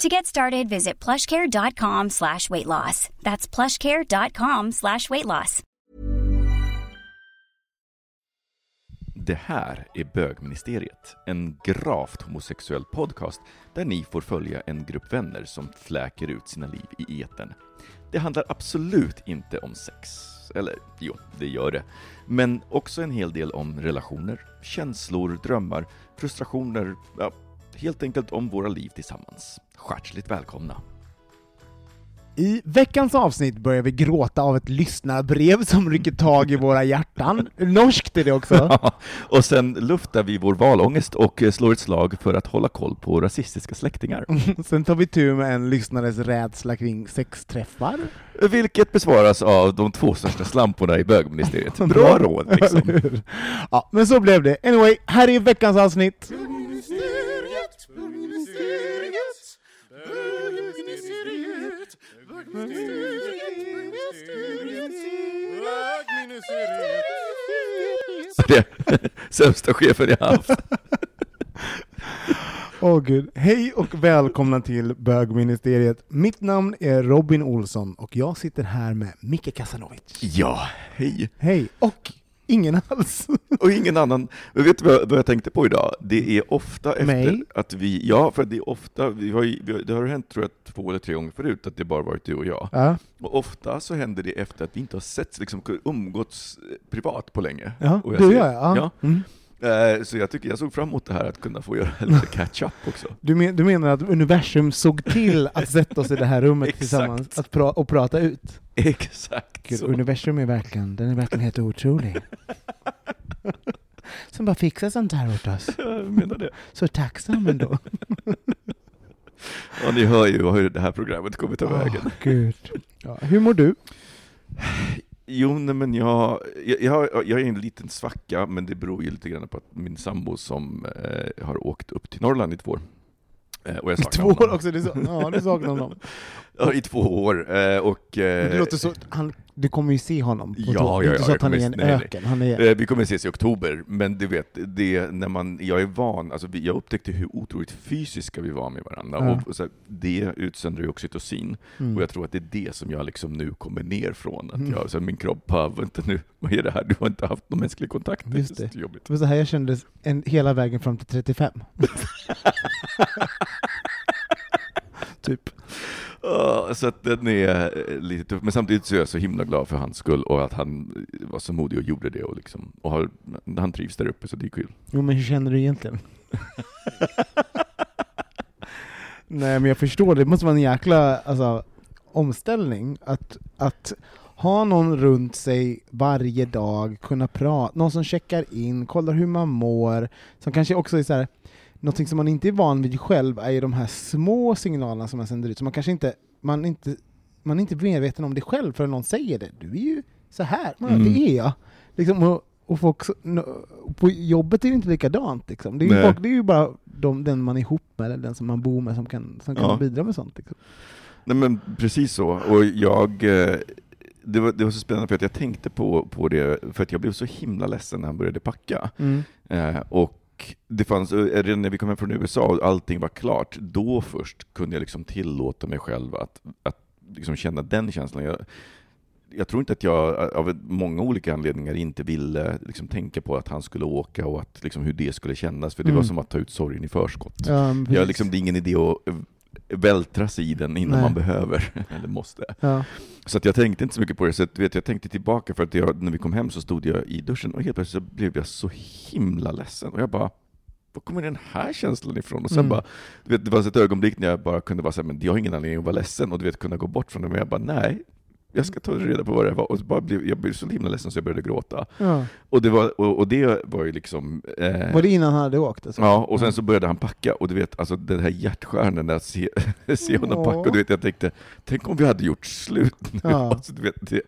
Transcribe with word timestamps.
To 0.00 0.08
get 0.08 0.26
started, 0.26 0.68
visit 0.68 1.04
plushcare.com 1.04 2.10
slash 2.10 2.50
weight 2.50 2.66
loss. 2.66 3.10
That's 3.22 3.46
plushcare.com 3.54 4.72
slash 4.72 5.10
weight 5.10 5.26
loss. 5.26 5.62
Det 9.14 9.34
här 9.34 9.86
är 9.94 10.04
Bögministeriet, 10.14 11.16
en 11.26 11.56
gravt 11.64 12.22
homosexuell 12.22 12.84
podcast 12.84 13.40
där 13.74 13.84
ni 13.84 14.04
får 14.04 14.20
följa 14.20 14.60
en 14.60 14.84
grupp 14.84 15.12
vänner 15.12 15.44
som 15.44 15.68
fläker 15.76 16.30
ut 16.30 16.48
sina 16.48 16.66
liv 16.66 16.86
i 17.08 17.22
etern. 17.22 17.52
Det 18.12 18.18
handlar 18.18 18.44
absolut 18.48 19.22
inte 19.26 19.58
om 19.58 19.74
sex. 19.74 20.08
Eller 20.54 20.78
jo, 20.98 21.16
det 21.38 21.48
gör 21.48 21.70
det. 21.70 21.84
Men 22.26 22.62
också 22.70 23.02
en 23.02 23.10
hel 23.10 23.32
del 23.32 23.50
om 23.50 23.80
relationer, 23.80 24.40
känslor, 24.62 25.40
drömmar, 25.42 25.86
frustrationer, 26.16 26.94
ja, 27.18 27.32
helt 27.80 28.02
enkelt 28.02 28.32
om 28.32 28.48
våra 28.48 28.68
liv 28.68 28.88
tillsammans. 28.94 29.60
Hjärtligt 29.90 30.30
välkomna! 30.30 30.76
I 32.36 32.62
veckans 32.64 33.14
avsnitt 33.14 33.58
börjar 33.58 33.82
vi 33.82 33.92
gråta 33.92 34.42
av 34.42 34.56
ett 34.56 34.68
lyssnarbrev 34.68 35.64
som 35.64 35.90
rycker 35.90 36.12
tag 36.12 36.50
i 36.50 36.56
våra 36.56 36.84
hjärtan. 36.84 37.48
Norskt 37.56 38.16
är 38.16 38.24
det 38.24 38.32
också. 38.32 38.78
och 39.28 39.44
sen 39.44 39.72
luftar 39.72 40.22
vi 40.22 40.38
vår 40.38 40.54
valångest 40.54 41.14
och 41.14 41.42
slår 41.50 41.72
ett 41.72 41.78
slag 41.78 42.14
för 42.20 42.34
att 42.34 42.46
hålla 42.46 42.68
koll 42.68 42.96
på 42.96 43.20
rasistiska 43.20 43.74
släktingar. 43.74 44.24
sen 44.66 44.84
tar 44.84 44.94
vi 44.94 45.06
tur 45.06 45.34
med 45.34 45.54
en 45.54 45.70
lyssnares 45.70 46.18
rädsla 46.18 46.76
kring 46.76 47.08
sexträffar. 47.08 47.98
Vilket 48.50 48.92
besvaras 48.92 49.42
av 49.42 49.74
de 49.74 49.92
två 49.92 50.14
största 50.14 50.44
slamporna 50.44 50.98
i 50.98 51.04
bögministeriet. 51.04 51.78
Bra 51.88 52.18
råd 52.18 52.46
liksom. 52.60 52.82
ja, 53.70 53.88
men 53.92 54.06
så 54.06 54.20
blev 54.20 54.42
det. 54.42 54.56
Anyway, 54.62 54.96
här 55.06 55.28
är 55.28 55.40
veckans 55.40 55.76
avsnitt. 55.76 56.32
Det 68.48 68.64
sämsta 69.30 69.74
chefen 69.74 70.08
jag 70.08 70.26
haft. 70.26 70.50
Åh 72.80 72.94
oh, 72.94 73.00
gud. 73.02 73.30
Hej 73.34 73.72
och 73.72 74.04
välkomna 74.04 74.60
till 74.60 74.94
Bögministeriet. 74.94 76.04
Mitt 76.08 76.40
namn 76.40 76.74
är 76.80 77.02
Robin 77.02 77.42
Olsson 77.42 77.94
och 77.94 78.16
jag 78.16 78.38
sitter 78.38 78.62
här 78.62 78.94
med 78.94 79.12
Micke 79.20 79.54
Kasanovic. 79.54 80.00
Ja, 80.20 80.60
hej. 80.94 81.30
Hej. 81.38 81.68
Och 81.78 82.12
ingen 82.50 82.80
alls. 82.88 83.26
Och 83.60 83.70
ingen 83.72 83.96
annan. 83.96 84.28
Men 84.52 84.64
vet 84.64 84.78
du 84.78 84.84
vad, 84.84 85.12
jag 85.12 85.26
tänkte 85.26 85.50
på 85.50 85.66
idag? 85.66 85.94
Det 86.00 86.38
är 86.38 86.52
ofta 86.52 86.92
efter 86.92 87.06
Mig? 87.06 87.42
att 87.54 87.72
vi, 87.72 88.00
ja, 88.08 88.30
för 88.30 88.44
det 88.44 88.56
är 88.56 88.68
ofta, 88.68 89.10
vi 89.10 89.30
har, 89.30 89.42
vi 89.64 89.72
har, 89.72 89.78
det 89.78 89.92
har 89.92 90.06
hänt 90.06 90.28
tror 90.28 90.44
jag 90.44 90.74
två 90.74 90.90
eller 90.90 90.98
tre 90.98 91.14
gånger 91.14 91.30
förut 91.30 91.66
att 91.66 91.76
det 91.76 91.84
bara 91.84 92.02
varit 92.02 92.24
du 92.24 92.34
och 92.34 92.46
jag. 92.46 92.68
Ja. 92.72 92.96
Och 93.20 93.38
ofta 93.38 93.80
så 93.80 93.94
händer 93.94 94.22
det 94.22 94.30
efter 94.30 94.64
att 94.64 94.70
vi 94.72 94.80
inte 94.80 94.96
har 94.96 95.00
sett, 95.00 95.38
liksom 95.38 95.62
umgåtts 95.84 96.58
privat 96.90 97.32
på 97.32 97.40
länge. 97.40 97.72
Ja, 97.78 98.00
och 98.04 98.12
du 98.12 98.18
ser- 98.18 98.26
och 98.26 98.32
jag, 98.32 98.54
ja. 98.54 98.76
ja. 98.76 98.90
Mm. 99.00 99.20
Eh, 99.62 100.02
Så 100.02 100.18
jag 100.18 100.30
tycker 100.30 100.48
jag 100.48 100.58
såg 100.58 100.72
fram 100.72 100.88
emot 100.88 101.04
det 101.06 101.12
här, 101.14 101.24
att 101.24 101.40
kunna 101.40 101.62
få 101.62 101.76
göra 101.76 101.88
lite 102.00 102.26
catch-up 102.32 102.72
också. 102.88 103.08
Du, 103.20 103.34
men, 103.34 103.56
du 103.56 103.64
menar 103.64 103.88
att 103.88 104.02
universum 104.02 104.72
såg 104.72 105.04
till 105.04 105.48
att 105.54 105.70
sätta 105.70 106.00
oss 106.00 106.10
i 106.10 106.16
det 106.16 106.26
här 106.26 106.42
rummet 106.42 106.74
tillsammans 106.78 107.38
att 107.38 107.50
pra 107.50 107.70
och 107.70 107.88
prata 107.88 108.20
ut? 108.20 108.60
Exakt 108.74 109.68
Gud, 109.68 109.82
universum 109.82 110.38
är 110.38 110.46
verkligen, 110.46 110.96
den 110.96 111.10
är 111.10 111.14
verkligen 111.14 111.44
helt 111.44 111.58
otrolig. 111.58 112.16
Som 114.30 114.44
bara 114.44 114.54
fixar 114.54 114.90
sånt 114.90 115.12
här 115.12 115.34
åt 115.34 115.46
oss. 115.46 115.68
Jag 115.78 116.12
menar 116.12 116.38
det. 116.38 116.50
Så 116.72 116.88
tacksam 116.88 117.46
ändå. 117.46 117.78
Ja, 119.84 119.90
ni 119.94 120.04
hör 120.04 120.26
ju 120.26 120.50
hur 120.50 120.70
det 120.70 120.80
här 120.80 120.92
programmet 120.92 121.36
kommer 121.36 121.56
ta 121.56 121.66
vägen. 121.78 122.00
Åh, 122.04 122.10
Gud. 122.22 122.54
Ja, 123.02 123.18
hur 123.22 123.40
mår 123.40 123.54
du? 123.54 123.74
Jo, 125.32 125.58
nej, 125.58 125.74
men 125.74 125.94
jag, 125.94 126.40
jag, 126.66 126.82
jag, 126.82 127.08
jag 127.26 127.40
är 127.40 127.44
i 127.44 127.48
en 127.48 127.60
liten 127.60 127.88
svacka, 127.88 128.46
men 128.46 128.66
det 128.66 128.74
beror 128.74 129.04
ju 129.04 129.10
lite 129.10 129.28
grann 129.28 129.48
på 129.48 129.56
att 129.56 129.76
min 129.76 129.96
sambo 129.96 130.36
som 130.36 130.86
eh, 131.04 131.44
har 131.44 131.66
åkt 131.66 131.92
upp 131.92 132.10
till 132.10 132.22
Norrland 132.22 132.52
i 132.52 132.56
två 132.56 132.70
år. 132.70 132.80
Eh, 133.64 133.76
och 133.76 133.90
jag 133.92 133.98
saknar 133.98 134.22
Två 134.22 134.44
år 134.44 134.54
också, 134.54 134.70
du, 134.70 134.82
så, 134.82 134.92
ja, 135.06 135.30
du 135.30 135.40
saknar 135.42 135.68
honom. 135.68 135.94
Ja, 136.58 136.72
i 136.72 136.80
två 136.80 137.24
år. 137.24 137.56
Eh, 137.56 137.78
och, 137.78 138.18
eh, 138.18 138.50
det 138.50 138.58
låter 138.58 138.76
så, 138.76 138.92
han, 139.08 139.32
du 139.54 139.68
kommer 139.68 139.92
ju 139.92 139.98
se 139.98 140.22
honom 140.22 140.54
på 140.54 140.60
Ja, 140.66 140.72
tå. 140.80 141.00
Det 141.00 141.06
är 141.06 141.08
ja, 141.08 141.12
inte 141.12 141.22
ja, 141.22 141.26
så 141.26 141.32
att 141.32 141.42
han 141.42 141.54
är 141.54 141.58
en 141.66 141.74
nej, 141.76 141.90
öken. 141.92 142.24
Han 142.24 142.42
är, 142.42 142.74
Vi 142.74 142.86
kommer 142.86 143.02
ses 143.02 143.24
i 143.24 143.28
oktober, 143.28 143.82
men 143.86 144.18
du 144.18 144.26
vet, 144.26 144.58
det, 144.66 145.10
när 145.12 145.28
man, 145.28 145.58
jag 145.62 145.80
är 145.80 145.86
van, 145.86 146.32
alltså 146.32 146.48
jag 146.52 146.76
upptäckte 146.76 147.12
hur 147.12 147.36
otroligt 147.36 147.70
fysiska 147.70 148.40
vi 148.40 148.50
var 148.50 148.70
med 148.70 148.82
varandra, 148.84 149.18
Ja. 149.20 149.40
och, 149.46 149.56
så 149.56 149.62
här, 149.62 149.72
det 149.88 150.32
utsöndrar 150.36 150.82
ju 150.82 150.88
oxytocin, 150.88 151.56
Mm. 151.78 151.96
och 151.96 152.02
jag 152.02 152.10
tror 152.10 152.24
att 152.24 152.32
det 152.32 152.38
är 152.38 152.48
det 152.50 152.74
som 152.76 152.90
jag 152.90 153.06
liksom 153.06 153.32
nu 153.32 153.50
kommer 153.50 153.82
ner 153.82 154.12
från, 154.12 154.50
att 154.50 154.56
Mm. 154.56 154.70
jag, 154.72 154.90
så 154.90 154.98
här, 154.98 155.04
min 155.06 155.16
kropp 155.16 155.46
bara, 155.46 155.68
vänta 155.68 156.02
nu, 156.06 156.20
vad 156.38 156.52
är 156.52 156.62
det 156.62 156.70
här? 156.70 156.84
Du 156.84 156.94
har 157.00 157.06
inte 157.06 157.26
haft 157.26 157.50
någon 157.50 157.60
mänsklig 157.60 157.90
kontakt, 157.90 158.24
det 158.26 158.36
är 158.36 158.38
Just 158.38 158.56
det. 158.56 158.72
så 158.72 158.78
jobbigt. 158.78 159.04
det 159.04 159.12
var 159.12 159.18
så 159.18 159.24
här 159.24 159.36
jag 159.36 159.46
kände 159.46 159.76
en, 160.02 160.22
hela 160.26 160.52
vägen 160.54 160.80
fram 160.80 160.96
till 160.96 161.06
35. 161.06 161.52
typ. 165.20 165.50
Ja, 166.22 166.69
så 166.80 166.86
att 166.86 167.02
den 167.02 167.26
är 167.26 167.78
eh, 167.90 168.00
lite 168.00 168.24
tuff, 168.24 168.42
men 168.42 168.52
samtidigt 168.52 168.84
så 168.84 168.94
är 168.94 168.98
jag 168.98 169.08
så 169.08 169.18
himla 169.18 169.44
glad 169.44 169.68
för 169.68 169.76
hans 169.76 169.96
skull, 169.96 170.22
och 170.22 170.44
att 170.44 170.52
han 170.52 170.94
var 171.20 171.38
så 171.38 171.52
modig 171.52 171.78
och 171.78 171.84
gjorde 171.84 172.10
det, 172.10 172.22
och, 172.22 172.36
liksom, 172.36 172.72
och 172.82 172.90
har, 172.90 173.10
han 173.56 173.72
trivs 173.72 173.96
där 173.96 174.06
uppe, 174.06 174.28
så 174.28 174.36
det 174.36 174.46
är 174.46 174.50
kul. 174.50 174.72
Jo, 174.90 175.02
men 175.02 175.16
hur 175.16 175.24
känner 175.24 175.50
du 175.50 175.60
egentligen? 175.60 175.98
Nej, 179.26 179.60
men 179.60 179.68
jag 179.68 179.78
förstår, 179.78 180.14
det 180.14 180.24
måste 180.24 180.46
vara 180.46 180.56
en 180.56 180.62
jäkla 180.62 181.16
alltså, 181.18 181.62
omställning 182.12 182.98
att, 183.00 183.36
att 183.56 183.92
ha 184.34 184.64
någon 184.64 184.96
runt 184.96 185.34
sig 185.34 185.80
varje 185.90 186.44
dag, 186.44 186.96
kunna 187.00 187.28
prata, 187.28 187.72
någon 187.78 187.90
som 187.90 188.04
checkar 188.04 188.44
in, 188.54 188.86
kollar 188.86 189.12
hur 189.12 189.26
man 189.26 189.48
mår, 189.48 190.08
som 190.38 190.52
kanske 190.52 190.74
också 190.74 190.98
är 190.98 191.02
så 191.02 191.14
här, 191.14 191.28
någonting 191.80 192.06
som 192.06 192.16
man 192.16 192.28
inte 192.28 192.48
är 192.48 192.52
van 192.52 192.82
vid 192.82 193.00
själv 193.00 193.38
är 193.38 193.50
ju 193.50 193.60
de 193.60 193.72
här 193.72 193.86
små 193.86 194.54
signalerna 194.54 195.08
som 195.08 195.16
man 195.16 195.26
sänder 195.26 195.48
ut, 195.48 195.58
så 195.58 195.64
man 195.64 195.72
kanske 195.72 195.92
inte, 195.92 196.14
man 196.40 196.64
inte, 196.64 196.96
man 197.42 197.58
är 197.58 197.60
inte 197.60 197.76
medveten 197.76 198.24
om 198.24 198.34
det 198.34 198.40
själv 198.40 198.72
förrän 198.72 198.90
någon 198.90 199.04
säger 199.04 199.38
det. 199.38 199.50
Du 199.60 199.70
är 199.70 199.74
ju 199.80 200.02
så 200.30 200.42
här, 200.42 200.74
man, 200.78 200.90
Mm. 200.90 201.04
det 201.04 201.18
är 201.20 201.36
jag. 201.36 201.52
Liksom, 201.96 202.22
och, 202.22 202.42
och 202.66 202.80
folk, 202.80 202.96
på 203.96 204.10
jobbet 204.10 204.64
är 204.64 204.68
det 204.68 204.74
inte 204.74 204.88
likadant. 204.88 205.50
Liksom. 205.50 205.78
Det, 205.78 205.84
är 205.84 205.96
ju 205.96 206.02
folk, 206.02 206.22
det 206.22 206.28
är 206.28 206.32
ju 206.32 206.42
bara 206.42 206.70
de, 206.84 207.24
den 207.24 207.42
man 207.42 207.56
är 207.56 207.60
ihop 207.60 207.82
med, 207.96 208.04
eller 208.06 208.16
den 208.22 208.34
som 208.34 208.46
man 208.46 208.60
bor 208.60 208.80
med, 208.80 208.94
som 208.94 209.06
kan, 209.06 209.40
som 209.44 209.54
kan 209.56 209.64
Ja. 209.64 209.76
bidra 209.76 210.04
med 210.04 210.14
sånt. 210.14 210.38
Liksom. 210.38 210.56
Nej 211.24 211.36
men 211.36 211.60
precis 211.78 212.12
så, 212.12 212.28
och 212.28 212.64
jag 212.64 213.10
eh, 213.24 213.56
det 214.24 214.40
var, 214.40 214.52
det 214.52 214.64
var 214.64 214.70
så 214.70 214.78
spännande 214.80 215.08
för 215.08 215.14
att 215.14 215.22
jag 215.22 215.32
tänkte 215.32 215.70
på, 215.70 216.06
på 216.10 216.28
det, 216.28 216.60
för 216.72 216.82
att 216.82 216.92
jag 216.92 217.00
blev 217.00 217.12
så 217.12 217.24
himla 217.24 217.66
ledsen 217.66 218.00
när 218.00 218.06
han 218.06 218.16
började 218.16 218.40
packa. 218.40 218.90
Mm. 218.96 219.22
Eh, 219.48 219.76
och 219.88 220.19
det 220.68 220.84
fanns, 220.84 221.12
eh, 221.12 221.42
redan 221.42 221.62
när 221.62 221.70
vi 221.70 221.78
kom 221.78 221.88
hem 221.88 221.96
från 221.96 222.10
USA 222.10 222.40
och 222.42 222.62
allting 222.66 223.00
var 223.00 223.08
klart, 223.08 223.56
då 223.60 224.00
först 224.00 224.54
kunde 224.54 224.76
jag 224.76 224.80
liksom 224.80 225.04
tillåta 225.04 225.66
mig 225.66 225.78
själv 225.78 226.14
att, 226.14 226.40
att 226.62 226.78
liksom 227.16 227.36
känna 227.36 227.62
den 227.62 227.92
känslan. 227.92 228.24
Jag, 228.24 228.36
jag 229.30 229.48
tror 229.48 229.60
inte 229.62 229.72
att 229.72 229.82
jag 229.82 230.34
av 230.34 230.58
många 230.62 231.02
olika 231.02 231.34
anledningar 231.34 231.74
inte 231.74 232.02
ville 232.02 232.58
liksom 232.66 232.88
tänka 232.88 233.20
på 233.20 233.36
att 233.36 233.48
han 233.48 233.62
skulle 233.62 233.84
åka 233.84 234.26
och 234.26 234.40
att, 234.40 234.64
liksom 234.64 234.82
hur 234.82 234.92
det 234.92 235.12
skulle 235.14 235.34
kännas, 235.34 235.74
för 235.74 235.82
det 235.82 235.88
Mm. 235.90 235.96
var 235.96 236.02
som 236.04 236.18
att 236.18 236.28
ta 236.28 236.38
ut 236.38 236.50
sorgen 236.50 236.84
i 236.84 236.88
förskott. 236.88 237.34
Ja, 237.46 237.74
Jag, 237.90 238.06
liksom, 238.08 238.30
det 238.30 238.36
är 238.36 238.38
ingen 238.38 238.56
idé 238.56 238.74
att 238.74 238.96
vältra 239.68 240.28
sig 240.28 240.50
i 240.50 240.54
den 240.54 240.76
innan 240.76 240.92
Nej. 240.92 241.02
man 241.02 241.14
behöver, 241.14 241.72
eller 241.88 242.08
måste. 242.08 242.44
Ja. 242.60 242.84
Så 243.26 243.38
att 243.38 243.44
jag 243.44 243.54
tänkte 243.54 243.84
inte 243.84 243.94
så 243.94 244.00
mycket 244.00 244.18
på 244.18 244.26
det, 244.26 244.32
så 244.32 244.42
att, 244.42 244.58
vet, 244.58 244.74
jag 244.74 244.84
tänkte 244.84 245.08
tillbaka 245.08 245.54
för 245.54 245.62
att 245.64 245.74
jag, 245.74 246.02
när 246.02 246.12
vi 246.12 246.18
kom 246.18 246.32
hem 246.32 246.50
så 246.50 246.60
stod 246.60 246.86
jag 246.86 247.06
i 247.06 247.20
duschen 247.20 247.54
och 247.54 247.62
helt 247.62 247.74
plötsligt 247.76 248.04
så 248.04 248.14
blev 248.14 248.36
jag 248.36 248.46
så 248.46 248.70
himla 249.10 249.52
ledsen. 249.52 249.90
Och 249.92 250.00
jag 250.00 250.10
bara, 250.10 250.30
var 250.92 251.00
kommer 251.04 251.22
den 251.22 251.38
här 251.50 251.72
känslan 251.72 252.16
ifrån? 252.18 252.44
Och 252.44 252.50
sen 252.50 252.58
Mm. 252.58 252.68
bara, 252.68 252.82
vet, 253.24 253.44
det 253.44 253.50
var 253.50 253.60
ett 253.68 253.76
ögonblick 253.76 254.18
när 254.18 254.28
jag 254.28 254.42
bara 254.42 254.60
kunde 254.60 254.82
vara 254.82 254.92
såhär, 254.92 255.06
men 255.06 255.20
jag 255.20 255.32
har 255.32 255.38
ingen 255.38 255.54
anledning 255.54 255.78
att 255.78 255.84
vara 255.84 255.94
ledsen, 255.94 256.32
och 256.32 256.38
du 256.38 256.44
vet, 256.44 256.58
kunna 256.58 256.76
gå 256.76 256.86
bort 256.86 257.12
från 257.12 257.22
det, 257.22 257.28
men 257.28 257.38
jag 257.38 257.48
bara, 257.48 257.60
nej, 257.60 258.02
jag 258.52 258.66
ska 258.66 258.80
ta 258.80 258.92
reda 258.92 259.24
på 259.24 259.32
vad 259.32 259.44
det 259.44 259.50
var. 259.52 259.72
Och 259.72 259.78
så 259.78 259.84
bara 259.84 260.00
blev, 260.00 260.26
jag 260.28 260.38
blev 260.38 260.52
så 260.52 260.68
himla 260.68 260.88
ledsen 260.88 261.10
så 261.10 261.16
jag 261.16 261.24
började 261.24 261.42
gråta. 261.42 261.86
Ja. 261.98 262.24
Och 262.50 262.62
det 262.62 262.70
var, 262.70 263.00
och, 263.00 263.18
och 263.18 263.28
det 263.28 263.60
var 263.64 263.84
ju 263.84 263.92
liksom... 263.92 264.42
Eh, 264.58 264.94
Var 264.94 265.02
det 265.02 265.08
innan 265.08 265.32
han 265.32 265.42
hade 265.42 265.58
åkt? 265.58 265.86
Alltså? 265.86 266.02
Ja, 266.02 266.24
och 266.24 266.40
sen 266.40 266.52
så 266.52 266.62
började 266.62 266.86
han 266.86 266.96
packa, 266.96 267.34
och 267.34 267.48
du 267.48 267.54
vet, 267.54 267.80
alltså 267.80 267.96
den 267.96 268.20
här 268.20 268.90
när 268.90 269.12
jag 269.14 269.22
se, 269.22 269.48
se 269.96 270.16
honom 270.18 270.38
Åh. 270.38 270.44
packa, 270.44 270.58
och 270.58 270.72
du 270.72 270.78
vet, 270.78 270.90
jag 270.90 271.02
tänkte, 271.02 271.30
tänk 271.64 271.88
om 271.88 271.96
vi 271.96 272.06
hade 272.06 272.24
gjort 272.24 272.46
slut 272.46 273.12
nu. 273.12 273.20
Ja. 273.22 273.50
Alltså, 273.54 273.72
du 273.72 273.82
vet, 273.82 273.94
det, 274.00 274.22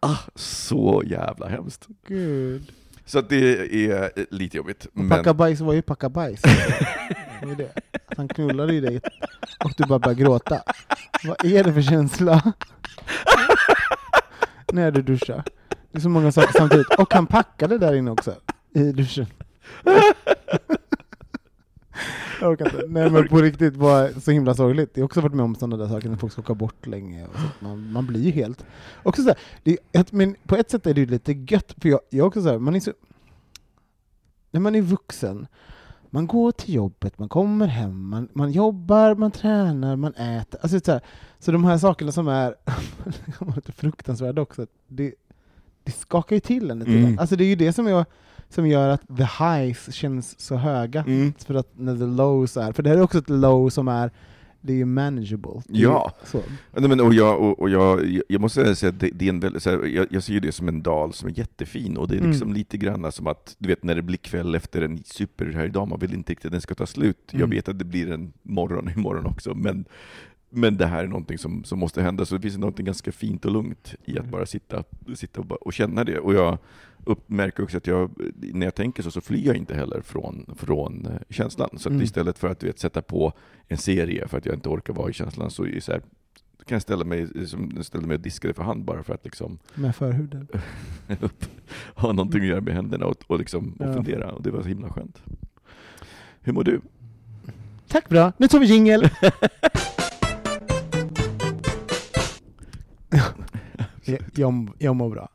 ah, 0.00 0.16
så 0.34 1.02
jävla 1.06 1.48
hemskt. 1.48 1.86
Gud. 2.06 2.72
Så 3.08 3.20
det 3.20 3.86
är 3.90 4.02
eh, 4.02 4.24
lite 4.30 4.56
jobbigt. 4.56 4.86
Men, 4.92 5.08
Packa 5.08 5.34
bajs 5.34 5.60
var 5.60 5.72
ju 5.72 5.82
packa 5.82 6.08
bajs. 6.08 6.42
Det 7.40 7.50
är 7.50 7.56
det. 7.56 7.72
Han 8.16 8.28
knullade 8.28 8.74
i 8.74 8.80
dig 8.80 9.00
och 9.64 9.72
du 9.76 9.84
bara 9.84 9.98
började 9.98 10.22
gråta. 10.22 10.62
Vad 11.24 11.44
är 11.44 11.64
det 11.64 11.72
för 11.72 11.82
känsla? 11.82 12.52
När 14.72 14.90
du 14.90 15.02
duschar. 15.02 15.44
Det 15.92 15.98
är 15.98 16.00
så 16.00 16.08
många 16.08 16.32
saker 16.32 16.52
samtidigt. 16.52 16.94
Och 16.98 17.14
han 17.14 17.26
packade 17.26 17.78
där 17.78 17.94
inne 17.94 18.10
också. 18.10 18.34
I 18.74 18.92
duschen. 18.92 19.26
Jag 22.40 22.50
orkar 22.52 22.64
inte. 22.64 22.84
Nej 22.88 23.10
men 23.10 23.28
på 23.28 23.36
riktigt 23.42 23.76
var 23.76 24.20
så 24.20 24.30
himla 24.30 24.54
sorgligt. 24.54 24.90
Jag 24.94 25.02
har 25.02 25.04
också 25.04 25.20
varit 25.20 25.34
med 25.34 25.44
om 25.44 25.54
sådana 25.54 25.76
där 25.76 25.88
saker 25.88 26.08
när 26.08 26.16
folk 26.16 26.32
ska 26.32 26.42
åka 26.42 26.54
bort 26.54 26.86
länge. 26.86 27.26
Och 27.26 27.34
så. 27.34 27.64
Man, 27.64 27.92
man 27.92 28.06
blir 28.06 28.20
ju 28.20 28.30
helt... 28.30 28.64
Också 29.02 29.22
så 29.22 29.28
här, 29.28 29.38
det 29.62 29.78
ett- 29.92 30.12
men 30.12 30.36
på 30.46 30.56
ett 30.56 30.70
sätt 30.70 30.86
är 30.86 30.94
det 30.94 31.00
ju 31.00 31.06
lite 31.06 31.32
gött, 31.32 31.74
för 31.78 31.88
jag, 31.88 32.00
jag 32.10 32.26
också 32.26 32.42
så 32.42 32.48
här, 32.48 32.58
man 32.58 32.76
är 32.76 32.80
så... 32.80 32.92
När 34.50 34.60
man 34.60 34.74
är 34.74 34.82
vuxen, 34.82 35.46
man 36.10 36.26
går 36.26 36.52
till 36.52 36.74
jobbet, 36.74 37.18
man 37.18 37.28
kommer 37.28 37.66
hem, 37.66 38.08
man, 38.08 38.28
man 38.32 38.52
jobbar, 38.52 39.14
man 39.14 39.30
tränar, 39.30 39.96
man 39.96 40.14
äter. 40.14 40.60
Alltså 40.62 40.80
så, 40.80 40.92
här, 40.92 41.00
så 41.38 41.52
de 41.52 41.64
här 41.64 41.78
sakerna 41.78 42.12
som 42.12 42.28
är 42.28 42.54
lite 43.56 43.72
fruktansvärda 43.72 44.42
också, 44.42 44.66
det, 44.86 45.14
det 45.84 45.92
skakar 45.92 46.36
ju 46.36 46.40
till 46.40 46.70
en 46.70 46.78
lite 46.78 46.90
Mm. 46.90 47.18
Alltså 47.18 47.36
det 47.36 47.44
är 47.44 47.48
ju 47.48 47.56
det 47.56 47.72
som, 47.72 47.86
jag, 47.86 48.04
som 48.50 48.66
gör 48.68 48.88
att 48.88 49.02
the 49.16 49.44
highs 49.44 49.92
känns 49.94 50.40
så 50.40 50.56
höga. 50.56 51.00
Mm. 51.02 51.32
För 51.38 51.54
att 51.54 51.68
när 51.78 51.96
the 51.96 52.04
lows 52.06 52.56
är, 52.56 52.72
för 52.72 52.82
det 52.82 52.90
här 52.90 52.96
är 52.96 53.02
också 53.02 53.18
ett 53.18 53.30
low 53.30 53.68
som 53.68 53.88
är, 53.88 54.10
det 54.60 54.72
är 54.72 54.76
ju 54.76 54.84
manageable. 54.84 55.62
Ja. 55.68 56.12
Så. 56.24 56.40
Nej, 56.76 56.88
men, 56.88 57.00
och 57.00 57.14
jag, 57.14 57.40
och, 57.40 57.60
och 57.60 57.70
jag, 57.70 58.20
jag 58.28 58.40
måste 58.40 58.74
säga 58.76 58.90
att 58.90 59.00
det, 59.00 59.10
det 59.14 59.24
är 59.24 59.28
en 59.28 59.40
väldigt, 59.40 59.64
här, 59.66 59.86
jag, 59.86 60.06
jag 60.10 60.22
ser 60.22 60.40
det 60.40 60.52
som 60.52 60.68
en 60.68 60.82
dal 60.82 61.12
som 61.12 61.28
är 61.28 61.38
jättefin, 61.38 61.96
och 61.96 62.08
det 62.08 62.16
är 62.16 62.20
liksom 62.20 62.48
Mm. 62.48 62.54
lite 62.58 62.76
grann 62.78 63.12
som 63.12 63.26
att, 63.26 63.54
du 63.58 63.68
vet 63.68 63.84
när 63.84 63.94
det 63.94 64.02
blir 64.02 64.16
kväll 64.18 64.54
efter 64.54 64.82
en 64.82 65.02
super 65.04 65.46
här 65.46 65.64
idag, 65.64 65.88
man 65.88 65.98
vill 65.98 66.14
inte 66.14 66.32
riktigt 66.32 66.46
att 66.46 66.52
den 66.52 66.60
ska 66.60 66.74
ta 66.74 66.86
slut. 66.86 67.18
Jag 67.30 67.34
Mm. 67.40 67.50
vet 67.50 67.68
att 67.68 67.78
det 67.78 67.84
blir 67.84 68.10
en 68.10 68.32
morgon 68.42 68.90
imorgon 68.96 69.26
också, 69.26 69.54
men, 69.54 69.84
men 70.50 70.76
det 70.76 70.86
här 70.86 71.04
är 71.04 71.08
någonting 71.08 71.38
som, 71.38 71.64
som 71.64 71.78
måste 71.78 72.02
hända, 72.02 72.24
så 72.24 72.34
det 72.34 72.40
finns 72.42 72.58
något 72.58 72.78
ganska 72.78 73.12
fint 73.12 73.44
och 73.44 73.52
lugnt 73.52 73.94
i 74.04 74.12
att 74.12 74.18
Mm. 74.18 74.30
bara 74.30 74.46
sitta, 74.46 74.84
sitta 75.14 75.40
och, 75.40 75.46
bara, 75.46 75.56
och 75.56 75.72
känna 75.72 76.04
det. 76.04 76.18
Och 76.18 76.34
jag 76.34 76.58
upp, 77.08 77.28
märker 77.28 77.62
också 77.62 77.76
att 77.76 77.86
jag, 77.86 78.10
när 78.36 78.66
jag 78.66 78.74
tänker 78.74 79.02
så, 79.02 79.10
så 79.10 79.20
flyr 79.20 79.46
jag 79.46 79.56
inte 79.56 79.74
heller 79.74 80.00
från, 80.00 80.54
från 80.58 81.06
eh, 81.06 81.12
känslan. 81.30 81.68
Så 81.76 81.88
Mm. 81.88 82.02
istället 82.02 82.38
för 82.38 82.48
att 82.48 82.62
vet, 82.62 82.78
sätta 82.78 83.02
på 83.02 83.32
en 83.68 83.76
serie 83.78 84.28
för 84.28 84.38
att 84.38 84.46
jag 84.46 84.54
inte 84.54 84.68
orkar 84.68 84.92
vara 84.92 85.10
i 85.10 85.12
känslan, 85.12 85.50
så 85.50 85.66
så 85.80 85.92
här, 85.92 86.00
kan 86.66 86.74
jag 86.74 86.82
ställa 86.82 87.04
mig, 87.04 87.46
som, 87.48 87.82
ställa 87.82 88.06
mig 88.06 88.14
och 88.14 88.20
diska 88.20 88.48
det 88.48 88.54
för 88.54 88.62
hand 88.62 88.84
bara 88.84 89.02
för 89.02 89.14
att 89.14 89.24
liksom 89.24 89.58
Med 89.74 89.96
förhuden. 89.96 90.48
ha 91.94 92.12
någonting 92.12 92.40
att 92.40 92.46
göra 92.48 92.60
med 92.60 92.74
händerna 92.74 93.06
och, 93.06 93.16
och, 93.26 93.38
liksom, 93.38 93.72
och 93.78 93.86
Ja. 93.88 93.92
fundera. 93.94 94.32
Och 94.32 94.42
det 94.42 94.50
var 94.50 94.62
så 94.62 94.68
himla 94.68 94.88
skönt. 94.90 95.22
Hur 96.40 96.52
mår 96.52 96.64
du? 96.64 96.80
Tack 97.88 98.08
bra, 98.08 98.32
nu 98.36 98.48
tar 98.48 98.58
vi 98.58 98.66
jingel! 98.66 99.08
jag, 104.04 104.18
jag, 104.34 104.70
jag 104.78 104.96
mår 104.96 105.10
bra. 105.10 105.28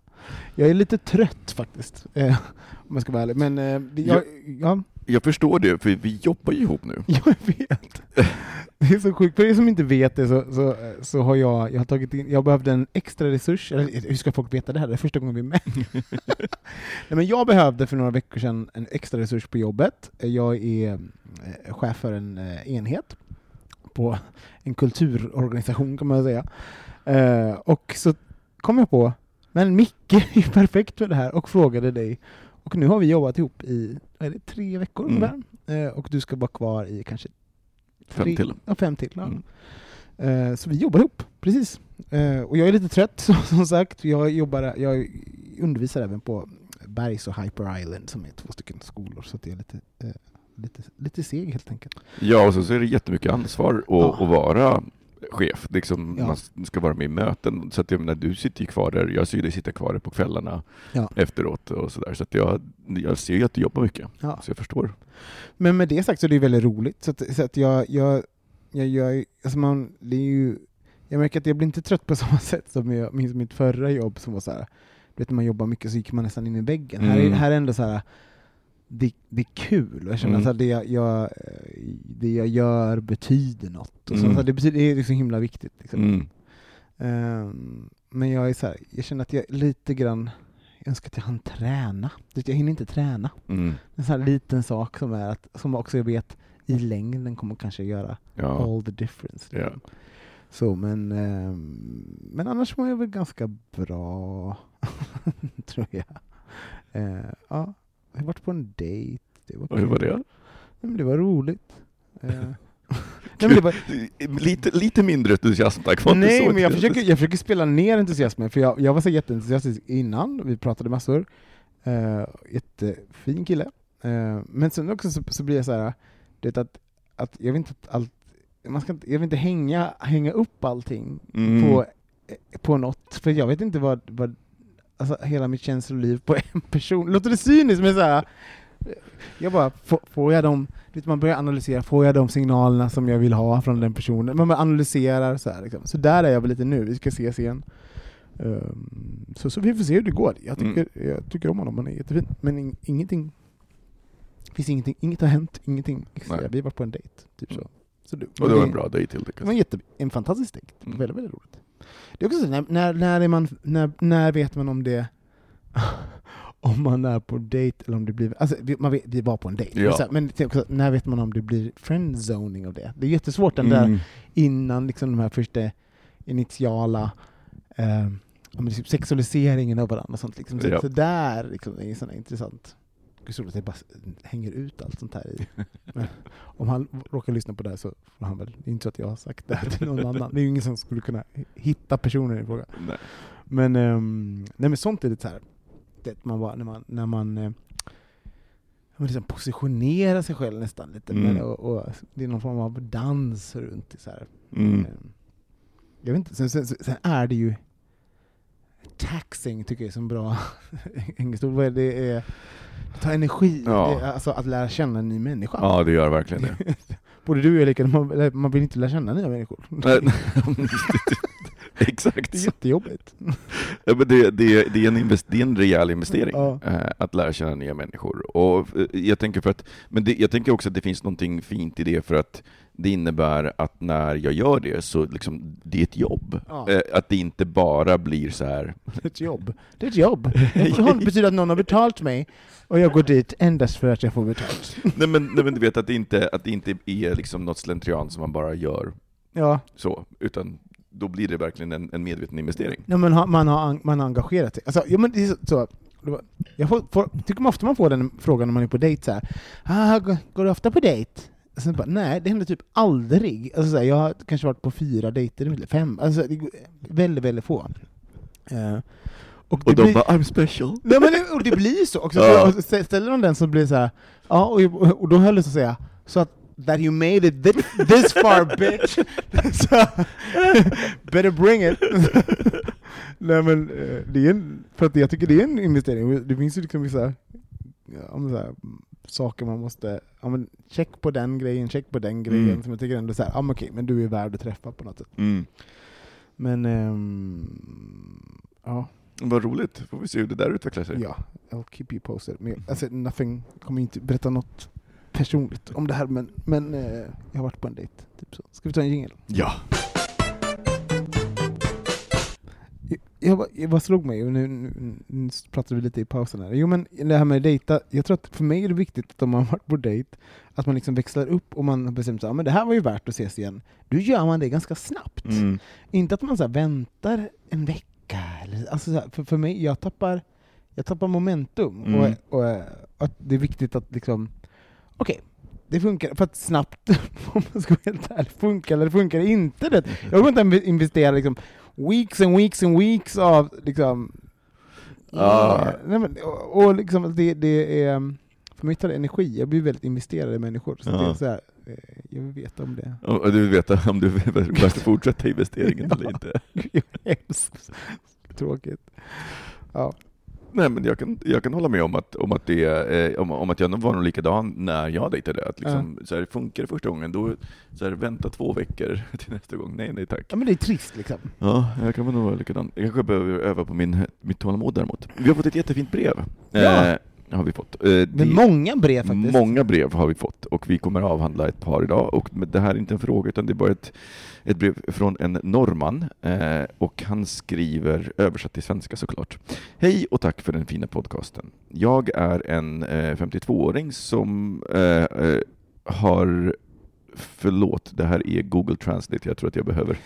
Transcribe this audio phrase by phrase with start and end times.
[0.55, 2.38] Jag är lite trött faktiskt, eh,
[2.89, 3.38] om jag ska vara ärlig.
[3.38, 4.23] Men eh, jag,
[4.61, 7.03] ja, Jag förstår det, för vi jobbar ju ihop nu.
[7.07, 8.01] jag vet.
[8.77, 9.35] Det är så sjukt.
[9.35, 12.31] För er som inte vet det så, så, så har jag, jag har tagit in,
[12.31, 14.88] jag behövde en extra resurs, eller hur ska folk veta det här?
[14.88, 15.61] Det är första gången vi är med.
[16.05, 16.47] Nej,
[17.09, 20.11] men jag behövde för några veckor sedan en extra resurs på jobbet.
[20.17, 23.15] Jag är eh, chef för en eh, enhet
[23.94, 24.17] på
[24.63, 26.45] en kulturorganisation kan man säga.
[27.05, 28.13] Eh, och så
[28.57, 29.13] kom jag på,
[29.55, 32.19] men Micke är perfekt för det här och frågade dig.
[32.65, 35.15] Och nu har vi jobbat ihop i det, tre veckor Mm.
[35.23, 35.85] ungefär.
[35.85, 37.29] Eh, och du ska vara kvar i kanske
[38.07, 38.53] Fem tre- till.
[38.65, 39.11] Ja, fem till.
[39.13, 39.23] Ja.
[39.23, 39.44] Mm.
[40.51, 41.79] Eh, så vi jobbar ihop, precis.
[42.09, 44.05] Eh, och jag är lite trött som, sagt.
[44.05, 45.07] Jag, jobbar, jag
[45.59, 46.50] undervisar även på
[46.88, 49.21] Bergs och Hyper Island som är två stycken skolor.
[49.21, 49.79] Så jag är lite,
[50.55, 51.95] lite, lite seg helt enkelt.
[52.19, 54.13] Ja, och så, så är det jättemycket ansvar att, Ja.
[54.23, 54.83] att vara
[55.31, 55.68] chef.
[55.70, 56.36] Liksom, Ja.
[56.54, 57.72] Man ska vara med i möten.
[57.72, 60.00] Så att jag menar, du sitter ju kvar där, jag ser dig sitta kvar där
[60.00, 61.10] på kvällarna Ja.
[61.16, 62.14] efteråt och sådär.
[62.14, 64.08] Så att jag, jag ser ju att du jobbar mycket.
[64.20, 64.40] Ja.
[64.44, 64.94] Så jag förstår.
[65.58, 67.04] Men med det sagt så är det väldigt roligt.
[67.04, 68.24] Så att, så att jag, jag,
[68.72, 70.58] jag, jag, alltså man, det är ju,
[71.08, 73.92] jag märker att jag blir inte trött på samma sätt som jag minns mitt förra
[73.92, 74.60] jobb som var så här,
[75.16, 77.02] du vet när man jobbar mycket så gick man nästan in i väggen.
[77.02, 77.34] Här, är, Mm.
[77.34, 78.01] här är ändå så här,
[78.93, 80.47] det, det är kul, jag känner Mm.
[80.51, 81.29] att det jag, jag, eh,
[82.05, 84.12] det jag gör betyder något.
[84.12, 84.38] Och så, Mm.
[84.38, 85.73] så det, betyder, det är så himla viktigt.
[85.79, 86.03] Liksom.
[86.03, 86.27] Mm.
[86.97, 90.29] Ehm, men jag är så här, jag känner att jag lite grann,
[90.79, 92.12] jag önskar att jag hann träna.
[92.33, 93.29] Jag hinner inte träna.
[93.47, 93.73] Mm.
[93.95, 97.55] En sån här liten sak som är att, som också jag vet i längden kommer
[97.55, 98.63] kanske göra Ja.
[98.63, 99.57] all the difference.
[99.57, 99.63] Ja.
[99.65, 99.81] liksom.
[100.50, 104.57] Så, men, ehm, men annars mår jag väl ganska bra,
[105.65, 106.05] tror jag.
[106.91, 107.73] Eh, ja,
[108.13, 109.24] jag varit på en dejt.
[109.48, 110.08] Det var, Och hur var kul.
[110.08, 110.13] det?
[110.15, 110.24] Nej,
[110.82, 111.74] men det var roligt.
[112.22, 112.29] Eh,
[113.39, 113.75] Nej, men det var,
[114.39, 116.05] Lite, lite mindre entusiasm tack.
[116.05, 116.93] Var inte Nej, men jag entusiastisk.
[116.93, 120.89] försöker, jag försöker spela ner entusiasmen, för jag, jag var så jätteentusiastisk innan, vi pratade
[120.89, 121.25] massor.
[121.88, 123.63] Uh, jättefin kille.
[124.01, 125.93] Eh, men sen också så, så blir jag så här,
[126.41, 126.77] vet att,
[127.15, 128.12] att jag vill inte att allt,
[128.67, 131.62] man ska inte, jag vill inte hänga, hänga upp allting Mm.
[131.63, 131.86] på,
[132.62, 134.36] på något, för jag vet inte vad, vad
[135.12, 138.25] alltså hela mitt känsloliv på en person, låter det cyniskt men så här,
[139.38, 143.10] jag bara, får, får jag de, vet, man börjar analysera, får jag de signalerna som
[143.10, 144.38] jag vill ha från den personen?
[144.38, 145.81] Man analyserar så här liksom.
[145.86, 147.63] Så där är jag väl lite nu, vi ska ses igen.
[148.39, 150.36] Ehm, så, så vi får se hur det går.
[150.43, 152.27] Jag tycker, jag tycker om honom, han är jättefin.
[152.41, 153.31] Men in, ingenting,
[154.53, 156.05] finns ingenting, inget har hänt, ingenting.
[156.29, 156.48] Nej.
[156.51, 157.67] Vi var på en dejt, typ så.
[158.05, 159.50] Så du, Och det var en bra dejt helt Det var enkelt.
[159.50, 160.67] en, jätte, en fantastisk dejt.
[160.86, 160.98] Mm.
[160.98, 161.60] Väldigt, väldigt roligt.
[162.20, 165.08] Det är också så, när, när, när, är man, när, när vet man om det
[166.60, 168.34] om man är på dejt eller om det blir...
[168.40, 169.84] Alltså, man vet, vi var på en dejt, Ja.
[169.90, 172.94] men, så här, men också, när vet man om det blir friendzoning av det?
[172.98, 174.00] Det är jättesvårt den där Mm.
[174.34, 175.60] innan liksom de här första
[176.25, 177.12] initiala
[177.75, 178.10] eh,
[178.75, 180.38] typ sexualiseringen av varandra och sånt.
[180.38, 180.60] Liksom.
[180.60, 180.82] Så, Ja.
[180.82, 182.75] så där liksom, är sådana intressant.
[183.25, 183.75] Det är så att det bara
[184.24, 185.27] hänger ut allt sånt här.
[185.42, 185.48] I.
[185.94, 188.84] Men om han råkar lyssna på det här så får han väl, det är inte
[188.84, 190.32] så att jag har sagt det här till någon annan.
[190.34, 191.24] Det är ju ingen som skulle kunna
[191.56, 192.65] hitta personen i fråga.
[192.88, 192.98] Nej.
[193.46, 195.42] Men, ehm, nej, men sånt är lite så här,
[196.03, 197.51] det man bara, när man, när man eh,
[198.98, 201.24] man liksom positionerar sig själv nästan lite, Mm.
[201.34, 204.00] men, och, och det är någon form av dans runt det.
[204.00, 204.12] Så.
[204.56, 204.80] Mm.
[204.86, 204.92] Eh,
[206.01, 207.56] Jag vet inte, sen, sen, sen är det ju
[208.97, 210.38] taxing tycker jag är som bra
[211.17, 211.73] engelskt ord.
[211.73, 212.09] Det?
[212.12, 212.23] är,
[213.01, 213.97] tar energi, Ja.
[214.01, 215.57] det alltså att lära känna en ny människa.
[215.62, 216.75] Ja, det gör verkligen det.
[217.25, 219.65] Både du och jag är lika, man, man vill inte lära känna nya människor.
[219.69, 220.00] Nej,
[221.77, 222.31] Exakt.
[222.31, 223.15] Det är jättejobbigt.
[223.85, 226.59] Ja, men det, det, det, är en invest, det är en rejäl investering, Ja.
[226.65, 228.38] eh, att lära känna nya människor.
[228.38, 231.41] Och eh, jag tänker, för att, men det, jag tänker också att det finns någonting
[231.41, 232.43] fint i det, för att
[232.74, 236.42] det innebär att när jag gör det, så liksom, det är ett jobb.
[236.50, 236.70] Ja.
[236.70, 238.74] Eh, att det inte bara blir så här.
[239.03, 239.53] Ett jobb.
[239.77, 240.32] Det är ett jobb.
[240.53, 242.27] Det betyder att någon har betalt mig,
[242.68, 244.77] och jag går dit endast för att jag får betalt.
[244.96, 247.58] nej, men, nej, men du vet att det inte, att det inte är liksom något
[247.58, 248.94] slentrian som man bara gör
[249.34, 252.84] Ja, så, utan då blir det verkligen en, en medveten investering.
[252.86, 254.63] ja men man har, man har engagerat sig.
[254.65, 255.68] Alltså, ja, men det är så,
[256.56, 259.03] jag får, får, tycker man ofta man får den frågan när man är på dejt
[259.03, 259.30] så här.
[259.63, 261.22] Ah, går, går du ofta på dejt?
[261.57, 263.51] Sen bara, nej, det händer typ aldrig.
[263.55, 266.39] Alltså, så här, jag har kanske varit på fyra dejter, fem, alltså, det
[266.79, 267.67] väldigt, väldigt få.
[268.45, 268.77] Eh,
[269.48, 270.77] och det Och de blir- bara I'm special.
[270.83, 272.19] Nej, men det, och det blir så också.
[272.19, 272.51] Ja.
[272.51, 273.89] Så, stä- ställer de den så blir det så här,
[274.27, 276.29] ja, och, och då höll jag så att säga, så att
[276.65, 277.55] that you made it this,
[277.88, 278.98] this far bitch,
[279.57, 279.86] så,
[281.12, 281.77] better bring it.
[283.17, 286.36] Nej men, eh, det är en, för att jag tycker det är en investering, det
[286.36, 287.13] finns ju liksom vissa
[287.86, 288.51] ja, så här,
[289.07, 292.63] saker man måste, ja, men check på den grejen, check på den grejen, Mm.
[292.63, 294.72] som jag tycker ändå så här, ja men okej, men du är värd att träffa
[294.72, 295.07] på något sätt.
[295.17, 295.45] Mm.
[296.36, 298.88] Men, ehm, ja.
[299.22, 301.01] Vad roligt, får vi se hur det där utvecklar sig.
[301.01, 301.17] Ja,
[301.50, 302.36] I'll keep you posted.
[302.39, 304.69] Men, alltså, nothing, kommer inte berätta något
[305.12, 306.81] personligt om det här, men, men eh,
[307.31, 307.93] jag har varit på en dejt.
[308.19, 308.43] Typ så.
[308.51, 309.13] Ska vi ta en jingel?
[309.27, 309.53] Ja.
[313.24, 314.72] Jag, bara- jag bara slog mig, och nu, nu,
[315.08, 316.53] nu pratade vi lite i pausen här.
[316.53, 319.12] Jo men det här med att dejta, jag tror att för mig är det viktigt
[319.12, 320.10] att om man har varit på dejt,
[320.56, 322.80] att man liksom växlar upp och man har bestämt sig, men det här var ju
[322.80, 323.62] värt att ses igen.
[323.89, 325.25] Då gör man det ganska snabbt.
[325.25, 325.60] Mm.
[325.92, 328.20] Inte att man så väntar en vecka.
[328.44, 330.22] Eller, alltså så här, för, för mig, jag tappar,
[330.75, 331.84] jag tappar momentum.
[331.86, 332.00] Mm.
[332.00, 332.63] Och, och, eh,
[332.98, 334.30] att det är viktigt att liksom,
[334.98, 335.22] okej,
[335.74, 336.89] det funkar, för att snabbt,
[337.34, 339.70] om man ska vara helt ärlig, funkar eller funkar inte.
[339.70, 339.84] Det.
[340.12, 341.36] Jag vill inte investera liksom,
[341.75, 344.12] weeks and weeks and weeks av liksom,
[345.15, 345.72] Ah.
[345.86, 348.15] nej, men, och, och liksom, det, det är,
[348.56, 350.77] för mig tar det energi, jag blir väldigt investerad i människor.
[350.82, 350.98] Så Ja.
[350.98, 351.74] det är så här, eh,
[352.10, 352.96] jag vill veta om det.
[353.08, 356.39] Och du vill veta om du bör fortsätta investeringen eller inte?
[357.06, 357.72] Hemskt.
[358.36, 358.89] Tråkigt.
[359.74, 359.94] Ja.
[360.53, 363.31] Nej men jag kan, jag kan hålla med om att, om att, det, eh, om,
[363.31, 365.50] om att jag var nog likadan när jag dejtade.
[365.50, 367.36] Att liksom, så här, funkar det första gången, då
[367.75, 369.74] så här, vänta två veckor till nästa gång.
[369.75, 370.25] Nej, nej tack.
[370.29, 371.17] ja, men det är trist liksom.
[371.39, 372.72] Ja, jag kan nog vara likadan.
[372.75, 375.07] Jag kanske behöver öva på min, mitt tålamod däremot.
[375.17, 376.13] Vi har fått ett jättefint brev.
[376.51, 376.86] Ja.
[376.86, 376.98] Eh,
[377.36, 377.84] har vi fått.
[377.84, 379.34] Eh, Men många brev faktiskt.
[379.34, 382.13] Många brev har vi fått och vi kommer avhandla ett par idag.
[382.13, 383.94] Och det här är inte en fråga utan det är bara ett,
[384.44, 389.38] ett brev från en norrman eh, och han skriver, översatt till svenska såklart.
[389.78, 391.52] Hej och tack för den fina podcasten.
[391.70, 395.40] Jag är en eh, 52-åring som eh, eh,
[395.86, 396.56] har
[397.15, 399.29] Förlåt, det här är Google Translate.
[399.29, 399.98] Jag tror att jag behöver...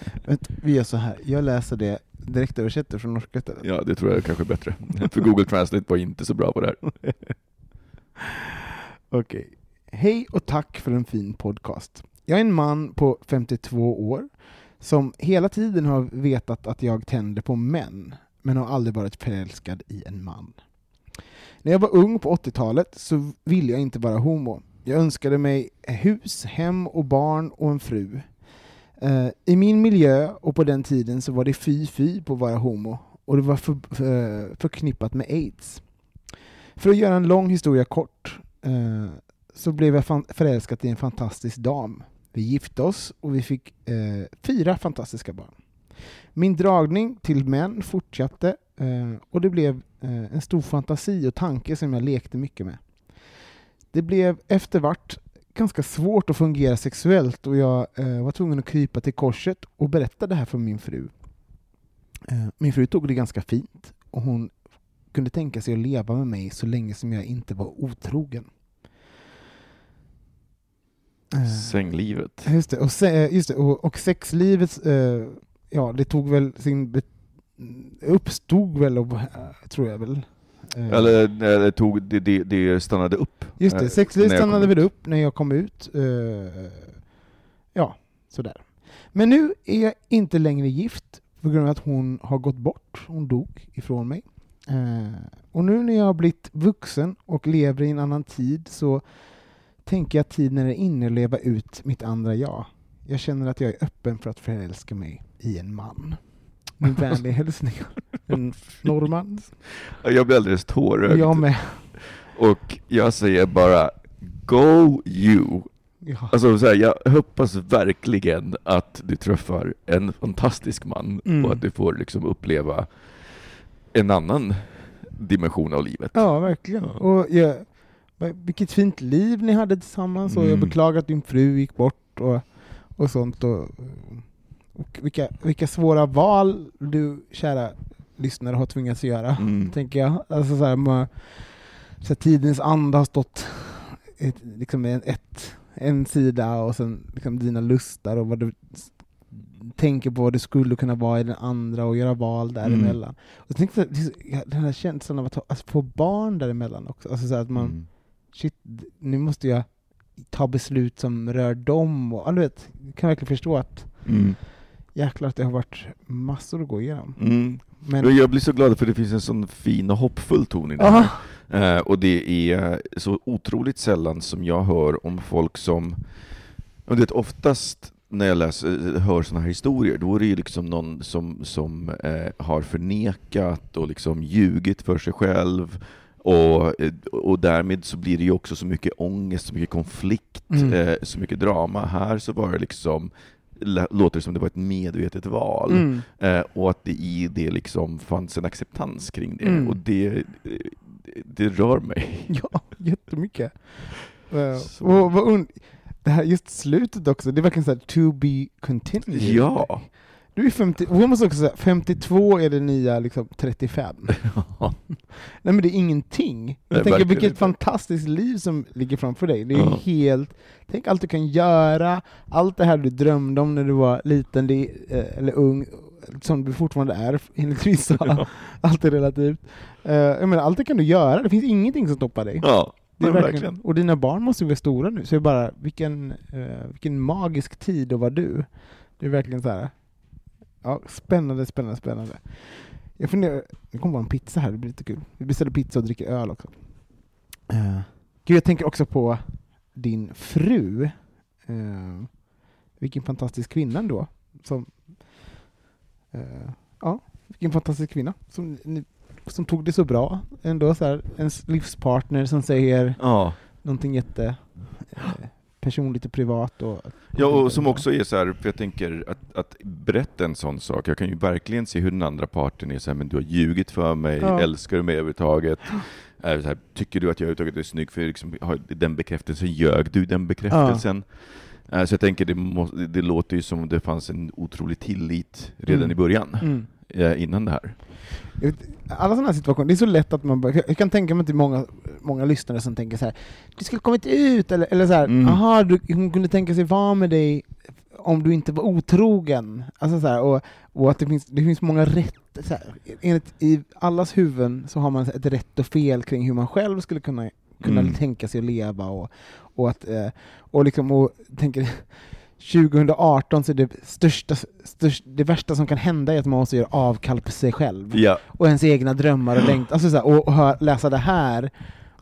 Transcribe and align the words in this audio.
Vi 0.48 0.76
gör 0.76 0.84
så 0.84 0.98
här, 0.98 1.18
jag 1.26 1.44
läser 1.44 1.78
det 1.78 2.00
direkt 2.12 2.60
översätter 2.60 2.98
från 2.98 3.14
norska 3.14 3.40
istället. 3.40 3.64
Ja, 3.64 3.82
det 3.82 3.96
tror 3.96 4.14
jag 4.14 4.24
kanske 4.24 4.44
är 4.44 4.48
bättre. 4.48 4.76
För 5.12 5.22
Google 5.22 5.46
Translate 5.46 5.86
var 5.88 5.98
inte 5.98 6.26
så 6.26 6.34
bra 6.34 6.52
på 6.52 6.62
det 6.62 6.68
här. 6.68 7.14
Okej. 9.10 9.54
Hej 9.86 10.26
och 10.32 10.46
tack 10.46 10.78
för 10.78 10.92
en 10.92 11.06
fin 11.06 11.34
podcast. 11.34 12.04
Jag 12.26 12.38
är 12.38 12.42
en 12.42 12.54
man 12.54 12.94
på 12.94 13.18
52 13.28 14.10
år 14.10 14.30
som 14.80 15.14
hela 15.18 15.50
tiden 15.50 15.86
har 15.86 16.02
vetat 16.12 16.68
att 16.68 16.84
jag 16.84 17.08
tänder 17.08 17.42
på 17.42 17.56
män, 17.56 18.16
men 18.42 18.58
har 18.58 18.68
aldrig 18.68 18.94
varit 18.96 19.24
förälskad 19.24 19.84
i 19.88 20.04
en 20.06 20.24
man. 20.24 20.54
När 21.62 21.72
jag 21.72 21.80
var 21.80 21.96
ung 21.96 22.20
på 22.20 22.36
80-talet 22.36 22.96
så 22.98 23.32
ville 23.44 23.72
jag 23.72 23.82
inte 23.82 24.00
vara 24.00 24.18
homo. 24.18 24.62
Jag 24.88 25.00
önskade 25.00 25.38
mig 25.38 25.70
hus, 25.88 26.46
hem 26.46 26.88
och 26.88 27.06
barn 27.06 27.50
och 27.50 27.72
en 27.72 27.80
fru. 27.80 28.20
Eh, 29.02 29.28
I 29.46 29.56
min 29.56 29.82
miljö 29.82 30.32
och 30.32 30.56
på 30.56 30.64
den 30.64 30.84
tiden 30.84 31.22
så 31.22 31.32
var 31.32 31.44
det 31.44 31.54
fy-fy 31.54 32.22
på 32.22 32.34
att 32.34 32.40
vara 32.40 32.56
homo 32.56 32.98
och 33.26 33.36
det 33.36 33.42
var 33.42 33.56
för, 33.56 33.78
för, 33.96 34.56
förknippat 34.56 35.14
med 35.14 35.26
aids. 35.30 35.82
För 36.76 36.90
att 36.90 36.96
göra 36.98 37.16
en 37.16 37.28
lång 37.28 37.50
historia 37.50 37.86
kort 37.86 38.40
eh, 38.62 39.08
så 39.54 39.72
blev 39.72 39.96
jag 39.96 40.06
fan, 40.06 40.26
förälskad 40.30 40.86
i 40.86 40.90
en 40.90 40.96
fantastisk 40.96 41.58
dam. 41.58 42.04
Vi 42.34 42.42
gifte 42.42 42.84
oss 42.84 43.14
och 43.20 43.36
vi 43.36 43.42
fick 43.42 43.74
eh, 43.90 44.26
fyra 44.42 44.78
fantastiska 44.78 45.34
barn. 45.34 45.56
Min 46.34 46.56
dragning 46.56 47.16
till 47.22 47.46
män 47.46 47.82
fortsatte 47.82 48.56
eh, 48.78 49.22
och 49.30 49.42
det 49.42 49.50
blev 49.50 49.82
eh, 50.02 50.34
en 50.34 50.42
stor 50.42 50.62
fantasi 50.62 51.28
och 51.28 51.36
tanke 51.36 51.76
som 51.76 51.94
jag 51.94 52.04
lekte 52.04 52.38
mycket 52.38 52.66
med. 52.66 52.78
Det 53.98 54.02
blev 54.02 54.38
eftervart 54.48 55.18
ganska 55.54 55.84
svårt 55.84 56.30
att 56.30 56.38
fungera 56.38 56.78
sexuellt 56.78 57.48
och 57.48 57.58
jag 57.58 57.88
eh, 57.96 58.24
var 58.24 58.32
tvungen 58.32 58.60
att 58.60 58.66
krypa 58.66 59.02
till 59.02 59.14
korset 59.14 59.66
och 59.78 59.90
berätta 59.90 60.28
det 60.28 60.36
här 60.36 60.46
för 60.46 60.58
min 60.58 60.80
fru. 60.80 61.08
Eh, 62.28 62.48
min 62.58 62.74
fru 62.74 62.86
tog 62.86 63.08
det 63.08 63.14
ganska 63.14 63.42
fint 63.42 63.94
och 64.10 64.22
hon 64.22 64.50
kunde 65.12 65.30
tänka 65.30 65.62
sig 65.62 65.74
att 65.74 65.80
leva 65.80 66.16
med 66.16 66.28
mig 66.28 66.50
så 66.50 66.66
länge 66.66 66.94
som 66.94 67.14
jag 67.14 67.26
inte 67.26 67.54
var 67.54 67.84
otrogen. 67.84 68.50
Eh, 71.34 71.52
Sänglivet. 71.72 72.46
Just 72.50 72.70
det, 72.70 72.78
och, 72.78 72.92
se, 72.92 73.28
just 73.28 73.48
det, 73.48 73.56
och, 73.56 73.86
och 73.86 74.00
sexlivet, 74.00 74.86
eh, 74.86 75.28
ja 75.70 75.94
det 75.98 76.06
tog 76.06 76.30
väl 76.30 76.54
sin, 76.58 77.02
uppstod 78.02 78.78
väl, 78.78 78.98
och, 78.98 79.14
eh, 79.14 79.68
tror 79.70 79.88
jag 79.88 79.98
väl. 79.98 80.22
Eh, 80.76 80.94
Eller, 80.94 81.44
eller 81.44 81.72
tog, 81.72 82.04
det, 82.04 82.20
det, 82.20 82.44
det 82.44 82.80
stannade 82.80 83.16
upp. 83.16 83.46
Just 83.58 83.76
eh, 83.76 83.82
det, 83.82 83.90
sexlivet 83.90 84.32
jag 84.32 84.42
kom 84.42 84.50
stannade 84.50 84.68
väl 84.68 84.80
upp 84.80 85.08
när 85.08 85.18
jag 85.18 85.36
kom 85.36 85.52
ut. 85.52 85.90
Eh, 85.94 86.02
ja, 87.74 87.96
sådär. 88.30 88.62
Men 89.12 89.30
nu 89.30 89.54
är 89.66 89.82
jag 89.82 89.94
inte 90.10 90.40
längre 90.40 90.68
gift 90.68 91.22
på 91.42 91.50
grund 91.50 91.66
av 91.66 91.72
att 91.72 91.80
hon 91.80 92.20
har 92.24 92.38
gått 92.38 92.56
bort. 92.56 93.06
Hon 93.08 93.28
dog 93.28 93.70
ifrån 93.74 94.08
mig. 94.08 94.22
Eh, 94.68 95.14
och 95.52 95.64
nu 95.64 95.84
när 95.84 95.98
jag 95.98 96.06
har 96.06 96.14
blivit 96.14 96.50
vuxen 96.52 97.16
och 97.26 97.48
lever 97.48 97.84
i 97.84 97.90
en 97.90 98.00
annan 98.00 98.24
tid 98.24 98.68
så 98.68 99.02
tänker 99.84 100.18
jag 100.18 100.22
att 100.22 100.30
tiden 100.30 100.58
är 100.58 100.74
inne 100.74 101.06
att 101.06 101.12
leva 101.12 101.38
ut 101.38 101.86
mitt 101.86 102.04
andra 102.04 102.36
jag. 102.36 102.66
Jag 103.06 103.20
känner 103.20 103.48
att 103.48 103.62
jag 103.62 103.70
är 103.70 103.84
öppen 103.84 104.18
för 104.18 104.30
att 104.30 104.40
förälska 104.40 104.96
mig 104.96 105.24
i 105.40 105.58
en 105.58 105.76
man. 105.76 106.16
Min 106.78 106.94
vänliga 106.94 107.34
hälsning. 107.34 107.74
En 108.28 108.54
norrman. 108.82 109.40
Jag 110.04 110.28
blir 110.28 110.36
alldeles 110.38 110.66
tårögd. 110.66 111.20
Jag 111.20 111.38
med. 111.38 111.56
Och 112.38 112.80
jag 112.88 113.14
säger 113.14 113.46
bara 113.46 113.90
Go 114.46 115.02
you! 115.06 115.62
Ja. 116.00 116.30
Alltså 116.32 116.58
så 116.58 116.66
här, 116.66 116.76
jag 116.76 117.12
hoppas 117.12 117.56
verkligen 117.56 118.56
att 118.64 119.02
du 119.06 119.16
träffar 119.16 119.74
en 119.86 120.14
fantastisk 120.14 120.86
man 120.86 121.22
Mm. 121.26 121.46
och 121.46 121.52
att 121.54 121.62
du 121.62 121.72
får 121.72 121.94
liksom 121.94 122.26
uppleva 122.26 122.86
en 123.94 124.12
annan 124.12 124.54
dimension 125.20 125.74
av 125.74 125.84
livet. 125.86 126.12
Ja, 126.14 126.40
verkligen. 126.40 126.84
Och 126.84 127.26
jag, 127.30 127.56
vilket 128.34 128.72
fint 128.72 129.02
liv 129.02 129.44
ni 129.44 129.54
hade 129.54 129.76
tillsammans 129.78 130.38
och 130.38 130.44
jag 130.44 130.50
Mm. 130.54 130.60
beklagar 130.70 131.00
att 131.00 131.08
din 131.08 131.22
fru 131.22 131.60
gick 131.60 131.76
bort 131.78 132.20
och, 132.20 132.40
och 132.96 133.12
sånt. 133.12 133.44
Och, 133.44 133.70
och 134.78 135.00
vilka, 135.02 135.28
vilka 135.42 135.68
svåra 135.68 136.06
val 136.06 136.72
du, 136.80 137.26
kära 137.32 137.70
lyssnare, 138.16 138.56
har 138.56 138.66
tvingats 138.66 139.04
göra, 139.04 139.36
Mm. 139.36 139.70
tänker 139.72 140.00
jag. 140.00 140.24
Alltså 140.30 140.58
så 140.58 140.66
här, 140.66 140.76
man, 140.76 141.08
så 142.02 142.08
här, 142.08 142.16
tidens 142.16 142.60
anda 142.60 142.98
har 142.98 143.06
stått 143.06 143.46
ett, 144.18 144.36
liksom 144.44 144.86
en, 144.86 145.02
ett, 145.06 145.56
en 145.74 146.06
sida 146.06 146.56
och 146.56 146.76
sen 146.76 147.12
liksom 147.14 147.40
dina 147.40 147.62
lustar 147.62 148.18
och 148.18 148.28
vad 148.28 148.40
du 148.40 148.52
tänker 149.76 150.12
på 150.12 150.22
vad 150.24 150.34
du 150.34 150.40
skulle 150.40 150.76
kunna 150.76 150.96
vara 150.96 151.20
i 151.20 151.24
den 151.24 151.36
andra 151.36 151.86
och 151.86 151.98
göra 151.98 152.14
val 152.14 152.54
däremellan. 152.54 153.16
Och 153.36 153.46
jag 153.48 153.58
tänkte, 153.58 153.86
den 154.46 154.62
här 154.64 154.72
känslan 154.72 155.20
av 155.20 155.26
att, 155.26 155.52
att 155.52 155.62
få 155.62 155.82
barn 155.82 156.38
däremellan 156.38 156.88
också. 156.88 157.10
Alltså 157.10 157.28
så 157.28 157.36
att 157.36 157.50
man, 157.50 157.66
Mm. 157.66 157.88
shit, 158.34 158.56
nu 159.00 159.18
måste 159.18 159.48
jag 159.48 159.64
ta 160.30 160.48
beslut 160.48 161.00
som 161.00 161.34
rör 161.34 161.56
dem. 161.56 162.14
Och, 162.14 162.24
ja, 162.28 162.32
du 162.32 162.42
vet, 162.42 162.70
jag 162.86 162.96
kan 162.96 163.08
verkligen 163.08 163.28
förstå 163.28 163.58
att 163.58 163.86
Mm. 164.08 164.36
Jäklar 164.98 165.30
att 165.30 165.36
det 165.36 165.44
har 165.44 165.52
varit 165.52 165.86
massor 166.06 166.62
att 166.62 166.68
gå 166.68 166.82
igenom. 166.82 167.14
Mm. 167.22 167.60
Men, 167.80 168.18
Jag 168.18 168.30
blir 168.30 168.40
så 168.42 168.52
glad 168.52 168.78
för 168.80 168.86
det 168.86 168.94
finns 168.94 169.12
en 169.14 169.22
sån 169.22 169.48
fin 169.48 169.90
och 169.92 169.98
hoppfull 169.98 170.46
ton 170.46 170.72
i 170.72 170.76
det 170.78 170.90
här. 170.90 171.08
Eh, 171.50 171.82
och 171.82 172.00
det 172.00 172.52
är 172.54 172.82
så 172.98 173.20
otroligt 173.26 173.78
sällan 173.78 174.22
som 174.22 174.44
jag 174.44 174.64
hör 174.64 175.06
om 175.06 175.18
folk 175.22 175.58
som... 175.58 175.96
Och 176.86 176.98
det 176.98 177.12
oftast 177.12 177.94
när 178.10 178.26
jag 178.26 178.38
läser, 178.38 179.00
hör 179.00 179.22
såna 179.24 179.40
här 179.40 179.48
historier, 179.48 179.98
då 179.98 180.16
är 180.16 180.20
det 180.20 180.26
ju 180.26 180.36
liksom 180.36 180.66
någon 180.66 181.04
som, 181.04 181.40
som 181.46 181.90
eh, 181.90 182.46
har 182.46 182.62
förnekat 182.62 183.78
och 183.78 183.88
liksom 183.88 184.24
ljugit 184.24 184.82
för 184.82 184.98
sig 184.98 185.14
själv. 185.14 185.84
Och, 186.18 186.82
eh, 186.82 186.94
och 187.12 187.40
därmed 187.40 187.86
så 187.86 187.98
blir 187.98 188.18
det 188.18 188.24
ju 188.24 188.32
också 188.32 188.56
så 188.56 188.66
mycket 188.66 188.94
ångest, 188.98 189.46
så 189.48 189.54
mycket 189.54 189.70
konflikt, 189.70 190.44
Mm. 190.50 190.74
eh, 190.74 190.96
så 191.04 191.20
mycket 191.20 191.40
drama. 191.40 191.86
Här 191.86 192.18
så 192.18 192.34
var 192.34 192.52
det 192.52 192.58
liksom, 192.60 193.12
låter 193.90 194.20
det 194.20 194.24
som 194.24 194.34
det 194.34 194.40
var 194.40 194.48
ett 194.48 194.56
medvetet 194.56 195.26
val. 195.26 195.72
mm, 195.72 196.02
Eh, 196.20 196.44
och 196.54 196.70
att 196.70 196.84
det 196.84 196.92
i 196.92 197.28
det 197.32 197.50
liksom 197.52 198.00
fanns 198.00 198.38
en 198.38 198.46
acceptans 198.46 199.12
kring 199.12 199.38
det. 199.38 199.46
Mm. 199.46 199.68
Och 199.68 199.78
det, 199.78 200.24
det, 201.26 201.50
rör 201.50 201.80
mig. 201.80 202.26
ja, 202.44 202.62
jättemycket. 202.78 203.54
Så. 204.64 204.86
och 204.86 205.12
vad 205.12 205.24
und- 205.24 205.48
det 206.04 206.10
här 206.12 206.24
just 206.24 206.50
slutet 206.50 207.08
också, 207.08 207.32
det 207.32 207.42
är 207.42 207.44
verkligen 207.44 207.64
så 207.64 207.72
här 207.72 207.80
to 207.80 208.12
be 208.12 208.48
continued. 208.60 209.22
Ja! 209.22 209.82
Du 210.38 210.46
är 210.46 210.50
50, 210.50 210.86
och 210.90 211.02
jag 211.02 211.10
måste 211.10 211.26
också 211.26 211.38
säga, 211.38 211.52
52 211.56 212.40
är 212.40 212.50
det 212.50 212.60
nya 212.60 213.00
liksom 213.00 213.28
35. 213.38 213.96
Nej 215.42 215.54
men 215.54 215.58
det 215.62 215.68
är 215.68 215.72
ingenting. 215.76 216.60
Jag 216.70 216.76
Nej, 216.76 216.84
tänker 216.84 217.06
vilket 217.06 217.24
inte. 217.24 217.36
fantastiskt 217.40 218.08
liv 218.08 218.38
som 218.38 218.66
ligger 218.74 218.98
framför 218.98 219.28
dig. 219.28 219.46
Det 219.46 219.56
är 219.56 219.60
Ja. 219.60 219.80
helt, 219.84 220.34
tänk 220.68 220.88
allt 220.88 221.02
du 221.02 221.08
kan 221.08 221.28
göra, 221.28 222.02
allt 222.30 222.58
det 222.58 222.66
här 222.66 222.78
du 222.78 222.90
drömde 222.90 223.42
om 223.42 223.56
när 223.56 223.64
du 223.64 223.72
var 223.74 224.02
liten 224.06 224.48
det, 224.48 224.70
eh, 224.90 225.18
eller 225.18 225.34
ung, 225.34 225.66
som 226.22 226.44
du 226.46 226.54
fortfarande 226.54 226.94
är 226.94 227.20
enligt 227.36 227.66
vissa, 227.68 227.98
Ja. 228.06 228.28
allt 228.62 228.86
är 228.86 228.92
relativt. 228.92 229.40
Eh, 229.84 229.96
jag 229.96 230.30
menar, 230.30 230.44
allt 230.44 230.58
det 230.58 230.66
kan 230.66 230.78
du 230.78 230.84
göra, 230.84 231.24
det 231.24 231.30
finns 231.30 231.44
ingenting 231.44 231.88
som 231.88 231.96
stoppar 231.96 232.26
dig. 232.26 232.40
ja, 232.44 232.74
Det 232.98 233.08
är 233.08 233.12
verkligen, 233.12 233.34
verkligen. 233.34 233.62
Och 233.62 233.76
dina 233.76 233.96
barn 233.96 234.24
måste 234.24 234.44
ju 234.44 234.48
vara 234.48 234.56
stora 234.56 234.90
nu, 234.90 235.06
så 235.06 235.16
det 235.16 235.20
är 235.20 235.20
bara, 235.20 235.52
vilken, 235.62 236.12
eh, 236.12 236.68
vilken 236.72 237.00
magisk 237.00 237.56
tid 237.60 237.94
att 237.94 238.00
vara 238.00 238.10
du. 238.10 238.46
Det 239.00 239.06
är 239.06 239.10
verkligen 239.10 239.42
så 239.42 239.50
här. 239.50 239.70
Ja, 240.68 240.82
spännande, 240.88 241.46
spännande, 241.46 241.78
spännande. 241.78 242.18
Jag 242.98 243.10
funderar, 243.10 243.44
det 243.72 243.78
kommer 243.78 243.94
vara 243.94 244.04
en 244.04 244.10
pizza 244.10 244.40
här, 244.40 244.52
det 244.52 244.58
blir 244.58 244.70
lite 244.70 244.84
kul. 244.84 245.00
Vi 245.18 245.26
beställer 245.26 245.52
pizza 245.52 245.80
och 245.80 245.86
dricker 245.86 246.06
öl 246.06 246.32
också. 246.32 246.48
Uh, 247.54 247.80
gud, 248.26 248.38
jag 248.38 248.44
tänker 248.44 248.66
också 248.66 248.86
på 248.86 249.18
din 249.74 250.14
fru. 250.14 250.90
Uh, 251.50 252.04
vilken 252.80 253.04
fantastisk 253.04 253.50
kvinna 253.50 253.80
ändå. 253.80 254.08
Som, 254.44 254.66
eh, 256.12 256.52
ja, 256.82 257.00
vilken 257.28 257.52
fantastisk 257.52 257.92
kvinna. 257.92 258.14
Som, 258.30 258.58
som 259.26 259.46
tog 259.46 259.64
det 259.66 259.74
så 259.74 259.86
bra 259.86 260.20
ändå. 260.42 260.76
Så 260.76 260.86
här, 260.86 261.02
ens 261.18 261.48
livspartner 261.48 262.26
som 262.26 262.42
säger 262.42 262.96
Ja. 263.00 263.34
någonting 263.62 263.96
jätte 263.96 264.36
eh, 264.90 265.28
personligt 265.62 266.06
och 266.06 266.12
privat. 266.12 266.62
Och, 266.62 266.82
ja, 267.18 267.26
och 267.26 267.52
som 267.52 267.68
också 267.68 267.94
är 267.94 268.04
så 268.04 268.16
här, 268.18 268.34
för 268.34 268.48
jag 268.48 268.56
tänker 268.56 269.04
att, 269.08 269.36
att 269.38 269.56
berätta 269.64 270.26
en 270.26 270.36
sån 270.36 270.60
sak, 270.60 270.88
jag 270.88 270.98
kan 270.98 271.08
ju 271.10 271.16
verkligen 271.16 271.66
se 271.66 271.80
hur 271.80 271.92
den 271.92 272.02
andra 272.02 272.28
parten 272.28 272.72
är 272.72 272.80
så 272.80 272.92
här, 272.92 272.96
men 272.96 273.08
du 273.08 273.16
har 273.18 273.24
ljugit 273.24 273.72
för 273.72 273.96
mig, 273.96 274.20
Ja. 274.22 274.40
älskar 274.42 274.78
du 274.78 274.84
mig 274.84 274.94
överhuvudtaget? 274.96 275.60
Är 276.22 276.42
så 276.42 276.48
här, 276.48 276.58
tycker 276.74 277.00
du 277.00 277.10
att 277.12 277.20
jag 277.20 277.26
överhuvudtaget 277.30 277.58
är 277.66 277.70
snygg 277.70 277.92
för 277.92 278.02
liksom, 278.02 278.38
har 278.42 278.60
den 278.68 278.96
bekräftelsen, 278.96 279.48
ljög 279.52 279.92
du 279.92 280.06
den 280.06 280.28
bekräftelsen? 280.28 281.04
Eh, 281.72 281.86
Så 281.86 281.94
jag 281.94 282.00
tänker, 282.02 282.26
det, 282.26 282.36
må, 282.36 282.66
det 282.66 283.02
låter 283.02 283.36
ju 283.36 283.42
som 283.42 283.60
om 283.60 283.70
det 283.70 283.80
fanns 283.80 284.10
en 284.10 284.32
otrolig 284.36 284.80
tillit 284.80 285.54
redan 285.58 285.80
Mm. 285.84 285.92
i 285.92 285.96
början, 285.96 286.38
Mm. 286.42 286.68
Eh, 286.90 287.24
innan 287.24 287.46
det 287.46 287.52
här. 287.52 287.74
Alla 288.90 289.16
sådana 289.16 289.28
här 289.28 289.34
situationer, 289.34 289.68
det 289.68 289.74
är 289.74 289.76
så 289.76 289.86
lätt 289.86 290.14
att 290.14 290.24
man 290.24 290.42
bara, 290.42 290.54
jag 290.68 290.78
kan 290.78 290.90
tänka 290.90 291.16
mig 291.16 291.26
till 291.26 291.36
många, 291.36 291.66
många 292.02 292.26
lyssnare 292.26 292.62
som 292.62 292.76
tänker 292.76 292.98
så 292.98 293.06
här, 293.06 293.14
du 293.58 293.66
skulle 293.66 293.80
kommit 293.80 294.06
ut, 294.06 294.52
eller, 294.52 294.68
eller 294.72 294.88
så 294.88 294.94
här, 294.94 295.06
Mm. 295.06 295.28
aha, 295.28 295.64
du, 295.64 295.80
hon 295.94 296.12
kunde 296.12 296.28
tänka 296.28 296.56
sig 296.56 296.64
vara 296.64 296.94
med 296.94 297.10
dig 297.10 297.42
om 297.98 298.24
du 298.24 298.34
inte 298.34 298.52
var 298.52 298.64
otrogen. 298.64 299.64
Alltså 299.80 300.00
så 300.00 300.08
här, 300.08 300.22
och, 300.22 300.42
och 300.74 300.92
att 300.92 301.00
det 301.00 301.06
finns, 301.06 301.26
det 301.26 301.42
finns 301.44 301.62
många 301.62 301.86
rätt, 301.86 302.16
så 302.44 302.54
här, 302.54 302.64
enligt, 303.02 303.34
i 303.40 303.60
allas 303.76 304.18
huvuden 304.18 304.66
så 304.70 304.80
har 304.80 304.90
man 304.90 305.04
ett 305.08 305.26
rätt 305.26 305.60
och 305.60 305.66
fel 305.66 306.04
kring 306.04 306.26
hur 306.26 306.34
man 306.34 306.48
själv 306.48 306.80
skulle 306.80 307.00
kunna, 307.00 307.30
kunna 307.64 307.82
Mm. 307.82 307.94
tänka 307.94 308.28
sig 308.28 308.40
att 308.40 308.46
leva 308.46 308.86
och, 308.86 309.10
och 309.38 309.70
att, 309.70 309.88
eh, 309.88 310.08
och 310.38 310.66
liksom, 310.66 310.92
och 310.92 311.10
tänker 311.38 311.70
2018 312.38 313.44
så 313.44 313.52
är 313.52 313.56
det 313.56 313.70
största, 313.84 314.36
störst, 314.64 315.04
det 315.08 315.24
värsta 315.24 315.56
som 315.56 315.68
kan 315.68 315.78
hända 315.78 316.14
är 316.14 316.20
att 316.20 316.26
man 316.26 316.40
måste 316.40 316.58
göra 316.58 316.68
avkall 316.72 317.22
på 317.22 317.32
sig 317.32 317.52
själv 317.52 317.96
Ja. 317.96 318.18
och 318.28 318.48
ens 318.48 318.64
egna 318.64 318.94
drömmar 318.94 319.36
och 319.36 319.44
längtan, 319.48 319.68
alltså 319.74 319.90
så 319.90 319.96
här, 319.96 320.06
och, 320.06 320.28
och 320.28 320.34
hör, 320.34 320.58
läsa 320.60 320.90
det 320.90 320.98
här 320.98 321.50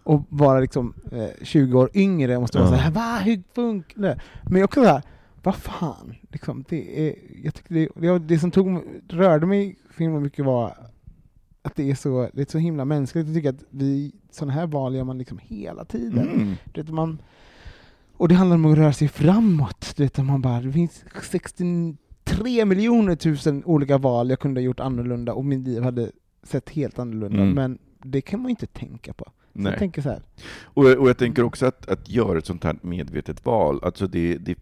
och 0.04 0.26
vara 0.30 0.60
liksom 0.60 0.94
eh, 1.12 1.46
20 1.46 1.80
år 1.80 1.90
yngre 1.94 2.40
måste 2.40 2.58
vara 2.58 2.70
Ja. 2.70 2.76
så 2.76 2.82
här, 2.82 2.92
va, 2.92 3.20
hur 3.24 3.44
funkar 3.56 4.02
det? 4.02 4.20
Men 4.44 4.64
också 4.64 4.82
så 4.84 4.88
här, 4.90 5.02
vad 5.44 5.56
fan, 5.56 6.16
liksom, 6.32 6.64
det, 6.70 7.08
är, 7.08 7.16
jag 7.44 7.54
tycker 7.54 7.74
det, 7.76 7.90
det, 7.96 8.20
det 8.20 8.40
som 8.40 8.52
tog, 8.52 8.84
rörde 9.10 9.46
mig 9.46 9.76
så 9.98 10.04
himla 10.04 10.20
mycket 10.20 10.46
var 10.46 10.78
att 11.62 11.76
det 11.76 11.92
är 11.92 11.96
så, 11.96 12.30
det 12.34 12.42
är 12.42 12.52
så 12.52 12.58
himla 12.58 12.86
mänskligt, 12.86 13.28
jag 13.28 13.36
tycker 13.36 13.50
att 13.50 13.64
vi, 13.70 14.12
sådana 14.32 14.54
här 14.54 14.68
val 14.68 14.96
gör 14.96 15.04
man 15.04 15.18
liksom 15.18 15.40
hela 15.42 15.86
tiden. 15.86 16.30
Mm. 16.30 16.56
Du 16.74 16.82
vet, 16.82 16.90
man, 16.94 17.18
och 18.18 18.28
det 18.28 18.36
handlar 18.36 18.56
om 18.56 18.66
att 18.66 18.78
röra 18.78 18.94
sig 18.94 19.08
framåt. 19.08 19.94
Du 19.96 20.04
vet, 20.04 20.18
man 20.18 20.42
bara, 20.42 20.62
det 20.62 20.72
finns 20.72 21.04
63 21.24 22.66
miljoner 22.66 23.16
tusen 23.16 23.64
olika 23.66 23.98
val 23.98 24.30
jag 24.30 24.40
kunde 24.40 24.62
ha 24.62 24.66
gjort 24.66 24.80
annorlunda 24.80 25.34
och 25.34 25.46
mitt 25.46 25.68
liv 25.68 25.84
hade 25.84 26.12
sett 26.44 26.70
helt 26.70 27.00
annorlunda. 27.00 27.42
Mm. 27.42 27.54
Men 27.54 27.78
det 28.04 28.22
kan 28.22 28.40
man 28.40 28.50
ju 28.50 28.52
inte 28.52 28.68
tänka 28.68 29.14
på. 29.14 29.26
Så 29.26 29.60
Nej. 29.62 29.72
jag 29.72 29.80
tänker 29.80 30.02
så 30.02 30.10
här. 30.10 30.22
Och, 30.64 30.86
och 30.86 31.10
jag 31.10 31.18
tänker 31.18 31.44
också 31.44 31.66
att, 31.66 31.90
att 31.90 32.10
göra 32.10 32.38
ett 32.38 32.46
sånt 32.46 32.64
här 32.64 32.78
medvetet 32.82 33.46
val, 33.46 33.80
alltså 33.84 34.08
det, 34.08 34.38
det 34.38 34.56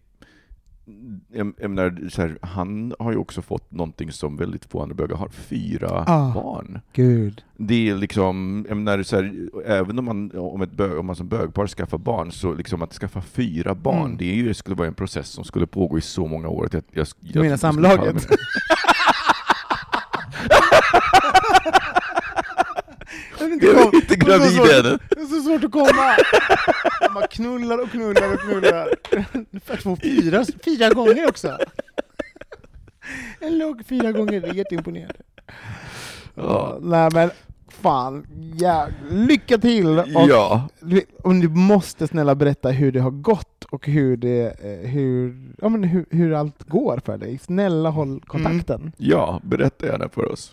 jag, 1.32 1.52
jag 1.60 1.70
menar, 1.70 2.08
så 2.08 2.22
här, 2.22 2.38
han 2.42 2.94
har 2.98 3.12
ju 3.12 3.18
också 3.18 3.42
fått 3.42 3.70
någonting 3.72 4.12
som 4.12 4.36
väldigt 4.36 4.64
få 4.64 4.82
andra 4.82 4.94
bögar 4.94 5.16
har, 5.16 5.28
fyra 5.28 6.04
Ah. 6.06 6.34
barn. 6.34 6.80
Gud. 6.92 7.44
Det 7.56 7.88
är 7.90 7.94
liksom, 7.94 8.66
jag 8.68 8.76
menar, 8.76 9.02
så 9.02 9.16
här, 9.16 9.48
även 9.66 9.98
om 9.98 10.04
man, 10.04 10.30
om, 10.38 10.62
ett 10.62 10.72
bög, 10.72 10.98
om 10.98 11.06
man 11.06 11.16
som 11.16 11.28
bögpar 11.28 11.66
skaffar 11.66 11.98
barn, 11.98 12.32
så 12.32 12.54
liksom 12.54 12.82
att 12.82 12.92
skaffa 12.92 13.20
fyra 13.22 13.74
barn, 13.74 14.04
Mm. 14.04 14.16
det 14.16 14.24
är 14.30 14.34
ju, 14.34 14.54
skulle 14.54 14.76
vara 14.76 14.88
en 14.88 14.94
process 14.94 15.28
som 15.28 15.44
skulle 15.44 15.66
pågå 15.66 15.98
i 15.98 16.00
så 16.00 16.26
många 16.26 16.48
år 16.48 16.64
att 16.66 16.74
jag, 16.74 16.82
jag, 16.92 17.06
Du 17.20 17.40
menar 17.40 17.56
samlaget? 17.56 18.26
är 23.66 23.94
inte 23.94 24.16
gravid 24.16 24.58
ännu. 24.60 24.98
Det 25.10 25.20
är 25.20 25.26
så 25.26 25.42
svårt 25.42 25.64
att 25.64 25.72
komma! 25.72 26.16
Man 27.00 27.14
bara 27.14 27.26
knullar 27.26 27.78
och 27.82 27.90
knullar 27.90 28.34
och 28.34 28.40
knullar. 28.40 28.88
Att 29.68 29.82
få 29.82 29.96
fyra, 30.02 30.44
fyra 30.64 30.88
gånger 30.88 31.28
också! 31.28 31.58
En 33.40 33.58
låg 33.58 33.86
fyra 33.86 34.12
gånger, 34.12 34.40
det 34.40 34.48
är 34.48 34.54
jätteimponerande. 34.54 35.14
Ja. 36.34 36.78
Nej 36.82 37.10
men, 37.14 37.30
fan, 37.68 38.26
ja, 38.56 38.88
lycka 39.10 39.58
till! 39.58 39.98
Och, 39.98 40.06
Ja, 40.08 40.68
och 41.22 41.34
du 41.34 41.48
måste 41.48 42.06
snälla 42.08 42.34
berätta 42.34 42.70
hur 42.70 42.92
det 42.92 43.00
har 43.00 43.10
gått 43.10 43.64
och 43.70 43.86
hur, 43.86 44.16
det, 44.16 44.64
eh, 44.64 44.90
hur, 44.90 45.36
ja, 45.62 45.68
men 45.68 45.84
hur, 45.84 46.06
hur 46.10 46.32
allt 46.34 46.62
går 46.68 47.00
för 47.04 47.18
dig. 47.18 47.38
Snälla 47.38 47.90
håll 47.90 48.20
kontakten. 48.26 48.92
ja, 48.96 49.40
berätta 49.44 49.86
gärna 49.86 50.08
för 50.08 50.32
oss. 50.32 50.52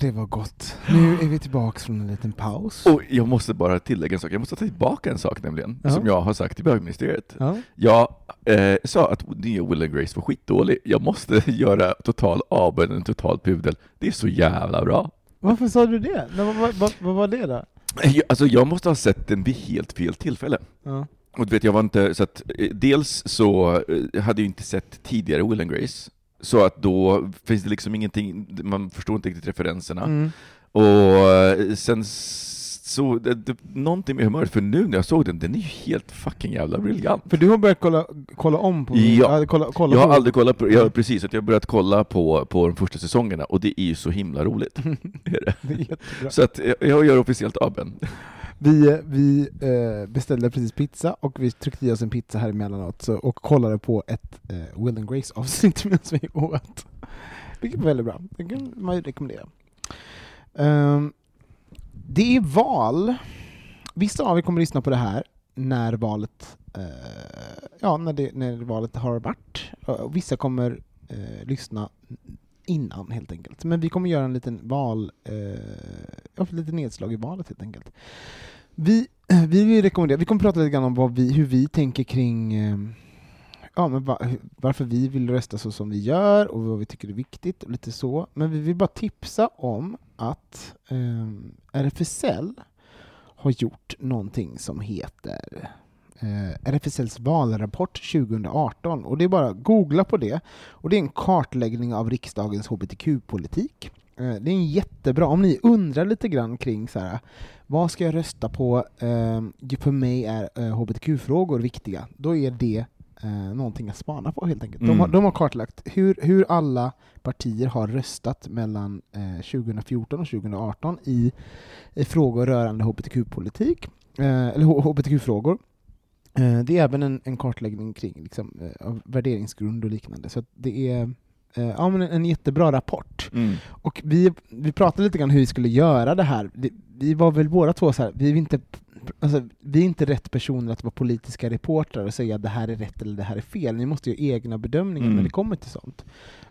Det 0.00 0.10
var 0.10 0.26
gott. 0.26 0.76
Nu 0.88 1.12
är 1.12 1.26
vi 1.28 1.38
tillbaka 1.38 1.78
från 1.78 2.00
en 2.00 2.06
liten 2.06 2.32
paus. 2.32 2.86
Och 2.86 3.02
jag 3.10 3.28
måste 3.28 3.54
bara 3.54 3.78
tillägga 3.78 4.14
en 4.14 4.20
sak, 4.20 4.32
jag 4.32 4.38
måste 4.38 4.56
ta 4.56 4.64
tillbaka 4.64 5.10
en 5.10 5.18
sak 5.18 5.42
nämligen, 5.42 5.80
Ja. 5.84 5.90
som 5.90 6.06
jag 6.06 6.20
har 6.20 6.32
sagt 6.32 6.60
i 6.60 6.62
bögministeriet. 6.62 7.34
Ja. 7.38 7.56
Jag 7.74 8.14
eh, 8.44 8.76
sa 8.84 9.12
att 9.12 9.28
nya 9.38 9.64
Will 9.64 9.82
and 9.82 9.92
Grace 9.94 10.12
var 10.16 10.22
skitdålig. 10.22 10.78
Jag 10.84 11.02
måste 11.02 11.42
göra 11.50 11.94
total 12.04 12.40
avbön, 12.50 12.92
en 12.92 13.02
total 13.02 13.38
pudel. 13.38 13.76
Det 13.98 14.06
är 14.06 14.12
så 14.12 14.28
jävla 14.28 14.84
bra. 14.84 15.10
Varför 15.40 15.68
sa 15.68 15.86
du 15.86 15.98
det? 15.98 16.28
Nej, 16.36 16.54
Vad, 16.54 16.74
vad, 16.74 16.92
vad 17.00 17.14
var 17.14 17.28
det 17.28 17.46
då? 17.46 17.64
Jag, 18.02 18.22
alltså 18.28 18.46
jag 18.46 18.66
måste 18.66 18.88
ha 18.88 18.94
sett 18.96 19.26
den 19.28 19.42
vid 19.42 19.54
helt 19.56 19.92
fel 19.92 20.14
tillfälle. 20.14 20.58
Ja. 20.82 21.06
Och 21.38 21.46
du 21.46 21.50
vet, 21.56 21.64
jag 21.64 21.72
var 21.72 21.80
inte, 21.80 22.14
så 22.14 22.22
att, 22.22 22.42
eh, 22.58 22.68
dels 22.74 23.22
så 23.26 23.74
eh, 24.14 24.22
hade 24.22 24.42
jag 24.42 24.46
inte 24.46 24.62
sett 24.62 25.02
tidigare 25.02 25.42
Will 25.42 25.60
and 25.60 25.70
Grace, 25.70 26.10
så 26.40 26.64
att 26.64 26.82
då 26.82 27.30
finns 27.44 27.62
det 27.62 27.70
liksom 27.70 27.94
ingenting, 27.94 28.46
man 28.62 28.90
förstår 28.90 29.16
inte 29.16 29.28
riktigt 29.28 29.48
referenserna. 29.48 30.04
Mm. 30.04 30.32
Och 30.72 30.82
eh, 30.82 31.74
sen 31.74 32.04
så, 32.88 33.18
det, 33.18 33.34
det, 33.34 33.56
någonting 33.74 34.16
med 34.16 34.24
humöret, 34.24 34.50
för 34.50 34.60
nu 34.60 34.86
när 34.86 34.98
jag 34.98 35.04
såg 35.04 35.24
den, 35.24 35.38
den 35.38 35.54
är 35.54 35.58
ju 35.58 35.64
helt 35.64 36.12
fucking 36.12 36.52
jävla 36.52 36.78
briljant. 36.78 37.22
För 37.30 37.36
du 37.36 37.48
har 37.48 37.58
börjat 37.58 37.80
kolla, 37.80 38.06
kolla 38.36 38.58
om 38.58 38.86
på... 38.86 38.96
Ja. 38.96 39.46
kolla, 39.46 39.66
kolla 39.72 39.94
Jag 39.94 40.02
på, 40.02 40.08
har 40.08 40.16
aldrig 40.16 40.34
kollat 40.34 40.58
på, 40.58 40.72
ja, 40.72 40.90
precis, 40.90 41.24
att 41.24 41.32
jag 41.32 41.40
har 41.40 41.46
börjat 41.46 41.66
kolla 41.66 42.04
på, 42.04 42.46
på 42.46 42.66
de 42.66 42.76
första 42.76 42.98
säsongerna, 42.98 43.44
och 43.44 43.60
det 43.60 43.80
är 43.80 43.84
ju 43.84 43.94
så 43.94 44.10
himla 44.10 44.44
roligt. 44.44 44.78
Är 45.24 45.44
det. 45.44 45.54
Det 45.60 45.90
är. 45.90 46.30
Så 46.30 46.42
att 46.42 46.58
jag, 46.58 46.88
jag 46.88 47.06
gör 47.06 47.18
officiellt 47.18 47.56
avbön. 47.56 47.98
Vi, 48.58 49.00
vi 49.04 49.48
eh, 49.60 50.08
beställde 50.08 50.50
precis 50.50 50.72
pizza 50.72 51.14
och 51.20 51.40
vi 51.40 51.50
tryckte 51.50 51.86
i 51.86 51.92
oss 51.92 52.02
en 52.02 52.10
pizza 52.10 52.38
här 52.38 52.48
emellanåt 52.48 53.02
så, 53.02 53.14
och 53.14 53.36
kollade 53.36 53.78
på 53.78 54.04
ett 54.06 54.40
eh, 54.48 54.84
Will 54.84 54.98
and 54.98 55.10
Grace 55.10 55.34
avsnitt 55.36 55.84
medan 55.84 55.98
vi 56.10 56.28
åt. 56.32 56.86
Vilket 57.60 57.80
var 57.80 57.86
väldigt 57.86 58.06
bra. 58.06 58.20
Det 58.30 58.44
kan 58.44 58.72
man 58.76 58.96
ju 58.96 59.02
rekommendera. 59.02 59.46
Ehm, 60.54 61.12
det 61.92 62.36
är 62.36 62.40
val. 62.40 63.14
Vissa 63.94 64.24
av 64.24 64.38
er 64.38 64.42
kommer 64.42 64.60
att 64.60 64.62
lyssna 64.62 64.82
på 64.82 64.90
det 64.90 64.96
här 64.96 65.24
när 65.54 65.92
valet, 65.92 66.58
eh, 66.74 66.82
ja, 67.80 67.96
när, 67.96 68.12
det, 68.12 68.34
när 68.34 68.56
valet 68.56 68.96
har 68.96 69.20
varit. 69.20 69.70
Och 69.86 70.16
vissa 70.16 70.36
kommer 70.36 70.80
eh, 71.08 71.46
lyssna 71.46 71.90
innan 72.68 73.10
helt 73.10 73.32
enkelt. 73.32 73.64
Men 73.64 73.80
vi 73.80 73.88
kommer 73.88 74.10
göra 74.10 74.24
en 74.24 74.32
liten 74.32 74.68
val, 74.68 75.12
eh, 75.24 76.46
lite 76.50 76.72
nedslag 76.72 77.12
i 77.12 77.16
valet 77.16 77.48
helt 77.48 77.62
enkelt. 77.62 77.92
Vi, 78.74 79.08
vi 79.48 79.64
vill 79.64 79.82
rekommendera, 79.82 80.18
vi 80.18 80.24
kommer 80.24 80.40
prata 80.40 80.60
lite 80.60 80.70
grann 80.70 80.84
om 80.84 80.94
vad 80.94 81.14
vi, 81.14 81.32
hur 81.32 81.44
vi 81.44 81.68
tänker 81.68 82.04
kring 82.04 82.54
eh, 82.54 82.78
ja, 83.78 83.88
men 83.88 84.04
va, 84.04 84.18
varför 84.56 84.84
vi 84.84 85.08
vill 85.08 85.30
rösta 85.30 85.58
så 85.58 85.72
som 85.72 85.90
vi 85.90 86.00
gör 86.00 86.46
och 86.46 86.62
vad 86.62 86.78
vi 86.78 86.86
tycker 86.86 87.08
är 87.08 87.12
viktigt 87.12 87.62
och 87.62 87.70
lite 87.70 87.92
så. 87.92 88.26
Men 88.34 88.50
vi 88.50 88.58
vill 88.58 88.76
bara 88.76 88.86
tipsa 88.86 89.48
om 89.48 89.96
att 90.16 90.74
eh, 90.88 91.80
RFSL 91.82 92.60
har 93.36 93.50
gjort 93.50 93.94
någonting 93.98 94.58
som 94.58 94.80
heter 94.80 95.70
eh, 96.20 96.72
RFSLs 96.74 97.20
valrapport 97.20 98.12
2018 98.12 99.04
och 99.04 99.18
det 99.18 99.24
är 99.24 99.28
bara 99.28 99.48
att 99.48 99.62
googla 99.62 100.04
på 100.04 100.16
det 100.16 100.40
och 100.68 100.90
det 100.90 100.96
är 100.96 101.00
en 101.00 101.08
kartläggning 101.08 101.94
av 101.94 102.10
riksdagens 102.10 102.66
hbtq-politik. 102.68 103.90
Eh, 104.16 104.34
det 104.34 104.50
är 104.50 104.54
en 104.54 104.66
jättebra, 104.66 105.26
om 105.26 105.42
ni 105.42 105.58
undrar 105.62 106.04
lite 106.04 106.28
grann 106.28 106.58
kring 106.58 106.88
så 106.88 106.98
här, 106.98 107.18
vad 107.66 107.90
ska 107.90 108.04
jag 108.04 108.14
rösta 108.14 108.48
på, 108.48 108.76
eh, 108.98 109.42
för 109.80 109.90
mig 109.90 110.24
är 110.24 110.48
eh, 110.54 110.76
hbtq-frågor 110.80 111.58
viktiga, 111.60 112.08
då 112.16 112.36
är 112.36 112.50
det 112.50 112.84
eh, 113.22 113.54
någonting 113.54 113.88
att 113.90 113.96
spana 113.96 114.32
på 114.32 114.46
helt 114.46 114.62
enkelt. 114.62 114.80
De, 114.80 114.88
har, 115.00 115.06
Mm. 115.06 115.10
de 115.10 115.24
har 115.24 115.32
kartlagt 115.32 115.82
hur, 115.84 116.16
hur 116.22 116.44
alla 116.48 116.92
partier 117.22 117.66
har 117.66 117.86
röstat 117.86 118.48
mellan 118.48 119.02
eh, 119.12 119.42
2014 119.62 120.20
och 120.20 120.26
2018 120.28 120.98
i, 121.04 121.32
i 121.94 122.04
frågor 122.04 122.46
rörande 122.46 122.84
hbtq-politik, 122.84 123.88
eh, 124.18 124.48
eller 124.48 124.64
hbtq-frågor. 124.64 125.58
Eh, 126.38 126.64
det 126.64 126.78
är 126.78 126.84
även 126.84 127.02
en, 127.02 127.20
en 127.24 127.36
kartläggning 127.36 127.92
kring 127.94 128.14
liksom, 128.16 128.60
eh, 128.80 128.94
värderingsgrund 129.04 129.84
och 129.84 129.90
liknande, 129.90 130.28
så 130.28 130.44
det 130.54 130.90
är 130.90 131.02
eh, 131.54 131.68
ja, 131.68 131.88
men 131.88 132.02
en, 132.02 132.24
jättebra 132.24 132.72
rapport. 132.72 133.30
Mm. 133.32 133.54
Och 133.66 134.00
vi, 134.04 134.32
vi 134.48 134.72
pratade 134.72 135.02
lite 135.02 135.18
grann 135.18 135.30
hur 135.30 135.40
vi 135.40 135.46
skulle 135.46 135.68
göra 135.68 136.14
det 136.14 136.22
här. 136.22 136.50
Vi 136.98 137.14
var 137.14 137.30
väl 137.30 137.48
båda 137.48 137.72
två 137.72 137.92
så 137.92 138.02
här, 138.02 138.12
vi 138.14 138.30
är 138.30 138.36
inte, 138.36 138.60
alltså, 139.20 139.48
vi 139.60 139.80
är 139.80 139.84
inte 139.84 140.04
rätt 140.04 140.30
personer 140.30 140.72
att 140.72 140.84
vara 140.84 140.92
politiska 140.92 141.50
reportrar 141.50 142.04
och 142.04 142.14
säga 142.14 142.34
att 142.34 142.42
det 142.42 142.48
här 142.48 142.68
är 142.68 142.76
rätt 142.76 143.02
eller 143.02 143.16
det 143.16 143.22
här 143.22 143.36
är 143.36 143.40
fel. 143.40 143.76
Ni 143.76 143.86
måste 143.86 144.10
göra 144.10 144.34
egna 144.34 144.58
bedömningar 144.58 145.06
Mm. 145.06 145.16
när 145.16 145.22
det 145.22 145.30
kommer 145.30 145.56
till 145.56 145.70
sånt. 145.70 146.04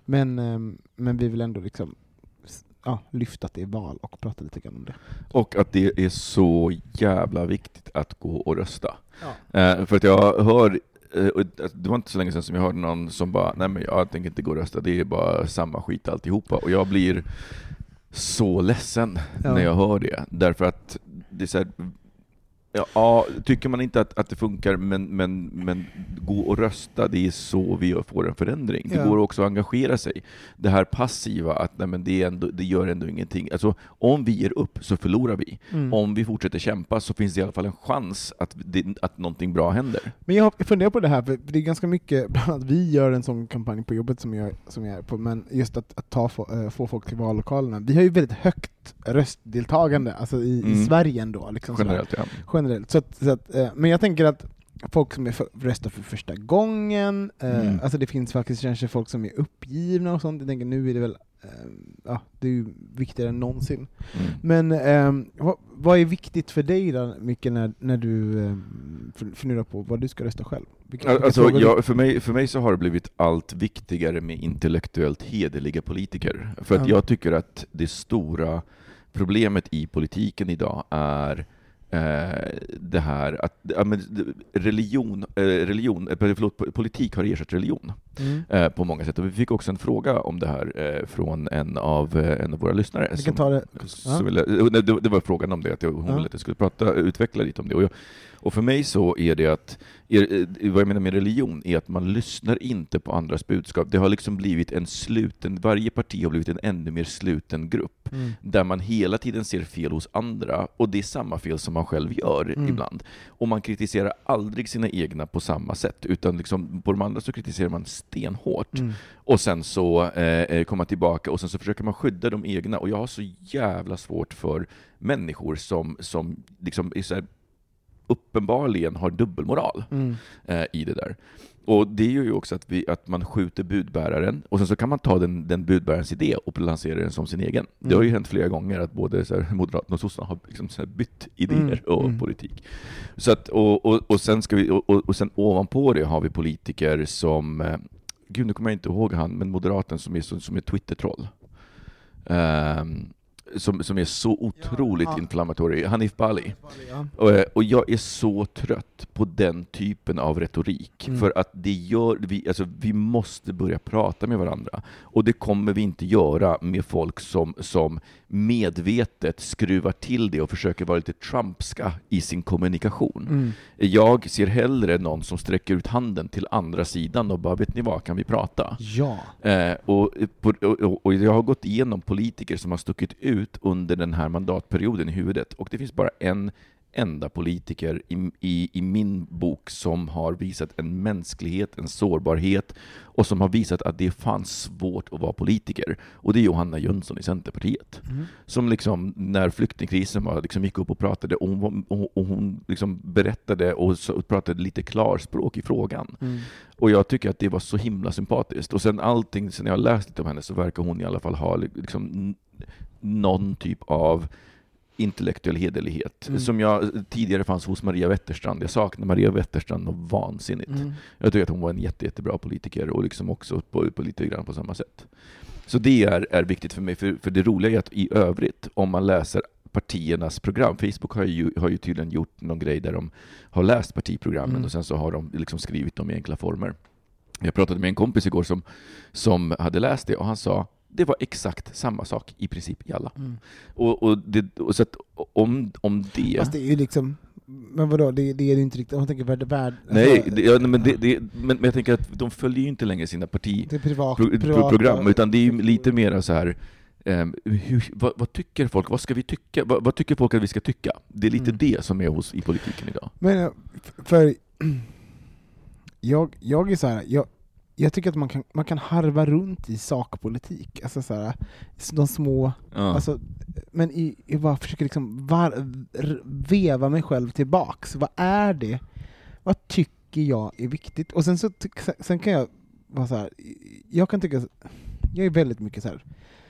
Men, 0.05 0.39
ehm, 0.39 0.77
men 0.95 1.17
vi 1.17 1.27
vill 1.27 1.41
ändå 1.41 1.61
liksom 1.61 1.95
ja, 2.87 2.99
lyfta 3.11 3.45
att 3.45 3.53
det 3.53 3.61
är 3.61 3.65
val 3.65 3.97
och 4.01 4.19
prata 4.21 4.43
lite 4.43 4.59
grann 4.59 4.75
om 4.75 4.85
det. 4.85 4.93
Och 5.31 5.55
att 5.55 5.71
det 5.71 5.99
är 5.99 6.09
så 6.09 6.71
jävla 6.93 7.45
viktigt 7.45 7.89
att 7.93 8.19
gå 8.19 8.37
och 8.37 8.57
rösta. 8.57 8.95
Ja. 9.21 9.59
Eh, 9.59 9.85
för 9.85 9.95
att 9.95 10.03
jag 10.03 10.43
hör 10.43 10.79
eh, 11.15 11.27
det 11.73 11.89
var 11.89 11.95
inte 11.95 12.11
så 12.11 12.17
länge 12.17 12.31
sedan 12.31 12.43
som 12.43 12.55
jag 12.55 12.61
hörde 12.61 12.77
någon 12.77 13.09
som 13.09 13.31
bara, 13.31 13.53
nej 13.57 13.67
men 13.67 13.83
jag 13.83 14.11
tänker 14.11 14.29
inte 14.29 14.41
gå 14.41 14.51
och 14.51 14.57
rösta, 14.57 14.81
det 14.81 14.99
är 14.99 15.03
bara 15.03 15.47
samma 15.47 15.81
skit 15.81 16.07
alltihopa. 16.07 16.55
Och 16.55 16.71
jag 16.71 16.87
blir 16.87 17.23
så 18.11 18.61
ledsen 18.61 19.19
Ja. 19.43 19.53
när 19.53 19.61
jag 19.63 19.75
hör 19.75 19.99
det. 19.99 20.25
Därför 20.29 20.65
att 20.65 20.97
det 21.29 21.43
är 21.43 21.47
så 21.47 21.57
här, 21.57 21.67
ja, 22.71 22.85
ja, 22.93 23.25
tycker 23.45 23.69
man 23.69 23.81
inte 23.81 24.01
att, 24.01 24.19
att 24.19 24.29
det 24.29 24.35
funkar, 24.35 24.77
men, 24.77 25.03
men, 25.03 25.45
men 25.53 25.85
gå 26.21 26.39
och 26.39 26.57
rösta, 26.57 27.07
det 27.07 27.27
är 27.27 27.31
så 27.31 27.75
vi 27.75 27.95
får 28.07 28.27
en 28.27 28.35
förändring. 28.35 28.89
Ja. 28.93 29.01
Det 29.01 29.09
går 29.09 29.17
också 29.17 29.41
att 29.41 29.47
engagera 29.47 29.97
sig. 29.97 30.23
Det 30.57 30.69
här 30.69 30.83
passiva, 30.83 31.53
att 31.53 31.77
nej, 31.77 31.87
men 31.87 32.03
det, 32.03 32.23
ändå, 32.23 32.47
det 32.47 32.63
gör 32.63 32.87
ändå 32.87 33.07
ingenting. 33.07 33.49
Alltså, 33.51 33.75
om 33.81 34.23
vi 34.23 34.31
ger 34.31 34.57
upp 34.57 34.79
så 34.81 34.97
förlorar 34.97 35.35
vi. 35.35 35.59
Mm. 35.71 35.93
Om 35.93 36.13
vi 36.13 36.25
fortsätter 36.25 36.59
kämpa 36.59 36.99
så 36.99 37.13
finns 37.13 37.33
det 37.33 37.39
i 37.39 37.43
alla 37.43 37.51
fall 37.51 37.65
en 37.65 37.71
chans 37.71 38.33
att, 38.39 38.55
det, 38.65 38.85
att 39.01 39.17
någonting 39.17 39.53
bra 39.53 39.69
händer. 39.69 40.13
Men 40.19 40.35
jag 40.35 40.53
funderar 40.59 40.89
på 40.89 40.99
det 40.99 41.07
här, 41.07 41.21
för 41.21 41.39
det 41.43 41.59
är 41.59 41.63
ganska 41.63 41.87
mycket, 41.87 42.29
bland 42.29 42.49
annat 42.51 42.63
vi 42.63 42.91
gör 42.91 43.11
en 43.11 43.23
sån 43.23 43.47
kampanj 43.47 43.83
på 43.83 43.93
jobbet 43.93 44.19
som 44.19 44.33
jag, 44.33 44.53
som 44.67 44.85
jag 44.85 44.97
är 44.97 45.01
på, 45.01 45.17
men 45.17 45.45
just 45.51 45.77
att, 45.77 45.93
att 45.95 46.09
ta, 46.09 46.29
få, 46.29 46.47
äh, 46.51 46.69
få 46.69 46.87
folk 46.87 47.05
till 47.05 47.17
vallokalerna. 47.17 47.79
Vi 47.79 47.95
har 47.95 48.01
ju 48.01 48.09
väldigt 48.09 48.37
högt 48.37 48.71
röstdeltagande, 49.05 50.13
alltså 50.13 50.43
i, 50.43 50.59
i 50.59 50.77
Mm. 50.77 50.85
Sverige 50.85 51.21
ändå. 51.21 51.51
Liksom. 51.51 51.75
Generellt, 51.79 52.13
ja. 52.17 52.23
Generellt. 52.67 52.91
Så 52.91 52.97
att, 52.97 53.15
så 53.15 53.29
att, 53.31 53.55
eh, 53.55 53.67
men 53.75 53.89
jag 53.89 53.99
tänker 54.01 54.25
att 54.25 54.45
folk 54.91 55.13
som 55.13 55.27
är 55.27 55.31
för, 55.31 55.47
röstar 55.61 55.89
för 55.89 56.01
första 56.03 56.35
gången, 56.35 57.31
eh, 57.39 57.59
Mm. 57.67 57.79
alltså 57.83 57.97
det 57.97 58.07
finns 58.07 58.31
faktiskt 58.33 58.61
kanske 58.61 58.87
folk 58.87 59.09
som 59.09 59.25
är 59.25 59.39
uppgivna 59.39 60.13
och 60.13 60.21
sånt, 60.21 60.41
jag 60.41 60.47
tänker 60.47 60.65
nu 60.65 60.89
är 60.89 60.93
det 60.93 60.99
väl, 60.99 61.17
eh, 61.43 61.49
ja, 62.03 62.21
det 62.39 62.47
är 62.47 62.65
viktigare 62.95 63.29
än 63.29 63.39
någonsin. 63.39 63.87
Mm. 64.13 64.31
Men 64.41 64.69
vad, 65.37 65.55
vad 65.73 65.99
är 65.99 66.05
viktigt 66.05 66.51
för 66.51 66.63
dig 66.63 66.91
då, 66.91 67.15
Micke, 67.19 67.45
när, 67.45 67.73
när 67.79 67.97
du 67.97 68.39
eh, 68.45 68.55
fun- 69.17 69.35
funderar 69.35 69.63
på 69.63 69.81
vad 69.81 69.99
du 69.99 70.07
ska 70.07 70.23
rösta 70.23 70.43
själv? 70.43 70.65
Vilka- 70.89 71.09
vilka 71.11 71.25
Alltså, 71.25 71.49
jag, 71.51 71.85
för, 71.85 71.93
mig, 71.95 72.19
för 72.19 72.33
mig 72.33 72.47
så 72.47 72.59
har 72.59 72.71
det 72.71 72.77
blivit 72.77 73.11
allt 73.15 73.53
viktigare 73.53 74.21
med 74.21 74.37
intellektuellt 74.39 75.23
hederliga 75.23 75.81
politiker. 75.81 76.53
För 76.61 76.75
att 76.75 76.81
Ja. 76.87 76.95
jag 76.95 77.07
tycker 77.07 77.31
att 77.31 77.65
det 77.71 77.87
stora 77.87 78.61
problemet 79.13 79.67
i 79.71 79.87
politiken 79.87 80.49
idag 80.49 80.83
är 80.89 81.45
det 82.79 82.99
här 82.99 83.45
att 83.45 83.59
ja, 83.63 83.85
religion, 84.53 85.25
eh, 85.35 85.41
religion, 85.43 86.07
eh, 86.07 86.17
förlåt, 86.19 86.73
politik 86.73 87.15
har 87.15 87.23
ersatt 87.23 87.53
religion 87.53 87.91
Mm. 88.19 88.41
eh, 88.49 88.69
på 88.69 88.83
många 88.83 89.05
sätt. 89.05 89.19
Och 89.19 89.25
vi 89.25 89.31
fick 89.31 89.51
också 89.51 89.71
en 89.71 89.77
fråga 89.77 90.19
om 90.19 90.39
det 90.39 90.47
här 90.47 90.71
eh, 90.75 91.05
från 91.05 91.47
en 91.51 91.77
av, 91.77 92.17
eh, 92.17 92.43
en 92.45 92.53
av 92.53 92.59
våra 92.59 92.73
lyssnare. 92.73 93.13
Vi 93.17 93.23
kan 93.23 93.35
ta 93.35 93.49
det. 93.49 93.65
som 93.85 94.11
Ja. 94.11 94.21
ville, 94.23 94.41
eh, 94.41 94.83
det, 95.01 95.09
var 95.09 95.19
frågan 95.19 95.51
om 95.51 95.61
det, 95.63 95.73
att 95.73 95.83
hon 95.83 96.05
Ja. 96.07 96.15
ville 96.15 96.25
att 96.27 96.33
jag 96.33 96.41
skulle 96.41 96.55
prata, 96.55 96.93
utveckla 96.93 97.43
lite 97.43 97.61
om 97.61 97.67
det. 97.67 97.75
Och, 97.75 97.83
jag, 97.83 97.89
och 98.47 98.53
för 98.53 98.61
mig 98.61 98.83
så 98.83 99.17
är 99.17 99.35
det 99.35 99.47
att, 99.47 99.77
är, 100.07 100.33
eh, 100.33 100.71
vad 100.71 100.81
jag 100.81 100.87
menar 100.87 101.01
med 101.01 101.13
religion, 101.13 101.61
är 101.65 101.77
att 101.77 101.87
man 101.87 102.13
lyssnar 102.13 102.63
inte 102.63 102.99
på 102.99 103.11
andras 103.11 103.47
budskap. 103.47 103.87
Det 103.91 103.97
har 103.97 104.09
liksom 104.09 104.37
blivit 104.37 104.71
en 104.71 104.85
sluten, 104.87 105.55
varje 105.55 105.89
parti 105.89 106.23
har 106.23 106.29
blivit 106.29 106.49
en 106.49 106.59
ännu 106.63 106.91
mer 106.91 107.03
sluten 107.03 107.69
grupp, 107.69 107.93
Mm. 108.11 108.31
där 108.41 108.63
man 108.63 108.79
hela 108.79 109.17
tiden 109.17 109.45
ser 109.45 109.63
fel 109.63 109.91
hos 109.91 110.07
andra, 110.11 110.67
och 110.77 110.89
det 110.89 110.97
är 110.99 111.03
samma 111.03 111.39
fel 111.39 111.59
som 111.59 111.73
man 111.73 111.85
själv 111.85 112.13
gör 112.19 112.53
Mm. 112.57 112.67
ibland. 112.69 113.03
Och 113.27 113.47
man 113.47 113.61
kritiserar 113.61 114.13
aldrig 114.25 114.69
sina 114.69 114.89
egna 114.89 115.27
på 115.27 115.39
samma 115.39 115.75
sätt, 115.75 116.05
utan 116.05 116.37
liksom, 116.37 116.81
på 116.81 116.91
de 116.91 117.01
andra 117.01 117.21
så 117.21 117.31
kritiserar 117.31 117.69
man 117.69 117.85
stenhårt. 117.85 118.79
Mm. 118.79 118.93
Och 119.15 119.39
sen 119.41 119.63
så 119.63 120.03
eh, 120.03 120.43
eh, 120.43 120.63
komma 120.63 120.85
tillbaka 120.85 121.31
och 121.31 121.39
sen 121.39 121.49
så 121.49 121.59
försöker 121.59 121.83
man 121.83 121.93
skydda 121.93 122.29
de 122.29 122.45
egna. 122.45 122.77
Och 122.77 122.89
jag 122.89 122.97
har 122.97 123.07
så 123.07 123.21
jävla 123.39 123.97
svårt 123.97 124.33
för 124.33 124.67
människor 124.99 125.55
som, 125.55 125.97
som 125.99 126.35
liksom 126.59 126.91
är 126.95 127.01
så 127.01 127.15
här, 127.15 127.23
uppenbarligen 128.07 128.95
har 128.95 129.09
dubbelmoral 129.11 129.83
Mm. 129.91 130.15
eh, 130.45 130.65
i 130.73 130.85
det 130.85 130.93
där. 130.93 131.15
Och 131.65 131.87
det 131.87 132.11
gör 132.11 132.23
ju 132.23 132.31
också 132.31 132.55
att, 132.55 132.65
vi, 132.67 132.85
att 132.87 133.07
man 133.07 133.25
skjuter 133.25 133.63
budbäraren, 133.63 134.43
och 134.49 134.57
sen 134.57 134.67
så 134.67 134.75
kan 134.75 134.89
man 134.89 134.99
ta 134.99 135.19
den, 135.19 135.47
den 135.47 135.65
budbärarens 135.65 136.11
idé 136.11 136.35
och 136.35 136.59
lansera 136.61 136.99
den 136.99 137.11
som 137.11 137.27
sin 137.27 137.39
egen. 137.41 137.65
Det 137.79 137.95
har 137.95 138.03
ju 138.03 138.09
hänt 138.09 138.27
flera 138.27 138.47
gånger 138.47 138.79
att 138.79 138.93
både 138.93 139.25
så 139.25 139.35
här, 139.35 139.47
Moderaterna 139.53 139.93
och 139.93 139.99
sossarna 139.99 140.27
har 140.27 140.39
liksom 140.47 140.69
så 140.69 140.85
bytt 140.85 141.27
idéer 141.35 141.59
Mm, 141.61 141.79
och 141.85 142.03
mm. 142.05 142.19
politik. 142.19 142.63
Så 143.17 143.31
att, 143.31 143.49
och, 143.49 143.85
och, 143.85 144.11
och, 144.11 144.21
sen 144.21 144.41
ska 144.41 144.55
vi, 144.55 144.69
och, 144.69 144.89
och, 144.89 145.15
sen 145.15 145.29
ovanpå 145.35 145.93
det 145.93 146.03
har 146.03 146.21
vi 146.21 146.29
politiker 146.29 147.05
som, 147.05 147.61
eh, 147.61 147.77
gud 148.27 148.47
nu 148.47 148.53
kommer 148.53 148.69
jag 148.69 148.75
inte 148.75 148.89
ihåg 148.89 149.13
han, 149.13 149.31
men 149.31 149.51
moderaten 149.51 149.99
som 149.99 150.15
är, 150.15 150.21
som, 150.21 150.39
som 150.39 150.57
är 150.57 150.61
Twitter-troll. 150.61 151.27
Ehm, 152.25 153.09
som, 153.55 153.83
som 153.83 153.97
är 153.97 154.05
så 154.05 154.31
otroligt 154.39 155.07
Ja. 155.11 155.17
inflammatorisk, 155.19 155.87
Hanif 155.87 156.15
Bali. 156.17 156.53
Ja. 156.89 157.07
Och, 157.17 157.31
eh, 157.31 157.43
och 157.55 157.63
jag 157.63 157.89
är 157.89 157.97
så 157.97 158.45
trött 158.45 159.07
på 159.13 159.25
den 159.25 159.65
typen 159.65 160.19
av 160.19 160.39
retorik, 160.39 161.07
Mm. 161.07 161.19
för 161.19 161.33
att 161.35 161.49
det 161.53 161.71
gör, 161.71 162.17
vi, 162.21 162.47
alltså, 162.47 162.67
vi 162.79 162.93
måste 162.93 163.53
börja 163.53 163.79
prata 163.79 164.27
med 164.27 164.37
varandra. 164.37 164.81
Och 165.01 165.23
det 165.23 165.33
kommer 165.33 165.73
vi 165.73 165.81
inte 165.81 166.05
göra 166.05 166.57
med 166.61 166.85
folk 166.85 167.19
som, 167.19 167.53
som 167.59 167.99
medvetet 168.27 169.39
skruvar 169.39 169.91
till 169.91 170.31
det 170.31 170.41
och 170.41 170.49
försöker 170.49 170.85
vara 170.85 170.95
lite 170.95 171.13
trumpska 171.13 171.91
i 172.09 172.21
sin 172.21 172.41
kommunikation. 172.41 173.27
Mm. 173.29 173.51
Jag 173.77 174.29
ser 174.29 174.47
hellre 174.47 174.97
någon 174.97 175.23
som 175.23 175.37
sträcker 175.37 175.73
ut 175.75 175.87
handen 175.87 176.27
till 176.29 176.47
andra 176.51 176.85
sidan 176.85 177.31
och 177.31 177.39
bara 177.39 177.55
”vet 177.55 177.75
ni 177.75 177.81
vad, 177.81 178.03
kan 178.03 178.15
vi 178.15 178.23
prata?” 178.23 178.77
Ja. 178.79 179.17
Eh, 179.49 179.73
och, 179.85 180.11
på- 180.41 180.53
och, 180.61 181.05
och 181.05 181.13
jag 181.13 181.33
har 181.33 181.41
gått 181.41 181.65
igenom 181.65 182.01
politiker 182.01 182.57
som 182.57 182.71
har 182.71 182.77
stuckit 182.77 183.13
ut 183.19 183.36
under 183.61 183.95
den 183.95 184.13
här 184.13 184.29
mandatperioden 184.29 185.09
i 185.09 185.11
huvudet, 185.11 185.53
och 185.53 185.67
det 185.71 185.77
finns 185.77 185.93
bara 185.93 186.09
en 186.19 186.51
enda 186.97 187.29
politiker 187.29 188.01
i, 188.07 188.31
i, 188.39 188.69
i 188.73 188.81
min 188.81 189.27
bok 189.29 189.69
som 189.69 190.09
har 190.09 190.33
visat 190.33 190.79
en 190.79 191.03
mänsklighet, 191.03 191.77
en 191.77 191.87
sårbarhet, 191.87 192.73
och 193.17 193.27
som 193.27 193.41
har 193.41 193.49
visat 193.49 193.81
att 193.81 193.97
det 193.97 194.05
är 194.05 194.11
fan 194.11 194.45
svårt 194.45 195.09
att 195.11 195.21
vara 195.21 195.33
politiker. 195.33 195.97
Och 196.03 196.33
det 196.33 196.39
är 196.39 196.43
Johanna 196.43 196.79
Jönsson 196.79 197.17
i 197.17 197.23
Centerpartiet. 197.23 198.01
Mm. 198.09 198.25
Som 198.45 198.69
liksom, 198.69 199.13
när 199.15 199.49
flyktingkrisen 199.49 200.23
var, 200.23 200.41
liksom 200.41 200.63
gick 200.63 200.77
upp 200.77 200.91
och 200.91 200.99
pratade, 200.99 201.35
och 201.35 201.49
hon, 201.49 201.85
och, 201.87 202.25
hon 202.25 202.63
liksom 202.67 203.01
berättade 203.03 203.73
och, 203.73 203.99
så, 203.99 204.13
och 204.13 204.27
pratade 204.27 204.61
lite 204.61 204.83
klarspråk 204.83 205.57
i 205.57 205.61
frågan. 205.61 206.15
Mm. 206.21 206.39
Och 206.77 206.91
jag 206.91 207.07
tycker 207.07 207.29
att 207.29 207.39
det 207.39 207.49
var 207.49 207.59
så 207.59 207.77
himla 207.77 208.11
sympatiskt. 208.11 208.73
Och 208.73 208.81
sen 208.81 208.99
allting, 208.99 209.51
sen 209.51 209.65
jag 209.65 209.79
läst 209.79 210.09
lite 210.09 210.21
om 210.21 210.27
henne 210.27 210.41
så 210.41 210.53
verkar 210.53 210.83
hon 210.83 211.01
i 211.01 211.05
alla 211.05 211.19
fall 211.19 211.35
ha 211.35 211.55
liksom, 211.55 212.35
någon 212.99 213.55
typ 213.55 213.79
av 213.81 214.27
intellektuell 214.97 215.55
hederlighet. 215.55 216.27
Mm. 216.29 216.39
Som 216.39 216.59
jag 216.59 216.91
tidigare 217.09 217.43
fanns 217.43 217.65
hos 217.65 217.83
Maria 217.83 218.07
Wetterstrand. 218.07 218.63
Jag 218.63 218.69
saknar 218.69 219.05
Maria 219.05 219.31
Wetterstrand 219.31 219.83
något 219.83 220.11
vansinnigt. 220.11 220.69
Mm. 220.69 220.93
Jag 221.17 221.33
tycker 221.33 221.43
att 221.43 221.49
hon 221.49 221.61
var 221.61 221.69
en 221.69 221.79
jätte, 221.79 222.05
jättebra 222.05 222.37
politiker 222.37 222.89
och 222.89 223.03
liksom 223.03 223.29
också 223.29 223.61
på, 223.71 223.91
på 223.91 224.01
lite 224.01 224.27
grann 224.27 224.45
på 224.45 224.53
samma 224.53 224.73
sätt. 224.73 225.05
Så 225.65 225.77
det 225.79 226.03
är, 226.03 226.27
är 226.31 226.43
viktigt 226.43 226.73
för 226.73 226.81
mig, 226.81 226.95
för, 226.95 227.15
för 227.21 227.31
det 227.31 227.41
roliga 227.43 227.75
är 227.75 227.79
att 227.79 227.93
i 227.93 228.09
övrigt, 228.11 228.67
om 228.73 228.89
man 228.89 229.05
läser 229.05 229.41
partiernas 229.71 230.39
program, 230.39 230.77
Facebook 230.77 231.11
har 231.11 231.23
ju, 231.23 231.51
har 231.57 231.69
ju 231.69 231.77
tydligen 231.77 232.11
gjort 232.11 232.41
någon 232.41 232.59
grej 232.59 232.79
där 232.79 232.91
de 232.91 233.11
har 233.49 233.63
läst 233.63 233.93
partiprogrammen 233.93 234.55
Mm. 234.55 234.65
och 234.65 234.71
sen 234.71 234.83
så 234.83 234.95
har 234.95 235.11
de 235.11 235.31
liksom 235.33 235.59
skrivit 235.59 235.95
dem 235.95 236.11
i 236.11 236.13
enkla 236.13 236.35
former. 236.35 236.73
Jag 237.39 237.53
pratade 237.53 237.79
med 237.79 237.87
en 237.87 237.95
kompis 237.95 238.25
igår 238.25 238.43
som, 238.43 238.61
som 239.11 239.55
hade 239.59 239.79
läst 239.79 240.07
det 240.07 240.15
och 240.15 240.25
han 240.25 240.37
sa 240.37 240.67
det 240.97 241.05
var 241.05 241.15
exakt 241.19 241.75
samma 241.75 242.05
sak 242.05 242.35
i 242.37 242.47
princip 242.47 242.89
i 242.89 242.93
alla. 242.93 243.11
Mm. 243.15 243.37
Och, 243.75 244.03
och, 244.03 244.17
det, 244.17 244.59
och 244.59 244.75
så 244.75 244.83
att 244.83 244.95
om, 245.33 245.71
om 245.81 246.03
det... 246.15 246.35
Fast 246.39 246.51
det 246.51 246.59
är 246.59 246.63
ju 246.69 246.75
liksom, 246.75 247.17
men 247.45 247.89
vadå, 247.89 248.11
det, 248.11 248.33
det 248.33 248.51
är 248.51 248.55
det 248.55 248.61
inte 248.61 248.77
riktigt, 248.77 248.93
om 248.93 248.99
man 248.99 249.07
tänker 249.07 249.23
värld, 249.23 249.43
värld 249.43 249.73
Nej, 249.89 250.11
alltså, 250.17 250.31
det, 250.35 250.41
ja, 250.41 250.59
men, 250.59 250.83
det, 250.83 250.95
det, 250.95 251.19
men, 251.19 251.31
men 251.57 251.63
jag 251.63 251.73
tänker 251.73 251.93
att 251.93 252.09
de 252.19 252.31
följer 252.31 252.61
ju 252.63 252.67
inte 252.69 252.85
längre 252.85 253.07
sina 253.07 253.27
parti, 253.27 253.67
det 253.69 253.75
är 253.75 253.79
privat, 253.79 254.17
pro, 254.17 254.29
pro, 254.29 254.39
privata- 254.39 254.69
program, 254.69 255.07
utan 255.07 255.31
det 255.31 255.37
är 255.37 255.41
ju 255.41 255.61
lite 255.61 255.91
mer 255.91 256.21
så 256.21 256.33
här 256.33 256.57
ehm, 257.05 257.35
hur, 257.45 257.89
vad, 257.93 258.13
vad 258.15 258.33
tycker 258.33 258.67
folk? 258.67 258.89
Vad 258.89 259.01
ska 259.01 259.13
vi 259.13 259.23
tycka? 259.23 259.63
Vad, 259.65 259.83
vad 259.83 259.95
tycker 259.95 260.15
folk 260.15 260.33
att 260.33 260.43
vi 260.43 260.47
ska 260.47 260.59
tycka? 260.59 260.91
Det 261.07 261.27
är 261.27 261.31
lite 261.31 261.43
Mm. 261.51 261.57
det 261.57 261.85
som 261.85 262.01
är 262.01 262.07
hos, 262.07 262.33
i 262.33 262.41
politiken 262.41 262.89
idag. 262.89 263.09
Men 263.19 263.37
eh, 263.37 263.49
för 263.97 264.33
jag, 266.01 266.35
jag 266.39 266.71
är 266.71 266.75
så 266.75 266.87
här, 266.87 267.03
jag, 267.07 267.25
jag 267.79 267.93
tycker 267.93 268.09
att 268.09 268.15
man 268.15 268.29
kan, 268.29 268.43
man 268.53 268.65
kan 268.65 268.77
harva 268.77 269.25
runt 269.25 269.69
i 269.69 269.77
sakpolitik, 269.77 270.79
alltså 270.83 271.01
så 271.01 271.13
här, 271.13 271.33
de 271.93 272.07
små, 272.07 272.51
Ja. 272.75 272.93
alltså, 272.93 273.19
men 273.71 273.91
i, 273.91 274.15
jag 274.25 274.41
bara 274.41 274.57
försöker 274.57 274.85
liksom 274.85 275.27
var, 275.27 275.53
veva 276.49 276.89
mig 276.89 277.01
själv 277.01 277.29
tillbaks, 277.29 277.95
vad 277.95 278.09
är 278.15 278.53
det? 278.53 278.79
Vad 279.43 279.67
tycker 279.67 280.21
jag 280.21 280.51
är 280.61 280.67
viktigt? 280.67 281.11
Och 281.11 281.25
sen 281.25 281.37
så 281.37 281.51
sen- 281.99 282.19
kan 282.19 282.33
jag 282.33 282.47
vara 282.87 283.07
så 283.07 283.15
här, 283.15 283.29
jag 283.89 284.09
kan 284.09 284.21
tycka, 284.21 284.41
jag 285.13 285.25
är 285.25 285.29
väldigt 285.29 285.59
mycket 285.59 285.83
så 285.83 285.89
här. 285.89 286.03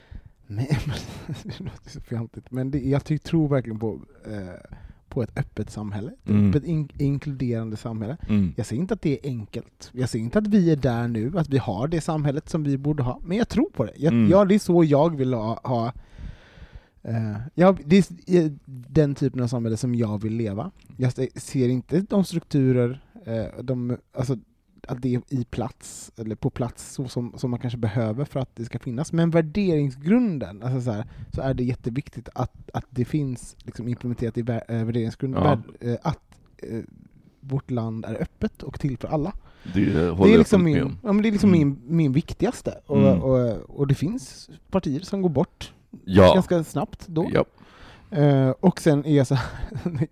Men, 0.48 0.66
det 1.44 1.60
låter 1.60 1.90
så 1.90 2.02
fjantigt, 2.02 2.52
men 2.52 2.72
det, 2.72 2.80
jag 2.80 3.24
tror 3.24 3.48
verkligen 3.48 3.80
på, 3.80 4.00
eh, 4.26 4.76
på 5.10 5.24
ett 5.24 5.38
öppet 5.40 5.70
samhälle, 5.70 6.12
ett 6.24 6.30
Mm. 6.30 6.50
öppet 6.50 6.64
in, 6.64 6.90
inkluderande 6.98 7.78
samhälle. 7.78 8.18
Mm. 8.30 8.54
Jag 8.58 8.66
säger 8.66 8.82
inte 8.82 8.94
att 8.94 9.02
det 9.02 9.14
är 9.26 9.30
enkelt, 9.30 9.90
jag 9.94 10.10
säger 10.10 10.26
inte 10.26 10.40
att 10.40 10.48
vi 10.48 10.72
är 10.72 10.76
där 10.76 11.08
nu, 11.08 11.32
att 11.38 11.50
vi 11.50 11.58
har 11.58 11.88
det 11.88 12.02
samhället 12.02 12.50
som 12.50 12.64
vi 12.64 12.78
borde 12.78 13.04
ha, 13.04 13.20
men 13.26 13.38
jag 13.38 13.50
tror 13.50 13.70
på 13.70 13.86
det. 13.86 13.94
Jag, 13.96 14.14
Mm. 14.14 14.32
Ja, 14.32 14.46
det 14.46 14.56
är 14.56 14.60
så 14.60 14.84
jag 14.84 15.16
vill 15.18 15.34
ha, 15.34 15.60
ha 15.64 15.94
Eh, 17.04 17.38
ja, 17.56 17.76
det 17.86 17.98
är 18.28 18.58
den 18.90 19.16
typen 19.16 19.42
av 19.44 19.48
samhälle 19.48 19.78
som 19.78 19.96
jag 19.96 20.22
vill 20.22 20.34
leva. 20.34 20.72
Jag 20.98 21.14
ser 21.42 21.70
inte 21.70 22.02
de 22.10 22.24
strukturer, 22.24 23.02
eh, 23.26 23.64
de, 23.64 23.98
alltså, 24.14 24.38
att 24.88 25.02
det 25.02 25.16
är 25.16 25.22
i 25.30 25.46
plats, 25.46 26.12
eller 26.18 26.36
på 26.36 26.50
plats 26.50 26.94
så 26.94 27.08
som, 27.08 27.34
som 27.38 27.52
man 27.52 27.60
kanske 27.60 27.78
behöver 27.78 28.26
för 28.26 28.40
att 28.40 28.56
det 28.56 28.66
ska 28.66 28.80
finnas. 28.80 29.14
Men 29.14 29.30
värderingsgrunden, 29.30 30.64
alltså 30.64 30.82
så, 30.82 30.92
här, 30.92 31.06
så 31.34 31.42
är 31.42 31.54
det 31.54 31.64
jätteviktigt 31.64 32.30
att, 32.36 32.70
att 32.74 32.86
det 32.90 33.06
finns 33.06 33.56
liksom 33.60 33.88
implementerat 33.88 34.38
i 34.38 34.42
äh, 34.42 34.46
värderingsgrunden, 34.68 35.44
Ja. 35.44 35.50
värd, 35.50 35.64
äh, 35.82 35.98
att 36.02 36.22
äh, 36.58 36.80
vårt 37.40 37.72
land 37.72 38.06
är 38.06 38.22
öppet 38.22 38.64
och 38.64 38.80
till 38.80 38.98
för 38.98 39.08
alla. 39.08 39.34
Det 39.74 40.10
håller 40.10 40.26
Det 40.30 40.34
är 40.34 40.38
liksom, 40.38 40.64
min, 40.64 40.98
ja, 41.04 41.14
det 41.14 41.28
är 41.28 41.32
liksom 41.32 41.54
Mm. 41.54 41.68
min, 41.70 41.96
min 41.98 42.12
viktigaste. 42.12 42.80
Och, 42.86 42.98
Mm. 42.98 43.22
och, 43.22 43.80
och 43.80 43.88
det 43.88 43.96
finns 43.96 44.50
partier 44.72 45.00
som 45.00 45.22
går 45.22 45.30
bort 45.30 45.74
Ja. 46.06 46.34
ganska 46.34 46.64
snabbt 46.64 47.08
då. 47.08 47.30
ja. 47.34 47.46
Eh, 48.18 48.50
och 48.50 48.82
sen 48.82 49.06
är 49.06 49.16
jag 49.18 49.28
så 49.28 49.36
här, 49.36 49.48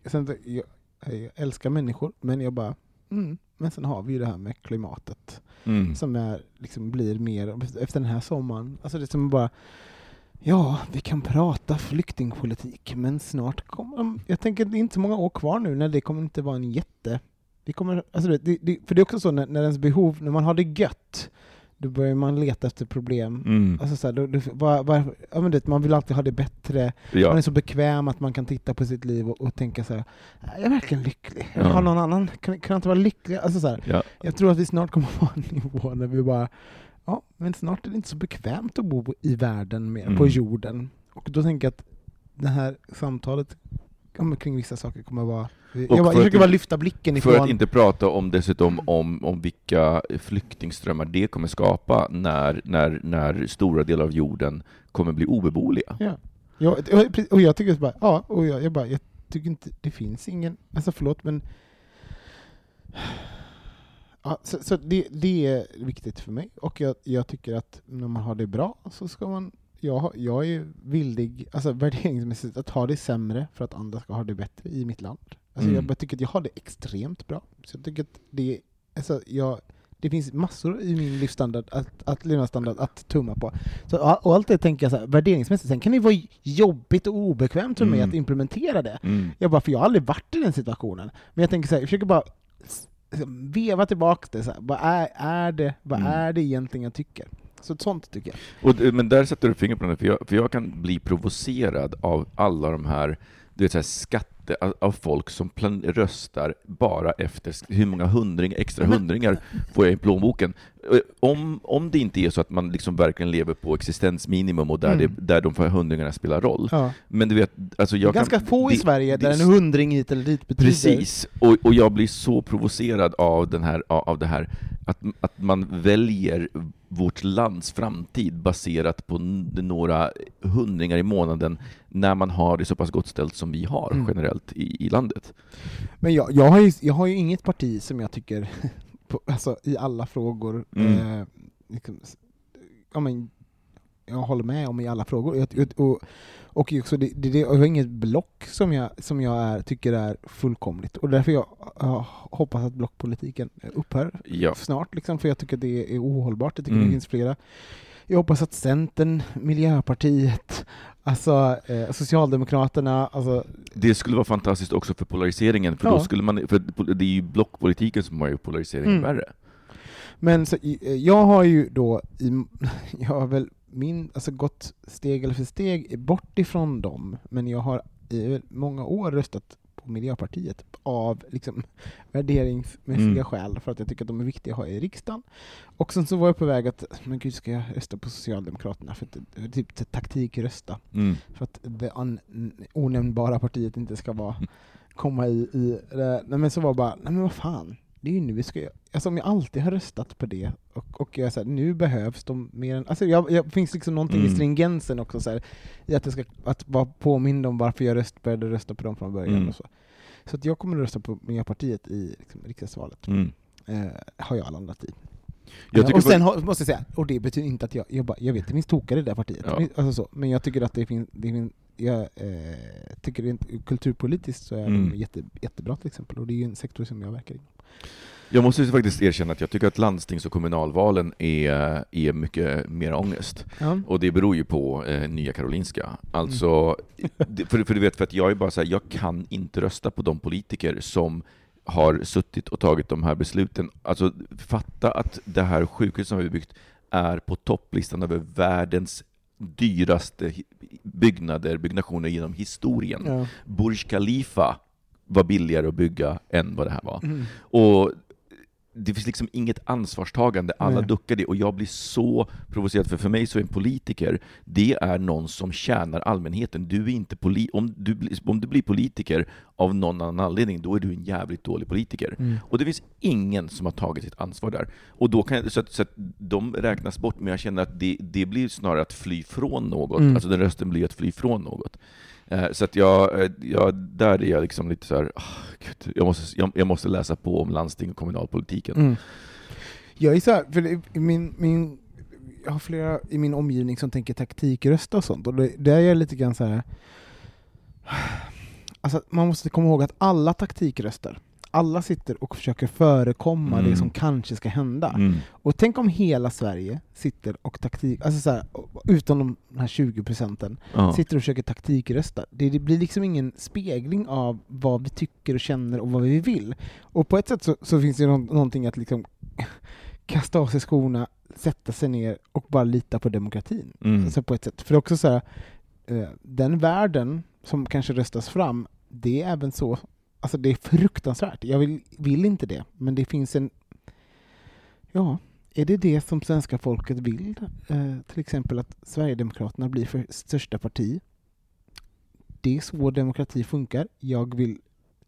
sen, 0.10 0.38
jag, 0.46 0.64
jag 1.06 1.32
älskar 1.36 1.70
människor, 1.70 2.12
men 2.22 2.42
jag 2.42 2.54
bara, 2.54 2.76
mm. 3.12 3.38
men 3.58 3.72
sen 3.72 3.86
har 3.86 4.02
vi 4.02 4.14
ju 4.14 4.20
det 4.20 4.26
här 4.26 4.38
med 4.38 4.62
klimatet 4.62 5.42
Mm. 5.66 5.96
som 5.96 6.16
är, 6.16 6.42
liksom 6.58 6.92
blir 6.92 7.20
mer, 7.20 7.64
efter 7.82 8.00
den 8.00 8.10
här 8.10 8.20
sommaren, 8.20 8.78
alltså 8.82 8.98
det 8.98 9.12
som 9.12 9.30
bara, 9.30 9.50
ja, 10.40 10.80
vi 10.92 11.02
kan 11.02 11.22
prata 11.22 11.78
flyktingpolitik, 11.78 12.96
men 12.96 13.20
snart 13.20 13.68
kommer, 13.68 14.20
jag 14.28 14.40
tänker 14.40 14.66
det 14.66 14.78
är 14.78 14.80
inte 14.80 14.94
så 14.94 15.00
många 15.00 15.16
år 15.16 15.30
kvar 15.30 15.60
nu 15.60 15.76
när 15.76 15.90
det 15.90 16.02
kommer 16.02 16.22
inte 16.22 16.42
vara 16.42 16.56
en 16.56 16.72
jätte, 16.72 17.20
vi 17.66 17.74
kommer, 17.74 18.04
alltså 18.12 18.30
det, 18.30 18.38
det, 18.38 18.58
det, 18.62 18.80
för 18.86 18.96
det 18.96 19.00
är 19.00 19.04
också 19.04 19.20
så 19.20 19.32
när, 19.32 19.48
när 19.48 19.62
ens 19.62 19.78
behov, 19.78 20.24
när 20.24 20.32
man 20.32 20.44
har 20.44 20.54
det 20.54 20.80
gött, 20.80 21.30
då 21.78 21.90
börjar 21.90 22.16
man 22.16 22.40
leta 22.40 22.68
efter 22.68 22.86
problem. 22.86 23.44
Mm. 23.46 23.78
Alltså 23.82 23.96
så 23.96 24.08
här, 24.08 24.14
då, 24.14 24.28
då, 24.28 24.40
var, 24.54 24.84
var, 24.84 25.04
ja, 25.32 25.42
men 25.42 25.52
det, 25.52 25.68
man 25.68 25.82
vill 25.82 25.94
alltid 25.94 26.16
ha 26.16 26.24
det 26.24 26.32
bättre, 26.32 26.84
man 27.14 27.22
Ja. 27.22 27.38
är 27.38 27.42
så 27.42 27.52
bekväm 27.52 28.08
att 28.08 28.20
man 28.20 28.34
kan 28.34 28.46
titta 28.46 28.74
på 28.74 28.86
sitt 28.86 29.06
liv 29.06 29.30
och, 29.30 29.42
och 29.42 29.56
tänka 29.56 29.84
så 29.84 29.94
här, 29.94 30.04
är 30.42 30.62
jag 30.62 30.70
verkligen 30.70 31.04
lycklig? 31.04 31.48
Ja. 31.56 31.64
Har 31.64 31.82
någon 31.82 31.98
annan, 31.98 32.28
kan, 32.40 32.60
kan 32.60 32.74
jag 32.74 32.78
inte 32.78 32.88
vara 32.88 33.00
lycklig? 33.00 33.36
Alltså 33.38 33.60
så 33.60 33.68
här, 33.68 33.84
Ja. 33.86 34.04
jag 34.22 34.36
tror 34.36 34.52
att 34.52 34.58
vi 34.58 34.66
snart 34.66 34.92
kommer 34.92 35.08
vara 35.20 35.32
en 35.36 35.44
nivå 35.52 35.94
när 35.96 36.08
vi 36.08 36.24
bara, 36.24 36.48
ja, 37.06 37.22
men 37.38 37.54
snart 37.54 37.86
är 37.86 37.90
det 37.90 37.96
inte 37.96 38.10
så 38.10 38.16
bekvämt 38.16 38.80
att 38.80 38.86
bo 38.86 39.14
i 39.22 39.36
världen 39.36 39.94
mer, 39.94 40.06
Mm. 40.06 40.18
på 40.18 40.28
jorden. 40.28 40.90
Och 41.14 41.30
då 41.32 41.44
tänker 41.44 41.66
jag 41.66 41.72
att 41.72 41.84
det 42.36 42.48
här 42.48 42.78
samtalet 42.94 43.58
kring 44.40 44.56
vissa 44.56 44.76
saker 44.78 45.04
kommer 45.04 45.22
att 45.22 45.28
vara, 45.28 45.50
jag, 45.80 45.88
bara, 45.90 45.98
jag 45.98 46.14
försöker 46.14 46.38
bara 46.38 46.46
lyfta 46.46 46.78
blicken 46.78 47.18
ifrån, 47.18 47.34
För 47.34 47.40
att 47.44 47.50
inte 47.50 47.68
prata 47.68 48.08
om 48.10 48.32
dessutom 48.32 48.80
om, 48.86 49.26
om 49.26 49.42
vilka 49.42 50.02
flyktingströmmar 50.20 51.06
det 51.06 51.28
kommer 51.28 51.48
skapa 51.48 52.08
när, 52.12 52.62
när, 52.64 53.00
när 53.04 53.48
stora 53.48 53.84
delar 53.84 54.04
av 54.06 54.12
jorden 54.12 54.64
kommer 54.92 55.12
bli 55.12 55.26
obeboeliga. 55.26 55.98
Ja. 56.00 56.18
Ja, 56.58 56.78
och- 57.32 57.42
jag 57.42 57.56
tycker 57.56 57.74
bara, 57.76 57.94
ja, 58.02 58.24
och 58.28 58.46
jag, 58.46 58.64
jag 58.64 58.72
bara, 58.72 58.88
jag 58.88 59.00
tycker 59.30 59.50
inte, 59.50 59.70
det 59.82 59.92
finns 59.92 60.28
ingen, 60.28 60.58
alltså 60.74 60.92
förlåt 60.92 61.24
men 61.24 61.42
Ja, 64.24 64.40
så 64.44 64.58
så 64.64 64.78
det, 64.78 65.08
det 65.12 65.46
är 65.48 65.68
viktigt 65.86 66.20
för 66.20 66.32
mig, 66.32 66.50
och 66.62 66.82
jag, 66.82 66.96
jag 67.04 67.28
tycker 67.28 67.54
att 67.56 67.82
när 67.86 68.08
man 68.08 68.24
har 68.24 68.36
det 68.36 68.48
bra 68.48 68.76
så 68.92 69.08
ska 69.08 69.28
man 69.28 69.52
jag, 69.80 70.12
jag 70.16 70.46
är 70.48 70.68
villig, 70.84 71.48
alltså 71.52 71.72
värderingsmässigt, 71.72 72.58
att 72.58 72.70
ha 72.70 72.88
det 72.88 72.98
sämre 72.98 73.48
för 73.54 73.66
att 73.66 73.74
andra 73.74 74.00
ska 74.00 74.14
ha 74.14 74.24
det 74.24 74.34
bättre 74.36 74.70
i 74.70 74.86
mitt 74.86 75.02
land. 75.02 75.20
Alltså 75.58 75.70
Mm. 75.72 75.86
jag 75.90 75.98
tycker 75.98 76.18
att 76.18 76.22
jag 76.22 76.28
har 76.28 76.42
det 76.42 76.50
extremt 76.56 77.28
bra. 77.28 77.42
Så 77.66 77.78
jag 77.78 77.86
tycker 77.86 78.04
att 78.04 78.20
det, 78.32 78.60
alltså 78.96 79.22
jag, 79.28 79.60
det 80.00 80.10
finns 80.10 80.34
massor 80.34 80.82
i 80.82 80.96
min 80.96 81.20
livsstandard, 81.20 81.66
att, 81.72 81.88
att 82.06 82.26
levnadsstandard 82.26 82.80
att 82.80 83.08
tumma 83.08 83.36
på. 83.36 83.52
Så, 83.88 83.98
och 84.24 84.36
allt 84.36 84.48
det 84.48 84.58
tänker 84.58 84.86
jag 84.86 84.92
så 84.92 84.98
här, 84.98 85.08
värderingsmässigt, 85.08 85.68
sen 85.68 85.80
kan 85.80 85.92
det 85.92 86.00
vara 86.00 86.14
jobbigt 86.44 87.08
och 87.08 87.16
obekvämt 87.16 87.78
för 87.78 87.86
mig 87.86 88.00
Mm. 88.00 88.10
att 88.10 88.16
implementera 88.16 88.82
det. 88.82 89.00
Mm. 89.04 89.32
Jag 89.38 89.52
bara, 89.52 89.62
för 89.62 89.72
jag 89.72 89.80
har 89.80 89.86
aldrig 89.86 90.04
varit 90.04 90.36
i 90.36 90.40
den 90.40 90.54
situationen. 90.54 91.10
Men 91.34 91.42
jag 91.44 91.50
tänker 91.50 91.70
så 91.70 91.76
här, 91.76 91.82
jag 91.82 91.90
försöker 91.90 92.06
bara 92.06 92.24
veva 93.54 93.86
tillbaka 93.86 94.28
det, 94.32 94.44
så 94.44 94.52
här, 94.52 94.60
vad, 94.62 94.80
är, 94.82 95.08
är 95.16 95.52
det, 95.52 95.74
vad 95.84 96.00
Mm. 96.00 96.12
är 96.12 96.34
det 96.34 96.42
egentligen 96.42 96.84
jag 96.84 96.94
tycker? 96.94 97.28
Så 97.62 97.76
sånt 97.80 98.12
tycker 98.12 98.32
jag. 98.62 98.70
Och, 98.70 98.94
men 98.94 99.10
där 99.10 99.26
sätter 99.26 99.48
du 99.48 99.54
fingret 99.54 99.80
på 99.80 99.86
det, 99.86 99.98
för 99.98 100.06
jag, 100.06 100.18
för 100.28 100.36
jag 100.36 100.52
kan 100.52 100.82
bli 100.82 101.00
provocerad 101.00 101.96
av 102.02 102.28
alla 102.36 102.70
de 102.72 102.86
här, 102.86 103.18
du 103.54 103.64
vet, 103.64 103.72
så 103.72 103.78
här 103.78 103.84
skatte, 103.84 104.35
av- 104.54 104.74
av 104.80 104.92
folk 104.92 105.30
som 105.30 105.50
röstar 105.84 106.54
bara 106.64 107.12
efter 107.12 107.54
hur 107.74 107.86
många 107.86 108.06
hundringar, 108.06 108.58
extra 108.58 108.86
hundringar 108.86 109.38
får 109.74 109.86
jag 109.86 109.94
i 109.94 109.98
plånboken. 109.98 110.54
Eh, 110.92 110.98
Om, 111.20 111.60
om 111.64 111.92
det 111.92 112.00
inte 112.00 112.20
är 112.20 112.30
så 112.30 112.42
att 112.42 112.50
man 112.50 112.70
liksom 112.72 112.96
verkligen 112.96 113.32
lever 113.32 113.54
på 113.54 113.76
existensminimum 113.76 114.72
och 114.72 114.80
där, 114.80 114.94
Mm. 114.94 115.00
det, 115.18 115.22
där 115.34 115.42
de 115.42 115.56
hundringarna 115.70 116.12
spelar 116.12 116.42
roll. 116.42 116.70
Ja. 116.72 116.92
Men 117.08 117.30
du 117.30 117.36
vet, 117.36 117.52
alltså 117.78 117.96
Det 117.96 118.02
är 118.02 118.04
jag 118.04 118.14
ganska 118.14 118.38
kan, 118.40 118.48
få 118.48 118.72
i 118.72 118.76
det- 118.76 118.82
Sverige 118.82 119.18
det- 119.18 119.28
där 119.28 119.34
en 119.34 119.40
hundring 119.54 119.92
hit 119.92 120.12
eller 120.12 120.24
dit 120.24 120.48
betyder... 120.48 120.72
Precis, 120.72 121.28
och, 121.40 121.58
och 121.64 121.74
jag 121.74 121.92
blir 121.92 122.08
så 122.08 122.42
provocerad 122.42 123.14
av, 123.18 123.50
den 123.50 123.64
här, 123.64 123.84
av 123.88 124.20
det 124.20 124.26
här 124.26 124.50
att, 124.86 124.98
att 125.20 125.42
man 125.42 125.82
väljer 125.82 126.50
vårt 126.88 127.24
lands 127.24 127.72
framtid 127.72 128.34
baserat 128.34 129.08
på 129.08 129.18
några 129.18 130.12
hundringar 130.42 130.98
i 130.98 131.04
månaden 131.04 131.58
när 131.90 132.16
man 132.16 132.30
har 132.30 132.58
det 132.58 132.66
så 132.66 132.76
pass 132.76 132.92
gott 132.92 133.08
ställt 133.08 133.36
som 133.36 133.52
vi 133.52 133.66
har 133.66 133.92
Mm. 133.94 134.06
generellt 134.08 134.52
i, 134.54 134.86
i 134.86 134.90
landet. 134.90 135.34
Men 136.00 136.14
jag, 136.14 136.32
jag, 136.32 136.50
har 136.52 136.60
ju, 136.60 136.72
jag 136.82 136.94
har 136.94 137.06
ju 137.06 137.16
inget 137.16 137.44
parti 137.44 137.82
som 137.82 138.00
jag 138.00 138.12
tycker, 138.12 138.50
på, 139.08 139.20
alltså 139.26 139.58
i 139.64 139.78
alla 139.78 140.06
frågor, 140.06 140.66
Mm. 140.76 141.20
eh, 141.20 141.28
liksom, 141.68 142.00
ja, 142.94 143.00
men, 143.00 143.30
jag 144.06 144.16
håller 144.16 144.44
med 144.44 144.68
om 144.68 144.80
i 144.80 144.88
alla 144.88 145.06
frågor. 145.06 145.36
Jag, 145.38 145.72
och, 145.76 146.00
och 146.46 146.74
också 146.80 146.98
det, 146.98 147.12
det, 147.16 147.30
jag 147.40 147.56
har 147.56 147.66
inget 147.66 147.88
block 147.90 148.44
som 148.48 148.74
jag, 148.74 148.90
som 148.98 149.22
jag 149.22 149.38
är, 149.44 149.62
tycker 149.62 149.94
är 149.94 150.18
fullkomligt. 150.24 150.98
Och 150.98 151.10
därför 151.10 151.32
jag, 151.32 151.46
jag 151.80 152.06
hoppas 152.32 152.64
att 152.64 152.74
blockpolitiken 152.74 153.50
upphör 153.74 154.12
Ja. 154.26 154.56
snart, 154.56 154.96
liksom, 154.96 155.20
för 155.20 155.28
jag 155.28 155.38
tycker 155.38 155.58
det 155.58 155.96
är 155.96 156.00
ohållbart. 156.00 156.54
Jag 156.58 156.66
tycker 156.66 156.76
Mm. 156.76 156.88
det 156.88 156.92
finns 156.92 157.08
flera. 157.08 157.36
Jag 158.08 158.18
hoppas 158.18 158.42
att 158.42 158.54
Centern, 158.54 159.22
Miljöpartiet, 159.34 160.66
alltså 161.04 161.58
eh, 161.66 161.92
Socialdemokraterna, 161.92 163.08
alltså 163.08 163.44
Det 163.74 163.96
skulle 163.96 164.16
vara 164.16 164.26
fantastiskt 164.26 164.74
också 164.74 164.94
för 164.94 165.06
polariseringen, 165.06 165.78
för, 165.78 165.88
Ja. 165.88 165.94
då 165.94 166.00
skulle 166.00 166.24
man, 166.24 166.48
för 166.48 166.94
det 166.94 167.06
är 167.06 167.10
ju 167.10 167.22
blockpolitiken 167.22 168.04
som 168.04 168.22
har 168.22 168.28
gjort 168.30 168.44
polariseringen 168.44 168.92
Mm. 168.98 169.02
värre. 169.04 169.24
Men 170.20 170.46
så, 170.46 170.56
eh, 170.82 170.94
jag 170.94 171.26
har 171.26 171.44
ju 171.44 171.70
då, 171.70 172.02
i, 172.20 172.44
jag 173.00 173.08
har 173.10 173.28
väl 173.28 173.50
min, 173.76 174.12
alltså 174.14 174.32
gått 174.32 174.74
steg 174.88 175.24
eller 175.24 175.34
för 175.34 175.44
steg 175.44 176.00
bort 176.00 176.40
ifrån 176.40 176.82
dem, 176.82 177.18
men 177.30 177.48
jag 177.48 177.60
har 177.60 177.82
i 178.10 178.40
många 178.50 178.86
år 178.86 179.12
röstat 179.12 179.58
på 179.76 179.92
Miljöpartiet 179.92 180.66
av 180.84 181.24
liksom, 181.30 181.64
värderingsmässiga 182.12 183.10
Mm. 183.12 183.24
skäl, 183.24 183.60
för 183.60 183.72
att 183.72 183.80
jag 183.80 183.88
tycker 183.88 184.04
att 184.04 184.08
de 184.08 184.20
är 184.20 184.26
viktiga 184.26 184.54
att 184.54 184.58
ha 184.58 184.68
i 184.68 184.80
riksdagen. 184.80 185.24
Och 185.78 185.94
sen 185.94 186.06
så 186.08 186.16
var 186.18 186.28
jag 186.28 186.38
på 186.38 186.46
väg 186.46 186.68
att, 186.68 186.84
men 187.04 187.20
gud, 187.20 187.34
ska 187.34 187.52
jag 187.52 187.64
rösta 187.76 187.98
på 187.98 188.10
Socialdemokraterna? 188.10 188.96
För 188.96 189.06
att, 189.06 189.16
är 189.36 189.48
typ 189.50 189.92
taktikrösta, 189.92 190.80
Mm. 190.94 191.16
för 191.34 191.44
att 191.44 191.60
det 191.62 191.92
onämnbara 192.74 193.40
partiet 193.40 193.78
inte 193.78 193.96
ska 193.96 194.14
vara, 194.14 194.36
komma 194.96 195.28
i, 195.28 195.40
i 195.54 195.80
det. 195.90 196.24
Nej 196.28 196.40
men 196.40 196.52
så 196.52 196.62
var 196.62 196.74
bara, 196.74 196.96
nej 196.96 197.14
men 197.14 197.22
vad 197.22 197.32
fan, 197.34 197.76
det 198.06 198.12
är 198.12 198.14
ju 198.14 198.22
nu 198.22 198.34
vi 198.34 198.44
ska. 198.44 198.70
Alltså 198.92 199.10
om 199.10 199.18
jag 199.18 199.26
alltid 199.26 199.62
har 199.64 199.72
röstat 199.72 200.18
på 200.18 200.26
det, 200.26 200.52
och, 200.74 201.02
och 201.02 201.18
jag 201.18 201.34
säger 201.34 201.48
nu 201.48 201.74
behövs 201.74 202.24
de 202.24 202.50
mer 202.54 202.76
än, 202.76 202.88
alltså 202.88 203.06
jag, 203.06 203.32
jag 203.32 203.52
finns 203.54 203.74
liksom 203.74 203.96
någonting 203.96 204.20
Mm. 204.20 204.32
i 204.32 204.36
stringensen 204.36 205.00
också 205.00 205.20
så 205.20 205.30
här, 205.30 205.44
i 205.86 205.96
att 205.96 206.06
jag 206.06 206.14
ska 206.14 206.24
att 206.44 206.68
vara 206.70 206.86
påmind 206.86 207.46
om 207.46 207.58
varför 207.58 207.86
jag 207.86 207.96
röst, 207.98 208.22
började 208.24 208.50
rösta 208.50 208.76
på 208.76 208.84
dem 208.84 208.96
från 208.96 209.14
början 209.14 209.36
Mm. 209.36 209.50
och 209.50 209.56
så. 209.56 209.64
Så 210.26 210.36
att 210.36 210.46
jag 210.46 210.60
kommer 210.60 210.78
att 210.78 210.82
rösta 210.84 211.00
på 211.00 211.20
Miljöpartiet 211.22 211.88
i 211.88 212.16
liksom, 212.20 212.42
riksdagsvalet, 212.46 213.08
Mm. 213.08 213.32
eh, 213.66 213.86
har 214.18 214.36
jag 214.36 214.52
landat 214.52 214.84
i. 214.84 214.88
Jag 215.72 215.90
Eh, 215.90 215.96
och 215.96 216.04
sen 216.04 216.22
har, 216.22 216.38
måste 216.42 216.62
jag 216.62 216.66
säga, 216.68 216.86
och 216.96 217.08
det 217.08 217.20
betyder 217.20 217.48
inte 217.48 217.66
att 217.66 217.76
jag, 217.76 217.86
jag, 217.90 218.06
bara, 218.06 218.18
jag 218.20 218.34
vet 218.34 218.48
det 218.48 218.54
finns 218.54 218.66
tokare 218.66 219.00
i 219.00 219.04
det 219.04 219.12
där 219.12 219.16
partiet, 219.16 219.46
Ja. 219.46 219.62
Alltså 219.76 219.94
så, 219.94 220.10
men 220.12 220.30
jag 220.30 220.44
tycker 220.44 220.62
att 220.62 220.74
det 220.74 220.86
finns, 220.86 221.10
det 221.12 221.28
finns 221.32 221.52
jag 221.78 222.00
eh, 222.02 222.56
tycker 223.02 223.24
rent 223.24 223.66
kulturpolitiskt 223.66 224.44
så 224.44 224.56
är 224.56 224.66
Mm. 224.68 224.90
de 224.90 224.96
jätte, 224.98 225.24
jättebra 225.42 225.76
till 225.78 225.88
exempel, 225.88 226.18
och 226.18 226.28
det 226.28 226.34
är 226.34 226.36
ju 226.36 226.44
en 226.44 226.56
sektor 226.56 226.84
som 226.84 227.02
jag 227.02 227.12
verkar 227.12 227.36
i. 227.36 227.40
Jag 228.30 228.44
måste 228.44 228.62
ju 228.64 228.72
faktiskt 228.72 229.02
erkänna 229.02 229.32
att 229.34 229.42
jag 229.42 229.50
tycker 229.50 229.68
att 229.68 229.78
landstings 229.78 230.26
och 230.26 230.32
kommunalvalen 230.32 231.14
är, 231.18 231.86
är 231.92 232.14
mycket 232.14 232.70
mer 232.70 232.94
ångest. 232.94 233.46
Ja. 233.60 233.80
Och 233.88 234.00
det 234.00 234.12
beror 234.12 234.36
ju 234.36 234.44
på 234.44 234.86
eh, 234.86 235.10
Nya 235.10 235.34
Karolinska. 235.34 235.90
Alltså, 236.12 236.76
det- 237.28 237.46
för, 237.46 237.64
för 237.64 237.74
du 237.74 237.80
vet, 237.80 237.96
för 237.96 238.04
att 238.04 238.14
jag 238.14 238.32
är 238.32 238.36
bara 238.36 238.52
så 238.52 238.62
här, 238.62 238.68
jag 238.68 238.82
kan 238.90 239.28
inte 239.30 239.62
rösta 239.62 239.92
på 239.92 240.02
de 240.02 240.20
politiker 240.20 240.78
som 240.80 241.24
har 241.64 242.00
suttit 242.04 242.48
och 242.48 242.60
tagit 242.60 242.90
de 242.90 243.04
här 243.04 243.16
besluten. 243.16 243.70
Alltså, 243.84 244.12
fatta 244.38 244.92
att 244.92 245.20
det 245.26 245.42
här 245.44 245.66
sjukhuset 245.66 246.08
som 246.10 246.18
vi 246.18 246.30
byggt 246.30 246.54
är 246.90 247.18
på 247.20 247.36
topplistan 247.36 248.04
över 248.04 248.22
världens 248.36 249.04
dyraste 249.38 250.34
byggnader, 250.84 251.58
byggnationer 251.58 252.10
genom 252.10 252.34
historien. 252.34 253.04
Ja. 253.06 253.28
Burj 253.46 253.78
Khalifa 253.78 254.60
var 255.06 255.24
billigare 255.24 255.68
att 255.68 255.76
bygga 255.76 256.20
än 256.30 256.56
vad 256.56 256.68
det 256.68 256.72
här 256.72 256.82
var. 256.84 257.00
Mm. 257.04 257.24
Och 257.40 257.92
det 258.78 258.94
finns 258.94 259.06
liksom 259.06 259.28
inget 259.32 259.60
ansvarstagande, 259.66 260.54
alla 260.60 260.76
Nej. 260.80 260.88
duckar 260.88 261.16
det, 261.16 261.26
och 261.26 261.36
jag 261.36 261.54
blir 261.54 261.66
så 261.66 262.28
provocerad, 262.52 262.88
för 262.88 262.98
för 262.98 263.10
mig 263.10 263.28
så 263.28 263.40
är 263.40 263.42
en 263.42 263.48
politiker, 263.48 264.20
det 264.46 264.78
är 264.82 265.00
någon 265.00 265.28
som 265.28 265.52
tjänar 265.52 266.00
allmänheten. 266.00 266.68
Du 266.68 266.84
är 266.84 266.90
inte 266.90 267.16
poli 267.16 267.50
om, 267.54 267.74
du, 267.78 267.96
blir- 267.96 268.20
om 268.30 268.42
du 268.42 268.48
blir 268.48 268.62
politiker 268.62 269.26
av 269.56 269.76
någon 269.76 270.02
annan 270.02 270.20
anledning, 270.26 270.62
då 270.62 270.76
är 270.76 270.80
du 270.80 270.90
en 270.94 271.04
jävligt 271.04 271.44
dålig 271.44 271.68
politiker. 271.68 272.16
Mm. 272.20 272.36
Och 272.50 272.58
det 272.58 272.66
finns 272.66 272.82
ingen 273.00 273.50
som 273.50 273.66
har 273.66 273.72
tagit 273.72 274.04
sitt 274.04 274.20
ansvar 274.22 274.52
där. 274.52 274.68
Och 274.90 275.10
då 275.10 275.24
kan, 275.24 275.38
jag- 275.38 275.52
så, 275.52 275.60
att, 275.60 275.72
så 275.72 275.82
att 275.82 275.92
de 276.18 276.54
räknas 276.54 277.00
bort, 277.00 277.20
men 277.20 277.28
jag 277.28 277.40
känner 277.40 277.62
att 277.62 277.80
det, 277.80 277.98
det 278.00 278.26
blir 278.26 278.48
snarare 278.48 278.82
att 278.82 278.94
fly 278.94 279.24
från 279.24 279.64
något, 279.64 280.00
Mm. 280.02 280.14
alltså 280.16 280.30
den 280.30 280.40
rösten 280.40 280.70
blir 280.70 280.86
att 280.86 280.94
fly 280.94 281.12
från 281.12 281.42
något. 281.42 281.78
Eh, 282.28 282.52
så 282.52 282.66
att 282.66 282.76
jag, 282.76 283.22
eh, 283.22 283.32
jag, 283.42 283.74
där 283.76 284.24
är 284.24 284.30
jag 284.30 284.42
liksom 284.42 284.70
lite 284.70 284.88
så 284.88 284.96
här, 284.96 285.12
ah, 285.16 285.22
gud, 285.60 285.94
jag, 285.96 286.06
måste, 286.06 286.40
jag, 286.40 286.52
jag 286.56 286.68
måste 286.68 286.88
läsa 286.88 287.16
på 287.16 287.42
om 287.42 287.50
landsting 287.50 287.92
och 287.92 287.98
kommunalpolitiken. 287.98 288.76
Mm. 288.76 288.96
Jag 289.96 290.16
är 290.16 290.20
så 290.20 290.32
här, 290.32 290.46
för 290.52 291.00
min, 291.00 291.36
min, 291.38 291.78
jag 292.46 292.52
har 292.52 292.60
flera 292.60 293.00
i 293.10 293.18
min 293.18 293.34
omgivning 293.34 293.78
som 293.78 293.92
tänker 293.92 294.14
taktikrösta 294.14 294.98
och 294.98 295.04
sånt, 295.04 295.28
och 295.28 295.34
det, 295.34 295.52
där 295.58 295.76
är 295.76 295.80
jag 295.80 295.98
lite 295.98 296.16
grann 296.16 296.36
så 296.36 296.44
här. 296.44 296.64
Alltså, 298.82 299.02
man 299.10 299.28
måste 299.28 299.50
komma 299.50 299.68
ihåg 299.68 299.84
att 299.84 299.94
alla 299.98 300.34
taktikröster 300.34 301.20
alla 301.56 301.82
sitter 301.82 302.24
och 302.24 302.36
försöker 302.36 302.68
förekomma 302.68 303.60
Mm. 303.60 303.72
det 303.72 303.78
som 303.78 303.90
kanske 303.90 304.36
ska 304.36 304.50
hända. 304.50 304.90
Mm. 304.90 305.14
Och 305.30 305.58
tänk 305.58 305.78
om 305.78 305.88
hela 305.88 306.30
Sverige 306.30 306.82
sitter 306.94 307.36
och 307.42 307.60
taktik, 307.62 308.06
alltså 308.06 308.20
så 308.22 308.30
här, 308.32 308.44
utom 308.88 309.18
de 309.50 309.60
här 309.60 309.68
20 309.68 310.04
procenten, 310.04 310.58
Ja. 310.74 310.94
sitter 310.94 311.16
och 311.16 311.22
försöker 311.22 311.44
taktikrösta. 311.44 312.26
Det, 312.30 312.50
det 312.50 312.60
blir 312.60 312.78
liksom 312.78 313.04
ingen 313.04 313.32
spegling 313.38 314.08
av 314.08 314.40
vad 314.48 314.84
vi 314.84 314.90
tycker 314.90 315.34
och 315.34 315.40
känner 315.40 315.80
och 315.80 315.92
vad 315.92 316.02
vi 316.02 316.20
vill. 316.20 316.56
Och 316.82 317.08
på 317.08 317.18
ett 317.18 317.28
sätt 317.28 317.44
så, 317.44 317.56
så 317.62 317.82
finns 317.82 317.98
det 317.98 318.08
nå- 318.08 318.18
någonting 318.18 318.68
att 318.68 318.78
liksom 318.78 319.06
kasta 320.06 320.40
av 320.40 320.48
sig 320.48 320.60
skorna, 320.60 321.08
sätta 321.36 321.72
sig 321.72 321.90
ner 321.90 322.18
och 322.32 322.46
bara 322.48 322.64
lita 322.64 323.00
på 323.00 323.10
demokratin. 323.10 323.74
Mm. 323.82 324.06
Alltså 324.06 324.24
på 324.24 324.34
ett 324.34 324.44
sätt. 324.44 324.62
För 324.62 324.76
också 324.76 324.98
så 324.98 325.08
här, 325.10 325.22
eh, 325.86 326.10
den 326.22 326.58
världen 326.58 327.24
som 327.44 327.66
kanske 327.66 327.94
röstas 327.94 328.30
fram, 328.30 328.68
det 328.90 329.22
är 329.22 329.32
även 329.32 329.52
så, 329.52 329.78
alltså 330.20 330.38
det 330.38 330.50
är 330.50 330.56
fruktansvärt. 330.56 331.44
Jag 331.44 331.60
vill, 331.60 331.82
vill 331.98 332.26
inte 332.26 332.46
det, 332.46 332.64
men 332.78 332.96
det 332.96 333.06
finns 333.06 333.36
en, 333.36 333.50
ja, 334.92 335.18
är 335.54 335.66
det 335.66 335.78
det 335.78 336.02
som 336.02 336.22
svenska 336.22 336.58
folket 336.58 337.00
vill? 337.00 337.36
Eh, 337.68 337.96
till 338.08 338.20
exempel 338.20 338.60
att 338.60 338.76
Sverigedemokraterna 338.84 339.70
blir 339.70 339.86
för 339.86 340.06
största 340.10 340.60
parti. 340.60 341.02
Det 342.42 342.58
är 342.58 342.62
så 342.62 342.92
demokrati 342.92 343.44
funkar. 343.44 343.88
Jag 344.00 344.36
vill 344.36 344.58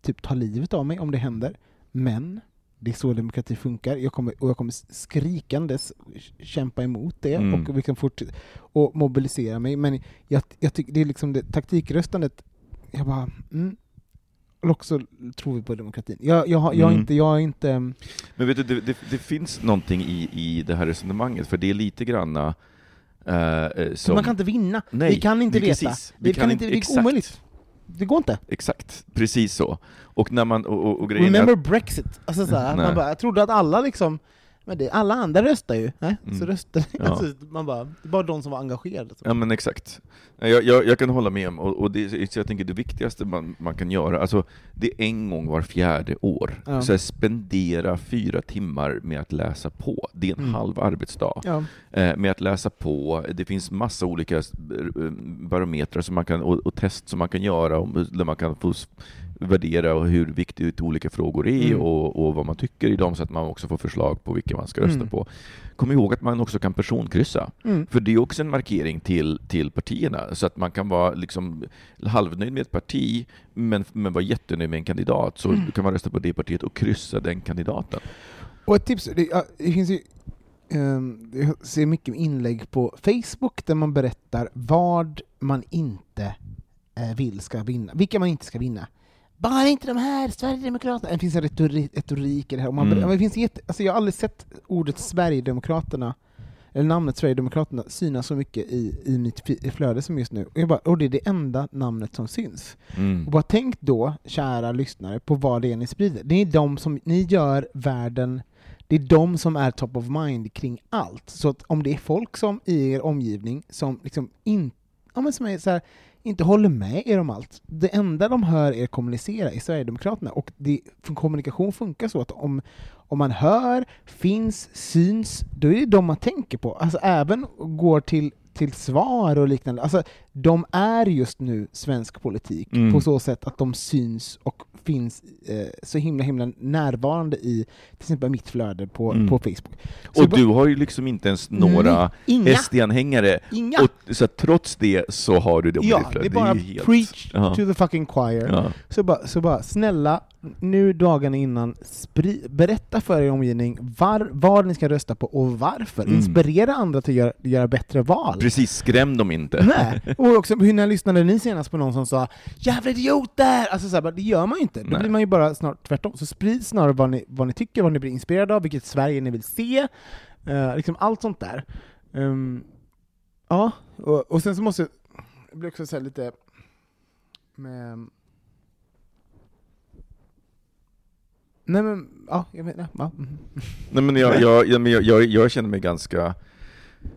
typ 0.02 0.22
ta 0.22 0.34
livet 0.34 0.74
av 0.74 0.86
mig 0.86 1.00
om 1.00 1.12
det 1.12 1.18
händer. 1.18 1.58
Men 1.92 2.40
det 2.80 2.92
är 2.92 2.96
så 2.96 3.14
demokrati 3.14 3.56
funkar. 3.56 3.98
Jag 3.98 4.12
kommer, 4.14 4.34
och 4.40 4.50
jag 4.50 4.58
kommer 4.58 4.94
skrikandes 4.94 5.94
kämpa 6.40 6.84
emot 6.84 7.16
det 7.20 7.34
Mm. 7.34 7.68
och, 7.68 7.76
liksom 7.76 7.96
fort, 7.96 8.22
och 8.56 8.96
mobilisera 8.96 9.60
mig. 9.60 9.76
Men 9.76 10.00
jag, 10.28 10.44
jag 10.60 10.74
tycker 10.74 10.94
det 10.94 11.02
är 11.02 11.06
liksom 11.06 11.34
det, 11.34 11.52
taktikröstandet, 11.52 12.44
jag 12.92 13.06
bara, 13.06 13.30
mm. 13.52 13.78
Och 14.60 14.70
också 14.70 15.00
tror 15.36 15.56
vi 15.56 15.62
på 15.62 15.76
demokratin. 15.76 16.18
Jag, 16.22 16.48
jag, 16.48 16.76
jag, 16.76 16.80
är 16.80 16.84
Mm. 16.88 17.00
inte, 17.00 17.14
jag 17.14 17.36
är 17.36 17.40
inte... 17.40 17.80
Men 18.36 18.48
vet 18.48 18.58
du, 18.58 18.64
det, 18.64 18.82
det, 18.82 18.98
det 19.10 19.18
finns 19.18 19.64
någonting 19.64 20.02
i, 20.02 20.30
i 20.32 20.64
det 20.64 20.76
här 20.76 20.86
resonemanget, 20.86 21.48
för 21.48 21.58
det 21.58 21.70
är 21.70 21.74
lite 21.74 22.06
granna 22.06 22.56
eh, 23.26 23.66
eh, 23.66 23.94
som... 23.94 24.16
Man 24.16 24.24
kan 24.24 24.32
inte 24.32 24.44
vinna. 24.44 24.82
Nej, 24.90 25.10
vi 25.10 25.22
kan 25.22 25.42
inte 25.42 25.60
veta. 25.60 25.68
precis. 25.86 26.14
Vi, 26.18 26.30
Vi 26.30 26.34
kan, 26.34 26.42
kan 26.42 26.52
inte, 26.52 26.66
det 26.66 26.78
är 26.78 27.00
omöjligt. 27.00 27.42
Det 27.86 28.06
går 28.06 28.18
inte. 28.18 28.40
Exakt, 28.48 29.06
precis 29.14 29.54
så. 29.54 29.78
Och 30.02 30.32
när 30.32 30.46
man, 30.46 30.66
och, 30.66 30.86
och, 30.86 31.02
och 31.02 31.12
är 31.12 31.16
Remember 31.16 31.54
att, 31.54 31.60
Brexit? 31.60 32.20
Alltså 32.26 32.46
så 32.46 32.56
här, 32.56 32.70
att 32.72 32.78
Nej. 32.78 32.86
man 32.86 32.96
bara, 32.96 33.08
jag 33.08 33.20
trodde 33.20 33.44
att 33.44 33.50
alla 33.50 33.82
liksom, 33.82 34.20
men 34.68 34.78
det, 34.78 34.90
alla 34.90 35.14
andra 35.14 35.44
röstar 35.44 35.76
ju, 35.76 35.92
nej? 36.00 36.18
Mm. 36.26 36.40
så 36.40 36.46
röstar 36.46 36.84
Ja. 36.92 37.04
alltså, 37.06 37.26
man 37.50 37.66
bara, 37.66 37.84
det 38.04 38.10
bara 38.10 38.24
de 38.24 38.42
som 38.42 38.52
var 38.52 38.60
engagerade. 38.60 39.10
Så. 39.16 39.22
Ja 39.26 39.34
men 39.34 39.52
exakt. 39.52 40.02
Jag, 40.40 40.64
jag, 40.64 40.86
jag 40.86 41.00
kan 41.00 41.10
hålla 41.10 41.30
med 41.30 41.48
om, 41.48 41.60
och, 41.60 41.80
och 41.82 41.92
det, 41.92 42.36
jag 42.36 42.48
tänker 42.48 42.64
det 42.66 42.74
viktigaste 42.74 43.26
man, 43.26 43.56
man 43.60 43.76
kan 43.76 43.92
göra, 43.92 44.22
alltså 44.22 44.44
det 44.74 44.88
är 44.88 45.02
en 45.06 45.30
gång 45.30 45.48
var 45.48 45.62
fjärde 45.62 46.16
år, 46.22 46.64
Ja. 46.66 46.82
så 46.82 46.92
här, 46.94 46.98
spendera 46.98 47.98
fyra 47.98 48.42
timmar 48.42 49.00
med 49.04 49.20
att 49.20 49.32
läsa 49.32 49.70
på. 49.70 50.08
Det 50.14 50.28
är 50.30 50.34
en 50.34 50.40
Mm. 50.40 50.54
halv 50.54 50.80
arbetsdag. 50.80 51.42
Ja. 51.44 51.64
Eh, 51.92 52.16
med 52.18 52.32
att 52.32 52.42
läsa 52.42 52.70
på, 52.70 53.26
det 53.34 53.46
finns 53.46 53.72
massa 53.72 54.06
olika 54.06 54.42
barometrar 55.50 56.02
som 56.02 56.16
man 56.16 56.26
kan, 56.26 56.42
och, 56.42 56.54
och 56.68 56.76
test 56.76 57.10
som 57.10 57.20
man 57.20 57.30
kan 57.30 57.42
göra, 57.42 57.80
om, 57.80 58.08
där 58.12 58.26
man 58.26 58.36
kan 58.36 58.56
få 58.56 58.74
värdera 59.40 59.96
och 59.96 60.08
hur 60.08 60.26
viktigt 60.26 60.82
olika 60.82 61.10
frågor 61.10 61.48
är 61.48 61.68
Mm. 61.68 61.82
och, 61.82 62.28
och 62.28 62.36
vad 62.36 62.46
man 62.46 62.56
tycker 62.56 62.88
i 62.88 62.96
dem, 62.96 63.16
så 63.16 63.24
att 63.24 63.30
man 63.30 63.46
också 63.46 63.68
får 63.68 63.78
förslag 63.78 64.24
på 64.24 64.34
vilka 64.34 64.58
man 64.58 64.68
ska 64.68 64.82
rösta 64.82 64.96
Mm. 64.96 65.08
på. 65.10 65.28
Kom 65.76 65.92
ihåg 65.92 66.14
att 66.14 66.22
man 66.22 66.40
också 66.40 66.60
kan 66.60 66.74
personkryssa. 66.74 67.52
Mm. 67.66 67.88
För 67.88 68.00
det 68.00 68.14
är 68.14 68.18
också 68.18 68.42
en 68.42 68.50
markering 68.50 69.00
till, 69.00 69.40
till 69.48 69.72
partierna, 69.72 70.36
så 70.36 70.46
att 70.46 70.58
man 70.58 70.72
kan 70.72 70.90
vara 70.90 71.14
liksom 71.14 71.64
halvnöjd 72.06 72.54
med 72.54 72.62
ett 72.62 72.72
parti, 72.72 73.26
men, 73.54 73.86
men 73.94 74.14
vara 74.14 74.24
jättenöjd 74.24 74.70
med 74.70 74.78
en 74.78 74.86
kandidat. 74.86 75.38
Så 75.38 75.50
Mm. 75.50 75.72
kan 75.72 75.84
man 75.84 75.94
rösta 75.94 76.10
på 76.10 76.20
det 76.20 76.34
partiet 76.34 76.64
och 76.64 76.76
kryssa 76.76 77.20
den 77.20 77.42
kandidaten. 77.42 78.00
Och 78.66 78.76
ett 78.76 78.86
tips, 78.86 79.10
det, 79.16 79.30
det 79.58 79.72
finns 79.72 79.90
ju, 79.90 80.00
ehm, 80.70 81.32
jag 81.34 81.66
ser 81.68 81.86
mycket 81.86 82.16
inlägg 82.16 82.72
på 82.72 82.96
Facebook 83.04 83.66
där 83.66 83.76
man 83.76 83.94
berättar 83.94 84.50
vad 84.54 85.22
man 85.40 85.64
inte 85.70 86.36
eh, 86.96 87.16
vill 87.18 87.40
ska 87.40 87.64
vinna, 87.64 87.92
vilka 87.96 88.20
man 88.20 88.28
inte 88.30 88.46
ska 88.46 88.60
vinna. 88.60 88.88
Bara 89.38 89.68
inte 89.68 89.88
de 89.88 89.98
här 89.98 90.30
Sverigedemokraterna! 90.30 91.14
Det 91.14 91.20
finns 91.20 91.36
en 91.36 91.42
retorik, 91.42 91.98
retorik 91.98 92.54
i 92.54 92.56
det 92.56 92.62
här. 92.62 92.68
Och 92.70 92.74
man, 92.74 92.92
Mm. 92.92 93.10
det 93.10 93.18
finns 93.18 93.38
jätte, 93.38 93.62
alltså 93.68 93.84
jag 93.84 93.94
har 93.94 93.98
aldrig 93.98 94.14
sett 94.14 94.46
ordet 94.68 95.00
Sverigedemokraterna, 95.00 96.16
eller 96.74 96.86
namnet 96.86 97.18
Sverigedemokraterna, 97.18 97.84
synas 97.88 98.28
så 98.28 98.36
mycket 98.36 98.66
i, 98.66 99.02
i 99.06 99.18
mitt 99.18 99.42
flöde 99.74 100.02
som 100.02 100.20
just 100.20 100.32
nu. 100.32 100.46
Och, 100.46 100.58
jag 100.58 100.68
bara, 100.68 100.80
och 100.80 100.98
det 100.98 101.06
är 101.06 101.10
det 101.10 101.28
enda 101.28 101.68
namnet 101.72 102.16
som 102.16 102.28
syns. 102.28 102.78
Mm. 102.98 103.26
Och 103.26 103.32
bara 103.32 103.44
tänk 103.44 103.82
då, 103.82 104.14
kära 104.26 104.72
lyssnare, 104.72 105.20
på 105.20 105.36
vad 105.36 105.62
det 105.62 105.72
är 105.72 105.78
ni 105.78 105.88
sprider. 105.88 106.22
Det 106.24 106.36
är 106.42 106.46
de 106.46 106.78
som, 106.78 107.00
ni 107.04 107.22
gör 107.22 107.68
världen, 107.74 108.42
det 108.88 108.96
är 108.96 109.00
de 109.00 109.38
som 109.38 109.56
är 109.56 109.72
top 109.72 109.98
of 109.98 110.06
mind 110.10 110.54
kring 110.54 110.80
allt. 110.90 111.30
Så 111.30 111.56
om 111.68 111.84
det 111.84 111.94
är 111.94 111.98
folk 111.98 112.38
som 112.38 112.62
i 112.66 112.92
er 112.92 113.06
omgivning 113.06 113.64
som 113.70 114.00
liksom 114.04 114.30
in, 114.44 114.72
ja, 115.16 115.22
men 115.22 115.34
som 115.34 115.46
är 115.46 115.58
så 115.58 115.70
här, 115.70 115.82
inte 116.28 116.44
håller 116.44 116.70
med 116.70 117.04
er 117.06 117.20
om 117.20 117.30
allt, 117.30 117.62
det 117.66 117.88
enda 117.88 118.30
de 118.30 118.44
hör 118.44 118.72
er 118.72 118.88
kommunicera 118.88 119.52
är 119.52 119.60
Sverigedemokraterna. 119.60 120.32
Och 120.32 120.52
det, 120.58 120.80
för 121.04 121.14
kommunikation 121.14 121.74
funkar 121.74 122.08
så 122.08 122.22
att 122.22 122.32
om, 122.32 122.62
om 123.08 123.18
man 123.18 123.32
hör, 123.32 123.86
finns, 124.06 124.70
syns, 124.74 125.46
då 125.58 125.68
är 125.68 125.74
det 125.74 125.86
de 125.86 126.06
man 126.06 126.18
tänker 126.18 126.58
på. 126.58 126.74
Alltså 126.74 126.98
även 127.02 127.46
går 127.58 128.02
till, 128.02 128.32
till 128.58 128.74
svar 128.74 129.38
och 129.38 129.48
liknande. 129.48 129.82
Alltså, 129.82 130.04
de 130.34 130.66
är 130.72 131.06
just 131.06 131.40
nu 131.40 131.68
svensk 131.72 132.22
politik 132.22 132.68
Mm. 132.74 132.94
på 132.94 133.02
så 133.02 133.20
sätt 133.20 133.44
att 133.48 133.58
de 133.58 133.74
syns 133.74 134.40
och 134.44 134.64
finns 134.84 135.22
eh, 135.48 135.68
så 135.84 135.98
himla 135.98 136.24
himla 136.24 136.52
närvarande 136.58 137.38
i 137.38 137.66
till 137.92 137.98
exempel 138.00 138.30
mitt 138.30 138.50
flöde 138.50 138.88
på, 138.88 139.12
Mm. 139.14 139.28
på 139.28 139.40
Facebook. 139.40 139.74
Så 140.14 140.24
Och 140.24 140.30
bara- 140.30 140.38
du 140.38 140.46
har 140.46 140.68
ju 140.68 140.76
liksom 140.76 141.08
inte 141.08 141.28
ens 141.28 141.50
några 141.52 142.00
Nej, 142.00 142.10
inga. 142.26 142.52
SD-anhängare, 142.56 143.40
så 144.12 144.28
trots 144.28 144.76
det 144.76 145.06
så 145.10 145.40
har 145.40 145.62
du 145.62 145.72
dem 145.72 145.84
i 145.86 145.90
ja, 145.90 145.98
ditt 145.98 146.06
det 146.08 146.12
flöde. 146.12 146.28
är 146.28 146.30
bara 146.30 146.54
ju 146.56 146.60
helt- 146.74 146.86
preach 146.86 147.32
Ja. 147.34 147.50
to 147.56 147.66
the 147.66 147.74
fucking 147.74 148.06
choir. 148.06 148.48
Ja. 148.52 148.66
Så, 148.90 149.04
bara, 149.04 149.28
så 149.28 149.42
bara, 149.42 149.64
snälla, 149.64 150.22
nu 150.60 150.94
dagarna 150.94 151.38
innan, 151.38 151.76
spri, 151.82 152.46
berätta 152.50 153.02
för 153.02 153.22
er 153.22 153.32
omgivning 153.32 153.78
var, 153.98 154.30
vad 154.32 154.66
ni 154.66 154.76
ska 154.76 154.90
rösta 154.90 155.16
på 155.16 155.28
och 155.28 155.60
varför. 155.60 156.04
Mm. 156.04 156.16
Inspirera 156.16 156.74
andra 156.74 157.02
till 157.02 157.12
att 157.12 157.16
göra, 157.16 157.34
göra 157.44 157.68
bättre 157.68 158.02
val. 158.02 158.40
Precis, 158.40 158.72
skräm 158.72 159.18
dem 159.18 159.32
inte. 159.32 159.66
Nej. 159.78 160.16
Och 160.18 160.36
också 160.36 160.56
när 160.56 160.88
lyssnade 160.88 161.24
ni 161.24 161.40
senast 161.40 161.72
på 161.72 161.78
någon 161.78 161.94
som 161.94 162.06
sa 162.06 162.28
'Jävla 162.56 162.92
idioter!' 162.92 163.68
Alltså 163.72 163.90
så 163.90 163.96
här, 163.96 164.12
det 164.12 164.22
gör 164.22 164.46
man 164.46 164.58
ju 164.58 164.62
inte. 164.62 164.84
Då 164.84 164.90
Nej. 164.90 165.00
blir 165.00 165.10
man 165.10 165.22
ju 165.22 165.28
bara 165.28 165.56
snart 165.56 165.88
tvärtom. 165.88 166.18
Så 166.18 166.26
sprid 166.26 166.66
snarare 166.66 166.94
vad 166.94 167.10
ni, 167.10 167.26
vad 167.28 167.48
ni 167.48 167.54
tycker, 167.54 167.84
vad 167.84 167.94
ni 167.94 168.00
blir 168.00 168.12
inspirerade 168.12 168.56
av, 168.56 168.62
vilket 168.62 168.86
Sverige 168.86 169.22
ni 169.22 169.30
vill 169.30 169.44
se. 169.44 169.88
Eh, 170.46 170.76
liksom 170.76 170.96
allt 171.00 171.22
sånt 171.22 171.40
där. 171.40 171.66
Ehm, 172.14 172.64
ja, 173.48 173.72
och, 173.98 174.32
och 174.32 174.44
sen 174.44 174.56
så 174.56 174.62
måste 174.62 174.82
jag, 174.82 174.90
jag 175.50 175.60
blir 175.60 175.70
också 175.70 175.86
så 175.86 176.00
lite 176.00 176.32
med... 177.56 178.08
Nej 181.68 181.84
men, 181.84 182.08
ja, 182.28 182.46
jag 182.52 182.64
vet 182.64 182.76
ja, 182.78 183.12
mhm. 183.18 183.38
Nej, 183.92 184.04
men 184.04 184.16
jag, 184.16 184.42
jag, 184.42 184.68
jag, 184.68 184.88
jag, 184.88 185.26
jag, 185.26 185.52
känner 185.52 185.70
mig 185.70 185.80
ganska 185.80 186.36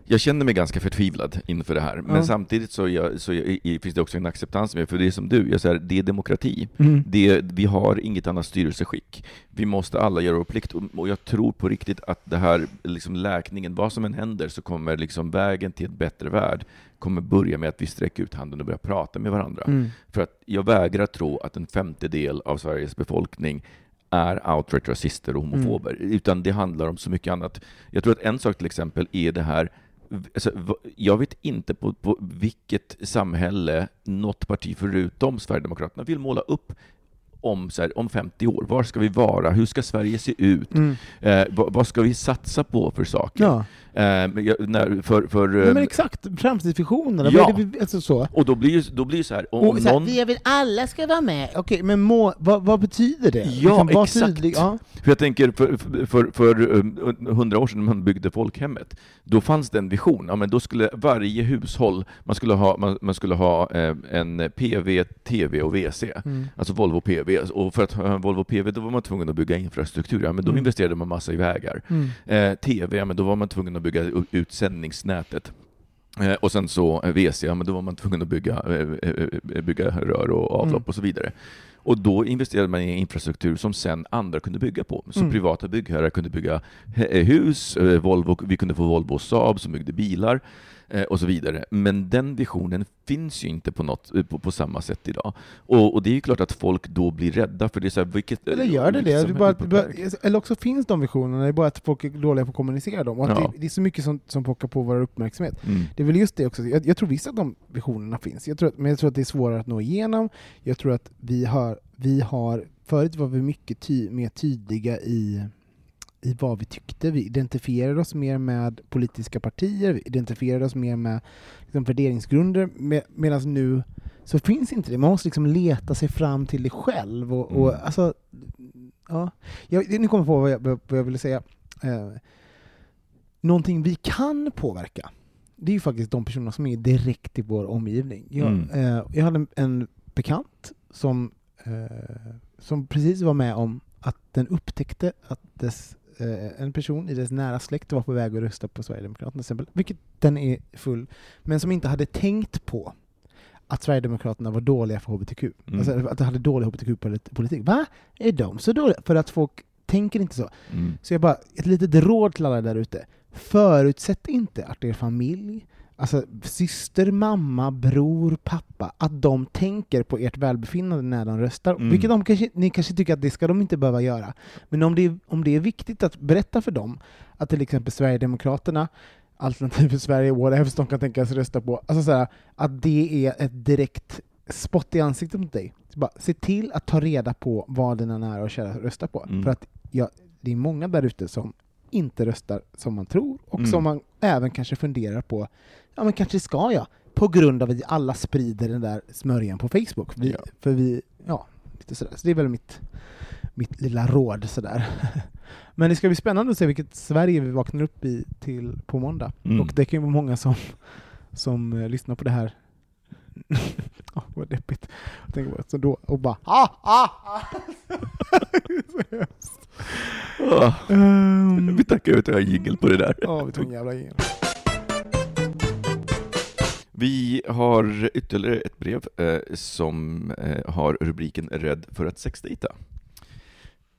jag 0.05 0.19
känner 0.19 0.45
mig 0.45 0.53
ganska 0.53 0.79
förtvivlad 0.79 1.41
inför 1.45 1.75
det 1.75 1.81
här, 1.81 2.01
men 2.01 2.15
Ja. 2.15 2.23
samtidigt 2.23 2.71
så, 2.71 2.87
jag, 2.87 3.21
så 3.21 3.33
jag, 3.33 3.59
finns 3.63 3.95
det 3.95 4.01
också 4.01 4.17
en 4.17 4.25
acceptans 4.25 4.75
med, 4.75 4.89
för 4.89 4.97
det 4.97 5.07
är 5.07 5.11
som 5.11 5.29
du, 5.29 5.49
jag 5.51 5.61
säger, 5.61 5.79
det 5.79 5.99
är 5.99 6.03
demokrati. 6.03 6.69
Mm. 6.77 7.03
Det, 7.07 7.41
vi 7.43 7.65
har 7.65 7.99
inget 7.99 8.27
annat 8.27 8.45
styrelseskick. 8.45 9.25
Vi 9.49 9.65
måste 9.65 9.99
alla 10.01 10.21
göra 10.21 10.37
vår 10.37 10.43
plikt, 10.43 10.73
och, 10.73 10.83
och 10.95 11.09
jag 11.09 11.25
tror 11.25 11.51
på 11.51 11.69
riktigt 11.69 11.99
att 12.07 12.21
det 12.23 12.37
här, 12.37 12.67
liksom 12.83 13.15
läkningen, 13.15 13.75
vad 13.75 13.93
som 13.93 14.05
än 14.05 14.13
händer, 14.13 14.47
så 14.47 14.61
kommer 14.61 14.97
liksom 14.97 15.31
vägen 15.31 15.71
till 15.71 15.85
ett 15.85 15.91
bättre 15.91 16.29
värld 16.29 16.65
kommer 17.01 17.21
börja 17.21 17.57
med 17.57 17.69
att 17.69 17.81
vi 17.81 17.87
sträcker 17.87 18.23
ut 18.23 18.33
handen 18.33 18.59
och 18.59 18.65
börjar 18.65 18.77
prata 18.77 19.19
med 19.19 19.31
varandra. 19.31 19.63
Mm. 19.67 19.87
För 20.09 20.21
att 20.21 20.41
jag 20.45 20.65
vägrar 20.65 21.05
tro 21.05 21.37
att 21.37 21.57
en 21.57 21.67
femtedel 21.67 22.41
av 22.45 22.57
Sveriges 22.57 22.95
befolkning 22.95 23.63
är 24.11 24.55
outright 24.55 24.89
rasister 24.89 25.35
och 25.35 25.41
homofober, 25.41 25.97
utan 25.99 26.43
det 26.43 26.51
handlar 26.51 26.87
om 26.87 26.97
så 26.97 27.09
mycket 27.09 27.31
annat. 27.33 27.61
Jag 27.91 28.03
tror 28.03 28.13
att 28.13 28.21
en 28.21 28.39
sak 28.39 28.57
till 28.57 28.65
exempel 28.65 29.07
är 29.11 29.31
det 29.31 29.43
här 29.43 29.71
Alltså, 30.33 30.51
jag 30.95 31.17
vet 31.17 31.33
inte 31.41 31.73
på, 31.73 31.93
på 31.93 32.17
vilket 32.21 32.97
samhälle 33.01 33.87
något 34.03 34.47
parti 34.47 34.75
förutom 34.79 35.39
Sverigedemokraterna 35.39 36.03
vill 36.03 36.19
måla 36.19 36.41
upp 36.41 36.73
om, 37.41 37.69
så 37.69 37.81
här, 37.81 37.97
om 37.97 38.09
50 38.09 38.47
år. 38.47 38.65
Var 38.67 38.83
ska 38.83 38.99
vi 38.99 39.07
vara? 39.07 39.51
Hur 39.51 39.65
ska 39.65 39.81
Sverige 39.81 40.19
se 40.19 40.33
ut? 40.37 40.73
Mm. 40.73 40.95
Eh, 41.19 41.45
vad, 41.49 41.73
vad 41.73 41.87
ska 41.87 42.01
vi 42.01 42.13
satsa 42.13 42.63
på 42.63 42.91
för 42.91 43.03
saker? 43.03 43.43
Ja, 43.43 43.65
när, 43.93 45.01
för, 45.01 45.27
för, 45.27 45.47
Nej, 45.47 45.57
men 45.59 45.77
ehm, 45.77 45.83
exakt. 45.83 46.27
Framtidsvisionerna. 46.37 47.29
Ja. 47.33 47.51
Det 47.57 47.81
alltså 47.81 48.01
så. 48.01 48.27
och 48.31 48.45
då 48.45 48.55
blir 48.55 48.69
ju 48.69 48.81
då 48.81 49.05
blir 49.05 49.17
det 49.17 49.23
så 49.23 49.35
här, 49.35 49.55
om 49.55 49.67
Och 49.69 49.77
så 49.77 49.83
här, 49.83 49.93
någon... 49.93 50.05
vi 50.05 50.25
vill 50.25 50.37
alla 50.43 50.87
ska 50.87 51.07
vara 51.07 51.21
med. 51.21 51.49
Okej, 51.55 51.83
men 51.83 52.01
må, 52.01 52.33
vad, 52.37 52.65
vad 52.65 52.79
betyder 52.79 53.31
det? 53.31 53.43
Ja, 53.43 53.83
var 53.93 54.03
exakt. 54.03 54.25
tydlig. 54.25 54.53
Ja. 54.57 54.77
För 55.03 55.11
jag 55.11 55.17
tänker, 55.17 55.51
för, 55.51 55.77
för, 56.05 56.31
för 56.33 56.61
um, 56.71 57.17
hundra 57.29 57.59
år 57.59 57.67
sedan 57.67 57.79
när 57.79 57.85
man 57.85 58.03
byggde 58.03 58.31
folkhemmet, 58.31 58.95
då 59.23 59.41
fanns 59.41 59.69
det 59.69 59.77
en 59.77 59.89
vision. 59.89 60.25
Ja, 60.27 60.35
men 60.35 60.49
då 60.49 60.59
skulle 60.59 60.89
varje 60.93 61.43
hushåll, 61.43 62.05
man 62.23 62.35
skulle 62.35 62.53
ha, 62.53 62.77
man, 62.77 62.97
man 63.01 63.15
skulle 63.15 63.35
ha 63.35 63.71
eh, 63.71 63.95
en 64.11 64.51
PV, 64.55 65.03
TV 65.23 65.61
och 65.61 65.75
WC. 65.75 66.03
Mm. 66.25 66.47
Alltså 66.55 66.73
Volvo 66.73 67.01
PV. 67.01 67.37
Och 67.37 67.73
för 67.73 67.83
att 67.83 67.93
ha 67.93 68.13
en 68.15 68.21
Volvo 68.21 68.43
PV, 68.43 68.71
då 68.71 68.81
var 68.81 68.91
man 68.91 69.01
tvungen 69.01 69.29
att 69.29 69.35
bygga 69.35 69.57
infrastruktur. 69.57 70.23
Ja, 70.23 70.33
men 70.33 70.45
då 70.45 70.51
Mm. 70.51 70.57
investerade 70.57 70.95
man 70.95 71.07
massa 71.07 71.33
i 71.33 71.35
vägar. 71.35 71.81
Mm. 71.87 72.09
Eh, 72.25 72.55
TV, 72.55 72.97
ja, 72.97 73.05
men 73.05 73.15
då 73.17 73.23
var 73.23 73.35
man 73.35 73.47
tvungen 73.49 73.75
att 73.75 73.80
bygga 73.81 74.01
u- 74.03 74.23
ut 74.31 74.51
sändningsnätet. 74.51 75.51
Eh, 76.19 76.33
och 76.33 76.51
sen 76.51 76.67
så 76.67 77.01
eh, 77.03 77.09
WC, 77.13 77.43
ja, 77.43 77.55
men 77.55 77.67
då 77.67 77.73
var 77.73 77.81
man 77.81 77.95
tvungen 77.95 78.21
att 78.21 78.27
bygga, 78.27 78.53
eh, 78.67 79.09
eh, 79.09 79.27
eh, 79.55 79.61
bygga 79.61 79.85
rör 79.89 80.29
och 80.31 80.51
avlopp 80.51 80.71
Mm. 80.75 80.83
och 80.87 80.95
så 80.95 81.01
vidare. 81.01 81.31
Och 81.83 81.97
då 82.01 82.25
investerade 82.25 82.67
man 82.67 82.81
i 82.81 82.97
infrastruktur 82.97 83.55
som 83.55 83.73
sen 83.73 84.05
andra 84.09 84.39
kunde 84.39 84.59
bygga 84.59 84.83
på. 84.83 85.03
Så 85.11 85.19
Mm. 85.19 85.31
privata 85.31 85.67
byggherrar 85.67 86.09
kunde 86.09 86.29
bygga 86.29 86.61
hus, 87.09 87.77
eh, 87.77 87.99
Volvo, 87.99 88.37
vi 88.47 88.57
kunde 88.57 88.73
få 88.75 88.83
Volvo 88.87 89.13
och 89.13 89.21
Saab 89.21 89.59
som 89.59 89.71
byggde 89.71 89.93
bilar 89.93 90.35
eh, 90.35 90.39
och 91.09 91.19
så 91.19 91.25
vidare. 91.25 91.65
Men 91.71 92.09
den 92.09 92.35
visionen 92.35 92.85
finns 93.07 93.43
ju 93.43 93.47
inte 93.47 93.71
på, 93.71 93.83
något, 93.83 94.15
eh, 94.15 94.23
på, 94.23 94.39
på 94.39 94.51
samma 94.51 94.81
sätt 94.81 95.07
idag. 95.07 95.33
Och, 95.55 95.93
och 95.93 96.03
det 96.03 96.09
är 96.09 96.13
ju 96.13 96.21
klart 96.21 96.41
att 96.41 96.51
folk 96.51 96.87
då 96.87 97.11
blir 97.11 97.31
rädda, 97.31 97.69
för 97.69 97.79
det 97.79 97.87
är 97.87 97.89
så 97.89 97.99
här, 97.99 98.07
vilket... 98.07 98.47
Eller 98.47 98.63
gör 98.63 98.91
det 98.91 99.01
det? 99.01 99.19
samhälle 99.19 99.39
bara, 99.39 99.53
bara, 99.53 99.83
eller 100.21 100.37
också 100.37 100.55
finns 100.55 100.85
de 100.85 100.99
visionerna, 100.99 101.43
det 101.43 101.47
är 101.49 101.51
bara 101.53 101.67
att 101.67 101.79
folk 101.79 102.03
är 102.03 102.09
dåliga 102.09 102.45
på 102.45 102.49
att 102.49 102.55
kommunicera 102.55 103.03
dem. 103.03 103.19
Och 103.19 103.29
Ja. 103.29 103.51
det, 103.53 103.59
det 103.59 103.65
är 103.65 103.69
så 103.69 103.81
mycket 103.81 104.03
som, 104.03 104.19
som 104.27 104.43
pockar 104.43 104.67
på 104.67 104.81
vår 104.81 105.01
uppmärksamhet. 105.01 105.63
Mm. 105.65 105.81
Det 105.95 106.03
är 106.03 106.07
väl 106.07 106.15
just 106.15 106.35
det 106.35 106.45
också, 106.45 106.63
jag, 106.63 106.85
jag 106.85 106.97
tror 106.97 107.09
visst 107.09 107.27
att 107.27 107.35
de 107.35 107.55
visionerna 107.67 108.17
finns, 108.17 108.47
jag 108.47 108.57
tror 108.57 108.69
att, 108.69 108.77
men 108.77 108.89
jag 108.89 108.99
tror 108.99 109.07
att 109.07 109.15
det 109.15 109.21
är 109.21 109.25
svårare 109.25 109.59
att 109.59 109.67
nå 109.67 109.81
igenom. 109.81 110.29
Jag 110.63 110.77
tror 110.77 110.91
att 110.91 111.11
vi 111.19 111.45
har, 111.45 111.79
vi 111.95 112.21
har 112.21 112.65
förut 112.85 113.15
var 113.15 113.27
vi 113.27 113.41
mycket 113.41 113.79
ty, 113.79 114.09
mer 114.09 114.29
tydliga 114.29 114.99
i, 114.99 115.43
i 116.21 116.33
vad 116.33 116.59
vi 116.59 116.65
tyckte. 116.65 117.11
Vi 117.11 117.25
identifierade 117.25 117.99
oss 118.01 118.15
mer 118.15 118.37
med 118.37 118.81
politiska 118.89 119.39
partier, 119.39 119.93
vi 119.93 120.01
identifierade 120.05 120.65
oss 120.65 120.75
mer 120.75 120.95
med 120.95 121.21
liksom, 121.61 121.83
värderingsgrunder, 121.83 122.69
med, 122.75 123.01
medan 123.09 123.53
nu 123.53 123.83
så 124.23 124.39
finns 124.39 124.73
inte 124.73 124.91
det. 124.91 124.97
Man 124.97 125.09
måste 125.09 125.27
liksom 125.27 125.45
leta 125.45 125.95
sig 125.95 126.09
fram 126.09 126.45
till 126.45 126.63
det 126.63 126.69
själv. 126.69 127.33
Och, 127.33 127.51
och, 127.51 127.69
Mm. 127.69 127.81
alltså, 127.85 128.13
ja. 129.09 129.31
jag, 129.67 129.99
nu 129.99 130.07
kommer 130.07 130.21
jag 130.21 130.27
på 130.27 130.39
vad 130.39 130.51
jag, 130.51 130.59
vad 130.59 130.99
jag 130.99 131.03
ville 131.03 131.17
säga. 131.17 131.43
Eh, 131.83 132.11
någonting 133.41 133.83
vi 133.83 133.95
kan 133.95 134.51
påverka, 134.55 135.09
det 135.55 135.71
är 135.71 135.73
ju 135.73 135.79
faktiskt 135.79 136.11
de 136.11 136.25
personer 136.25 136.51
som 136.51 136.65
är 136.67 136.77
direkt 136.77 137.39
i 137.39 137.41
vår 137.41 137.65
omgivning. 137.65 138.27
Jag, 138.29 138.47
Mm. 138.47 138.69
eh, 138.69 139.03
jag 139.13 139.23
hade 139.23 139.39
en, 139.39 139.47
en 139.55 139.87
bekant 140.15 140.71
som, 140.91 141.31
eh, 141.63 142.33
som 142.59 142.87
precis 142.87 143.21
var 143.21 143.33
med 143.33 143.55
om 143.55 143.79
att 143.99 144.17
den 144.31 144.47
upptäckte 144.47 145.13
att 145.27 145.39
dess, 145.53 145.95
eh, 146.21 146.61
en 146.61 146.73
person 146.73 147.09
i 147.09 147.13
dess 147.13 147.31
nära 147.31 147.59
släkt 147.59 147.91
var 147.91 148.01
på 148.01 148.11
väg 148.11 148.37
att 148.37 148.43
rösta 148.43 148.67
på 148.67 148.83
Sverigedemokraterna, 148.83 149.31
till 149.31 149.39
exempel, 149.39 149.67
vilket 149.73 149.97
den 150.19 150.37
är 150.37 150.59
full, 150.73 151.07
men 151.43 151.59
som 151.59 151.71
inte 151.71 151.87
hade 151.87 152.05
tänkt 152.05 152.65
på 152.65 152.93
att 153.67 153.83
Sverigedemokraterna 153.83 154.51
var 154.51 154.61
dåliga 154.61 154.99
för 154.99 155.13
HBTQ. 155.13 155.43
Mm. 155.43 155.79
Alltså 155.79 156.07
att 156.07 156.17
de 156.17 156.23
hade 156.23 156.39
dålig 156.39 156.67
HBTQ-politik. 156.67 157.61
Va? 157.63 157.85
Är 158.19 158.31
de 158.31 158.59
så 158.59 158.73
dåliga? 158.73 158.97
För 159.05 159.15
att 159.15 159.29
folk 159.29 159.51
tänker 159.85 160.19
inte 160.19 160.35
så. 160.35 160.49
Mm. 160.71 160.93
Så 161.01 161.13
jag 161.13 161.21
bara, 161.21 161.37
ett 161.55 161.65
litet 161.65 161.95
råd 161.95 162.35
till 162.35 162.45
alla 162.45 162.61
där 162.61 162.75
ute. 162.75 163.05
Förutsätt 163.31 164.27
inte 164.27 164.65
att 164.65 164.83
er 164.83 164.93
familj, 164.93 165.65
alltså 166.01 166.23
syster, 166.43 167.11
mamma, 167.11 167.71
bror, 167.71 168.37
pappa, 168.43 168.93
att 168.97 169.21
de 169.21 169.45
tänker 169.45 170.03
på 170.03 170.17
ert 170.17 170.37
välbefinnande 170.37 171.03
när 171.03 171.25
de 171.25 171.39
röstar. 171.39 171.75
Mm. 171.75 171.89
Vilket 171.89 172.09
de 172.09 172.23
kanske, 172.23 172.49
ni 172.53 172.69
kanske 172.69 172.93
tycker 172.93 173.13
att 173.13 173.21
det 173.21 173.31
ska 173.31 173.47
de 173.47 173.61
inte 173.61 173.77
behöva 173.77 174.01
göra. 174.01 174.33
Men 174.69 174.83
om 174.83 174.95
det, 174.95 175.05
är, 175.05 175.19
om 175.27 175.43
det 175.43 175.55
är 175.55 175.59
viktigt 175.59 176.03
att 176.03 176.19
berätta 176.19 176.61
för 176.61 176.71
dem 176.71 176.99
att 177.37 177.49
till 177.49 177.61
exempel 177.61 177.91
Sverigedemokraterna, 177.91 178.87
Alternativ 179.37 179.89
för 179.89 179.97
Sverige, 179.97 180.31
whatever 180.31 180.71
de 180.75 180.87
kan 180.87 180.99
tänkas 180.99 181.31
rösta 181.31 181.61
på, 181.61 181.81
alltså 181.85 182.03
så 182.03 182.11
här, 182.11 182.27
att 182.55 182.81
det 182.81 183.25
är 183.25 183.35
ett 183.37 183.65
direkt 183.65 184.19
spott 184.49 184.95
i 184.95 185.01
ansiktet 185.01 185.39
mot 185.39 185.53
dig. 185.53 185.73
Så 185.89 185.99
bara, 185.99 186.11
se 186.19 186.33
till 186.33 186.71
att 186.73 186.85
ta 186.85 186.99
reda 186.99 187.33
på 187.33 187.65
vad 187.67 187.97
dina 187.97 188.17
nära 188.17 188.43
och 188.43 188.51
kära 188.51 188.77
röstar 188.79 189.07
på. 189.07 189.25
Mm. 189.29 189.43
För 189.43 189.51
att 189.51 189.65
ja, 189.91 190.09
det 190.41 190.51
är 190.51 190.55
många 190.55 190.87
där 190.87 191.03
ute 191.03 191.27
som 191.27 191.53
inte 191.89 192.25
röstar 192.25 192.61
som 192.77 192.93
man 192.93 193.05
tror 193.05 193.37
och 193.47 193.59
Mm. 193.59 193.71
som 193.71 193.83
man 193.83 193.99
även 194.21 194.51
kanske 194.51 194.75
funderar 194.75 195.21
på, 195.21 195.47
ja 195.95 196.03
men 196.03 196.13
kanske 196.13 196.39
ska 196.39 196.71
jag, 196.71 196.87
på 197.13 197.27
grund 197.27 197.63
av 197.63 197.69
att 197.69 197.75
vi 197.75 197.83
alla 197.87 198.13
sprider 198.13 198.69
den 198.69 198.81
där 198.81 199.01
smörjan 199.11 199.57
på 199.57 199.69
Facebook. 199.69 200.13
Vi, 200.15 200.31
Ja. 200.31 200.39
För 200.59 200.71
vi, 200.71 201.01
ja, 201.25 201.47
lite 201.77 201.95
sådär. 201.95 202.11
Så 202.15 202.27
det 202.27 202.31
är 202.31 202.35
väl 202.35 202.49
mitt, 202.49 202.79
mitt 203.53 203.81
lilla 203.81 204.07
råd 204.07 204.49
sådär. 204.49 204.89
Men 205.75 205.89
det 205.89 205.95
ska 205.95 206.07
bli 206.07 206.15
spännande 206.15 206.51
att 206.51 206.57
se 206.57 206.65
vilket 206.65 206.95
Sverige 206.95 207.39
vi 207.39 207.51
vaknar 207.51 207.83
upp 207.83 208.05
i 208.05 208.25
till 208.39 208.79
på 208.85 208.99
måndag. 208.99 209.31
Mm. 209.43 209.61
Och 209.61 209.71
det 209.75 209.85
kan 209.85 209.97
ju 209.97 210.01
vara 210.01 210.11
många 210.11 210.37
som, 210.37 210.55
som 211.33 211.73
eh, 211.73 211.89
lyssnar 211.89 212.15
på 212.15 212.23
det 212.23 212.29
här 212.29 212.53
Ja, 214.15 214.23
vad 214.35 214.47
deppigt. 214.47 214.87
Jag 215.25 215.33
tänker 215.33 215.51
bara 215.51 215.63
så 215.67 215.77
då, 215.77 215.97
och 216.01 216.19
bara 216.19 216.37
ah, 216.43 216.67
ah, 216.81 217.09
ah. 217.23 217.41
Ah, 220.51 220.73
Ehm, 220.89 221.75
vi 221.75 221.83
tackar 221.83 222.11
ut 222.11 222.27
en 222.27 222.45
jingel 222.45 222.77
på 222.77 222.87
det 222.87 222.97
där. 222.97 223.15
Ja, 223.21 223.43
vi 223.43 223.51
tog 223.51 223.65
en 223.65 223.71
jävla 223.71 223.93
jingel. 223.93 224.15
Vi 227.01 227.41
har 227.47 228.09
ytterligare 228.17 228.59
ett 228.59 228.77
brev 228.77 229.07
eh, 229.17 229.39
som 229.53 230.31
eh, 230.31 230.73
har 230.73 230.97
rubriken 231.01 231.49
Rädd 231.51 231.85
för 231.91 232.05
att 232.05 232.19
sexdejta. 232.19 232.75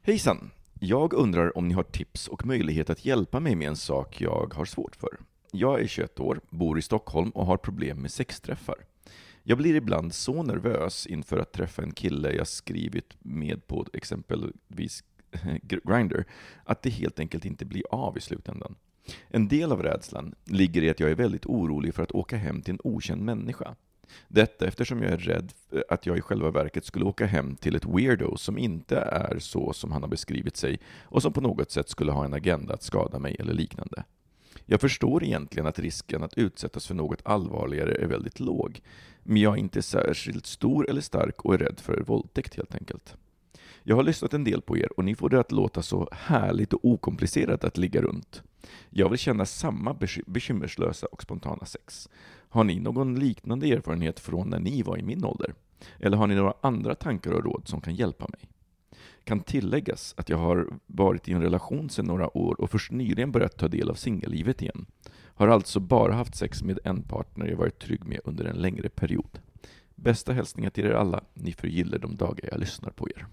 Hejsan! 0.03 0.51
Jag 0.81 1.13
undrar 1.13 1.59
om 1.59 1.69
ni 1.69 1.75
har 1.75 1.83
tips 1.83 2.29
och 2.29 2.47
möjlighet 2.47 2.91
att 2.91 3.05
hjälpa 3.05 3.41
mig 3.41 3.55
med 3.55 3.69
en 3.69 3.77
sak 3.77 4.21
jag 4.21 4.55
har 4.55 4.65
svårt 4.65 4.97
för. 4.97 5.19
Jag 5.53 5.81
är 5.81 5.87
21 5.87 6.21
år, 6.21 6.41
bor 6.51 6.79
i 6.79 6.83
Stockholm 6.83 7.31
och 7.31 7.47
har 7.47 7.57
problem 7.57 7.99
med 7.99 8.11
sexträffar. 8.11 8.77
Jag 9.43 9.59
blir 9.59 9.75
ibland 9.75 10.15
så 10.15 10.43
nervös 10.43 11.07
inför 11.07 11.39
att 11.39 11.53
träffa 11.53 11.83
en 11.83 11.93
kille 11.93 12.33
jag 12.33 12.47
skrivit 12.47 13.17
med 13.19 13.67
på 13.67 13.87
exempelvis 13.93 15.05
eh, 15.31 15.55
Grindr 15.63 16.25
att 16.65 16.83
det 16.83 16.91
helt 16.91 17.19
enkelt 17.19 17.45
inte 17.45 17.65
blir 17.65 17.85
av 17.91 18.17
i 18.19 18.21
slutändan. 18.21 18.75
En 19.29 19.49
del 19.49 19.73
av 19.73 19.83
rädslan 19.83 20.35
ligger 20.45 20.83
i 20.83 20.91
att 20.91 21.01
jag 21.01 21.11
är 21.11 21.15
väldigt 21.15 21.47
orolig 21.47 21.95
för 21.95 22.03
att 22.03 22.13
åka 22.13 22.37
hem 22.37 22.63
till 22.63 22.75
en 22.75 22.81
okänd 22.85 23.23
människa. 23.23 23.75
Detta 24.29 24.67
eftersom 24.67 25.03
jag 25.03 25.13
är 25.13 25.19
rädd 25.19 25.53
att 25.89 26.07
jag 26.07 26.19
i 26.19 26.21
själva 26.21 26.51
verket 26.51 26.85
skulle 26.85 27.05
åka 27.05 27.27
hem 27.27 27.57
till 27.57 27.77
ett 27.77 27.85
weirdo 27.85 28.37
som 28.37 28.59
inte 28.59 28.97
är 28.97 29.39
så 29.39 29.73
som 29.73 29.93
han 29.93 30.03
har 30.03 30.09
beskrivit 30.09 30.57
sig 30.57 30.79
och 31.03 31.23
som 31.23 31.33
på 31.33 31.41
något 31.41 31.71
sätt 31.71 31.89
skulle 31.89 32.13
ha 32.13 32.25
en 32.25 32.35
agenda 32.35 32.75
att 32.75 32.83
skada 32.83 33.19
mig 33.19 33.37
eller 33.39 33.53
liknande. 33.53 34.05
Jag 34.67 34.81
förstår 34.81 35.25
egentligen 35.25 35.67
att 35.67 35.79
risken 35.79 36.23
att 36.23 36.39
utsättas 36.39 36.87
för 36.87 36.95
något 36.95 37.23
allvarligare 37.25 37.95
är 37.95 38.07
väldigt 38.07 38.41
låg, 38.41 38.81
men 39.23 39.37
jag 39.43 39.55
är 39.55 39.61
inte 39.61 39.83
särskilt 39.83 40.47
stor 40.47 40.91
eller 40.91 41.01
stark 41.01 41.45
och 41.45 41.55
är 41.55 41.59
rädd 41.59 41.81
för 41.81 42.01
våldtäkt 42.01 42.55
helt 42.55 42.75
enkelt. 42.75 43.17
Jag 43.85 43.97
har 43.97 44.03
lyssnat 44.03 44.35
en 44.35 44.45
del 44.45 44.63
på 44.63 44.77
er 44.77 44.93
och 44.99 45.05
ni 45.05 45.15
får 45.15 45.29
det 45.29 45.41
att 45.41 45.53
låta 45.53 45.83
så 45.83 46.09
härligt 46.13 46.73
och 46.73 46.85
okomplicerat 46.85 47.65
att 47.65 47.77
ligga 47.77 48.03
runt. 48.03 48.43
Jag 48.91 49.09
vill 49.09 49.19
känna 49.19 49.47
samma 49.47 49.97
bekymmerslösa 50.27 51.07
och 51.07 51.23
spontana 51.23 51.65
sex. 51.65 52.09
Har 52.49 52.65
ni 52.65 52.81
någon 52.81 53.19
liknande 53.19 53.67
erfarenhet 53.67 54.21
från 54.21 54.49
när 54.51 54.61
ni 54.61 54.83
var 54.83 54.99
i 54.99 55.03
min 55.03 55.25
ålder? 55.25 55.55
Eller 55.99 56.17
har 56.17 56.27
ni 56.27 56.35
några 56.35 56.55
andra 56.61 56.95
tankar 56.95 57.33
och 57.33 57.45
råd 57.45 57.63
som 57.69 57.81
kan 57.81 57.95
hjälpa 57.95 58.27
mig? 58.29 58.49
Kan 59.25 59.41
tilläggas 59.41 60.15
att 60.17 60.29
jag 60.29 60.39
har 60.39 60.69
varit 60.87 61.29
i 61.29 61.33
en 61.33 61.43
relation 61.43 61.91
sedan 61.91 62.05
några 62.05 62.37
år 62.37 62.61
och 62.61 62.71
först 62.71 62.93
nyligen 62.93 63.33
börjat 63.33 63.57
ta 63.57 63.69
del 63.69 63.91
av 63.91 63.95
singellivet 63.95 64.63
igen. 64.63 64.87
Har 65.35 65.49
alltså 65.49 65.81
bara 65.81 66.15
haft 66.15 66.35
sex 66.35 66.63
med 66.63 66.79
en 66.85 67.03
partner 67.03 67.47
jag 67.47 67.57
varit 67.57 67.79
trygg 67.79 68.05
med 68.05 68.21
under 68.25 68.45
en 68.45 68.57
längre 68.57 68.89
period. 68.89 69.39
Bästa 69.95 70.33
hälsningar 70.33 70.71
till 70.71 70.85
er 70.85 70.93
alla. 70.93 71.25
Ni 71.35 71.53
förgyller 71.53 71.99
de 71.99 72.17
dagar 72.17 72.49
jag 72.53 72.61
lyssnar 72.61 72.91
på 72.91 73.09
er. 73.09 73.27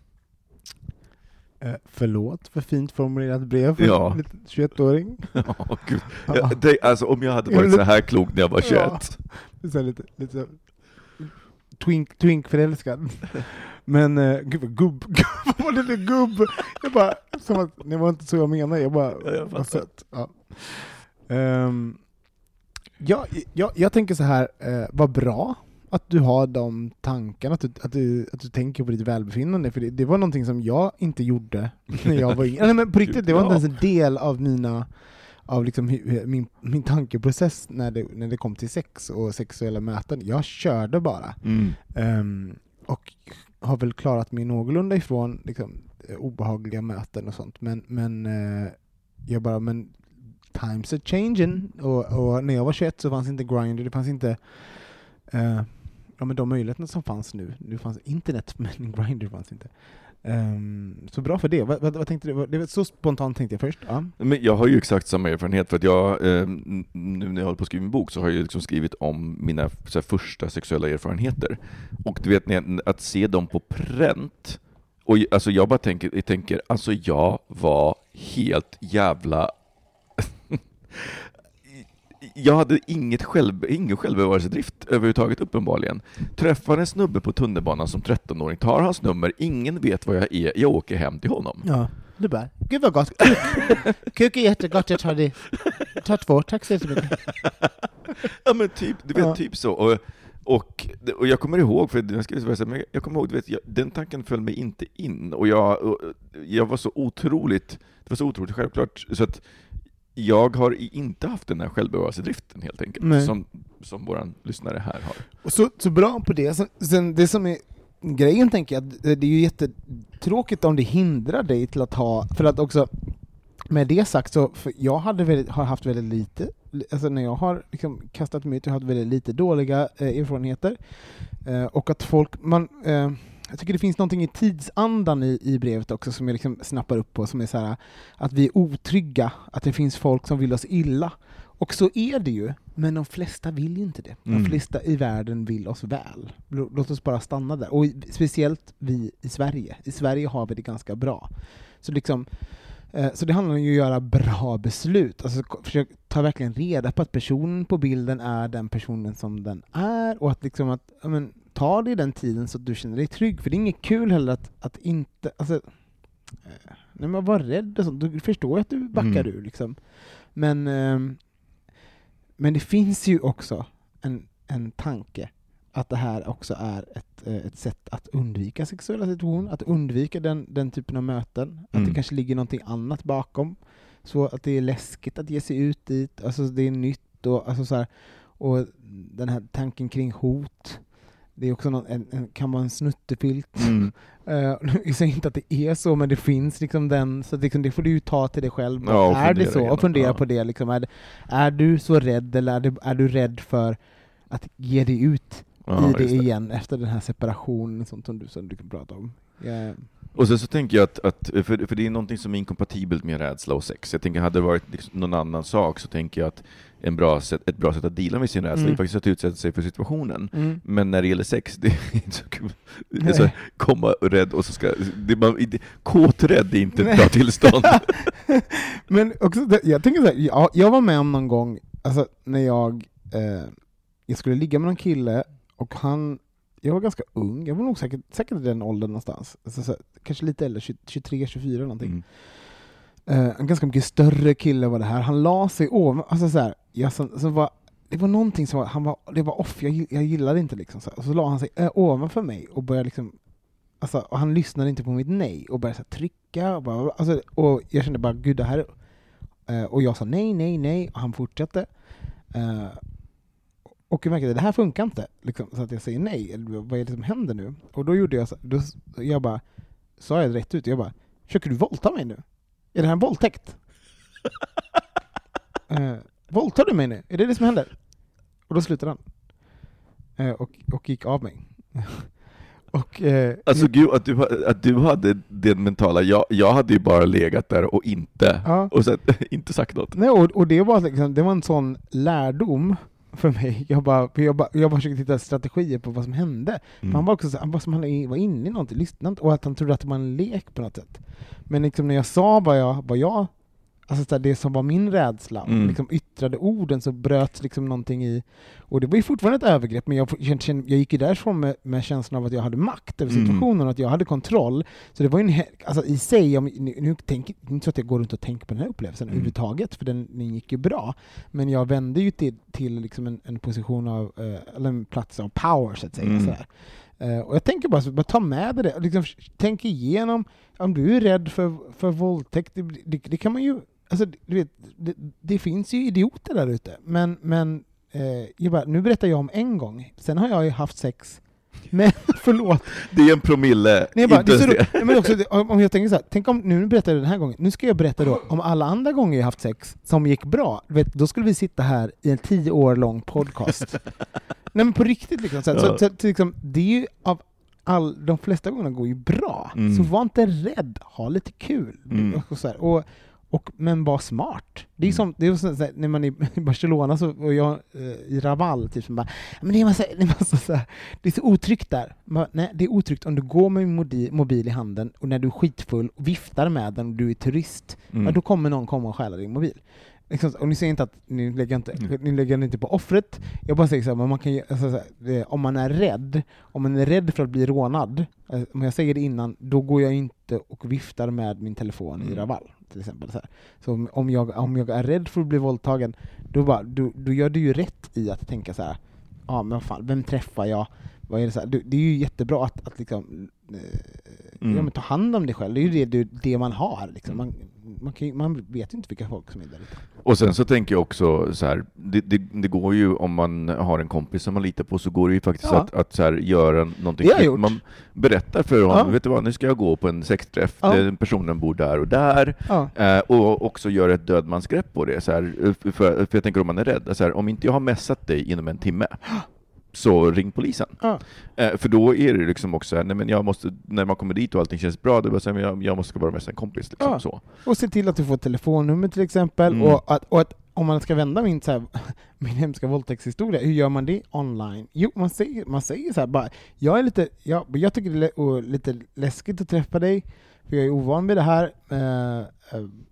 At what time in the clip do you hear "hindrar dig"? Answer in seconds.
120.84-121.68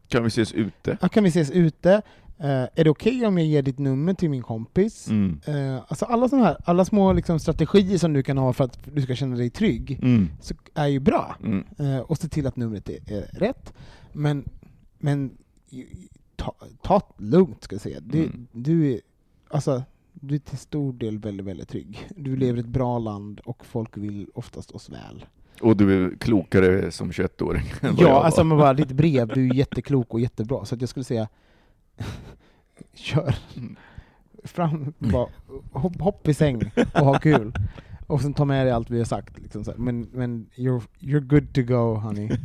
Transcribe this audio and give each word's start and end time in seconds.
Kan 0.07 0.23
vi 0.23 0.27
ses 0.27 0.53
ute? 0.53 0.97
ja, 1.01 1.07
kan 1.07 1.23
vi 1.23 1.29
ses 1.29 1.51
ute? 1.51 2.01
Eh, 2.39 2.49
är 2.75 2.83
det 2.83 2.89
okej 2.89 3.25
om 3.25 3.37
jag 3.37 3.47
ger 3.47 3.61
ditt 3.61 3.79
nummer 3.79 4.13
till 4.13 4.29
min 4.29 4.41
kompis? 4.41 5.07
Mm. 5.07 5.39
Eh, 5.45 5.81
alltså 5.87 6.05
alla 6.05 6.29
såna 6.29 6.43
här, 6.43 6.57
alla 6.65 6.85
små 6.85 7.13
liksom, 7.13 7.39
strategier 7.39 7.97
som 7.97 8.13
du 8.13 8.23
kan 8.23 8.37
ha 8.37 8.53
för 8.53 8.63
att 8.63 8.79
du 8.93 9.01
ska 9.01 9.15
känna 9.15 9.35
dig 9.35 9.49
trygg, 9.49 9.99
Mm. 10.01 10.29
så 10.41 10.55
är 10.73 10.87
ju 10.87 10.99
bra. 10.99 11.35
Mm. 11.43 11.63
Eh, 11.79 11.99
och 11.99 12.17
se 12.17 12.27
till 12.27 12.47
att 12.47 12.55
numret 12.55 12.89
är, 12.89 13.11
är 13.13 13.21
rätt. 13.39 13.73
Men, 14.13 14.49
men 14.97 15.37
ta, 16.35 16.55
ta 16.81 17.01
det 17.17 17.23
lugnt 17.25 17.63
ska 17.63 17.75
jag 17.75 17.81
säga. 17.81 17.99
Du, 17.99 18.19
Mm. 18.23 18.47
du, 18.51 18.91
är, 18.93 18.99
alltså, 19.49 19.83
du 20.13 20.35
är 20.35 20.39
till 20.39 20.57
stor 20.57 20.93
del 20.93 21.19
väldigt, 21.19 21.45
väldigt 21.45 21.69
trygg. 21.69 22.07
Du 22.15 22.35
lever 22.35 22.57
i 22.57 22.61
ett 22.61 22.67
bra 22.67 22.99
land 22.99 23.39
och 23.39 23.65
folk 23.65 23.97
vill 23.97 24.27
oftast 24.33 24.71
oss 24.71 24.89
väl. 24.89 25.25
Och 25.61 25.77
du 25.77 26.05
är 26.05 26.15
klokare 26.17 26.91
som 26.91 27.11
21-åring 27.11 27.65
än 27.81 27.95
vad 27.95 28.01
jag 28.03 28.09
Ja, 28.09 28.23
alltså 28.23 28.43
men 28.43 28.57
bara 28.57 28.73
ditt 28.73 28.91
brev, 28.91 29.27
du 29.27 29.49
är 29.49 29.53
jätteklok 29.53 30.13
och 30.13 30.19
jättebra. 30.19 30.65
Så 30.65 30.75
jag 30.79 30.89
skulle 30.89 31.03
säga, 31.03 31.27
kör. 32.93 33.35
Mm. 33.57 33.75
Fram, 34.43 34.93
bara, 34.97 35.27
hopp, 35.71 36.01
hopp 36.01 36.27
i 36.27 36.33
säng 36.33 36.71
och 36.93 37.05
ha 37.05 37.19
kul. 37.19 37.53
Och 38.07 38.21
sen 38.21 38.33
ta 38.33 38.45
med 38.45 38.65
dig 38.65 38.73
allt 38.73 38.89
vi 38.89 38.97
har 38.97 39.05
sagt. 39.05 39.39
Liksom 39.39 39.63
så 39.63 39.71
här. 39.71 39.77
Men, 39.77 40.09
men 40.11 40.49
you're, 40.55 40.83
you're 40.99 41.19
good 41.19 41.53
to 41.53 41.61
go 41.61 41.95
honey. 41.95 42.29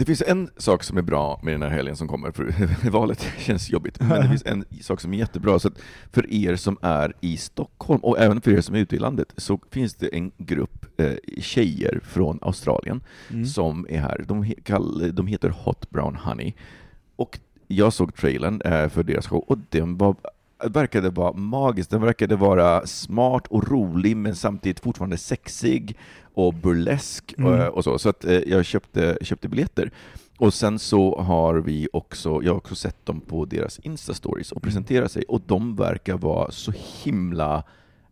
Det 0.00 0.06
finns 0.06 0.22
en 0.26 0.50
sak 0.56 0.82
som 0.84 0.98
är 0.98 1.02
bra 1.02 1.40
med 1.42 1.54
den 1.54 1.62
här 1.62 1.68
helgen 1.68 1.96
som 1.96 2.08
kommer, 2.08 2.30
för 2.30 2.90
valet 2.90 3.26
känns 3.38 3.70
jobbigt, 3.70 4.00
men 4.00 4.22
det 4.22 4.28
finns 4.28 4.46
en 4.46 4.64
sak 4.82 5.00
som 5.00 5.14
är 5.14 5.18
jättebra. 5.18 5.58
Så 5.58 5.70
för 6.12 6.32
er 6.32 6.56
som 6.56 6.78
är 6.82 7.12
i 7.20 7.36
Stockholm, 7.36 8.00
och 8.00 8.18
även 8.18 8.40
för 8.40 8.50
er 8.50 8.60
som 8.60 8.74
är 8.74 8.78
ute 8.78 8.96
i 8.96 8.98
landet, 8.98 9.32
så 9.36 9.60
finns 9.70 9.94
det 9.94 10.16
en 10.16 10.32
grupp 10.38 10.86
eh, 11.00 11.12
tjejer 11.38 12.00
från 12.04 12.38
Australien 12.42 13.00
Mm. 13.30 13.46
som 13.46 13.86
är 13.88 14.00
här. 14.00 14.24
De, 14.28 14.54
kall, 14.64 15.14
de 15.14 15.26
heter 15.26 15.48
Hot 15.48 15.90
Brown 15.90 16.16
Honey. 16.16 16.52
Och 17.16 17.38
jag 17.68 17.92
såg 17.92 18.14
trailern 18.14 18.60
eh, 18.64 18.88
för 18.88 19.02
deras 19.02 19.26
show, 19.26 19.38
och 19.46 19.58
den 19.68 19.96
var 19.96 20.16
verkade 20.64 21.10
vara 21.10 21.32
magisk. 21.32 21.90
Den 21.90 22.00
verkade 22.00 22.36
vara 22.36 22.86
smart 22.86 23.46
och 23.46 23.68
rolig, 23.70 24.16
men 24.16 24.36
samtidigt 24.36 24.80
fortfarande 24.80 25.16
sexig 25.16 25.96
och 26.34 26.54
burlesk 26.54 27.34
Mm. 27.38 27.60
eh, 27.60 27.66
och 27.66 27.84
så. 27.84 27.98
Så 27.98 28.08
att 28.08 28.24
eh, 28.24 28.32
jag 28.46 28.64
köpte, 28.64 29.18
köpte 29.22 29.48
biljetter. 29.48 29.90
Och 30.38 30.54
sen 30.54 30.78
så 30.78 31.20
har 31.20 31.54
vi 31.54 31.88
också, 31.92 32.40
jag 32.42 32.52
har 32.52 32.56
också 32.56 32.74
sett 32.74 33.06
dem 33.06 33.20
på 33.20 33.44
deras 33.44 33.78
Insta-stories 33.78 34.52
och 34.52 34.62
presentera 34.62 35.08
sig, 35.08 35.22
och 35.28 35.40
de 35.46 35.76
verkar 35.76 36.16
vara 36.16 36.50
så 36.50 36.72
himla 37.04 37.62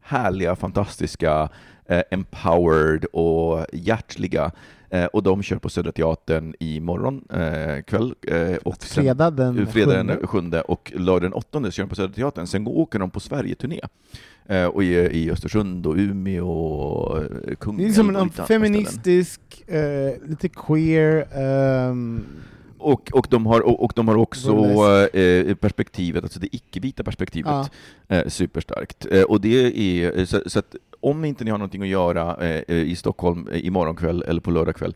härliga, 0.08 0.56
fantastiska, 0.56 1.48
eh, 1.86 2.02
empowered 2.10 3.04
och 3.04 3.66
hjärtliga. 3.72 4.50
Eh, 4.90 5.04
och 5.04 5.22
de 5.22 5.42
kör 5.42 5.56
på 5.56 5.68
Södra 5.68 5.92
Teatern 5.92 6.54
imorgon 6.60 7.24
eh, 7.32 7.82
kväll. 7.82 8.14
Eh, 8.22 8.56
och 8.64 8.76
sen- 8.82 9.02
Fredag 9.02 9.30
den 9.30 9.66
fredag 9.66 9.90
sjunde. 9.96 10.14
den 10.14 10.26
sjunde 10.26 10.60
och 10.60 10.92
lördag 10.96 11.22
den 11.22 11.32
åttonde 11.32 11.70
kör 11.72 11.82
de 11.82 11.88
på 11.88 11.94
Södra 11.94 12.12
Teatern. 12.14 12.46
Sen 12.46 12.64
går- 12.64 12.76
åker 12.76 12.98
de 12.98 13.10
på 13.10 13.20
Sverigeturné. 13.20 13.80
Eh, 14.46 14.64
och 14.64 14.84
i 14.84 15.30
Östersund 15.30 15.86
och 15.86 15.94
Umeå 15.96 16.48
och 16.50 17.18
eh, 17.18 17.24
Kungälv. 17.60 17.88
Det 17.88 17.92
är 17.92 17.94
som 17.94 18.16
en 18.16 18.30
feministisk, 18.30 19.40
eh, 19.66 20.12
lite 20.28 20.48
queer, 20.48 21.26
ehm, 21.34 22.24
Och, 22.78 23.10
och, 23.12 23.26
de 23.30 23.46
har, 23.46 23.60
och, 23.60 23.84
och 23.84 23.92
de 23.96 24.08
har 24.08 24.16
också 24.16 24.54
Burlesk. 24.54 25.14
eh, 25.14 25.54
perspektivet, 25.54 26.22
alltså 26.24 26.40
det 26.40 26.56
icke-vita 26.56 27.04
perspektivet, 27.04 27.50
Ja. 28.08 28.16
eh, 28.16 28.28
superstarkt. 28.28 29.06
Eh, 29.10 29.22
och 29.22 29.40
det 29.40 29.80
är, 30.04 30.24
så, 30.24 30.40
så 30.46 30.58
att 30.58 30.76
om 31.00 31.24
inte 31.24 31.44
ni 31.44 31.50
har 31.50 31.58
någonting 31.58 31.82
att 31.82 31.88
göra 31.88 32.36
eh, 32.36 32.76
i 32.76 32.96
Stockholm 32.96 33.48
eh, 33.52 33.66
imorgon 33.66 33.96
kväll 33.96 34.22
eller 34.22 34.40
på 34.40 34.50
lördag 34.50 34.76
kväll, 34.76 34.94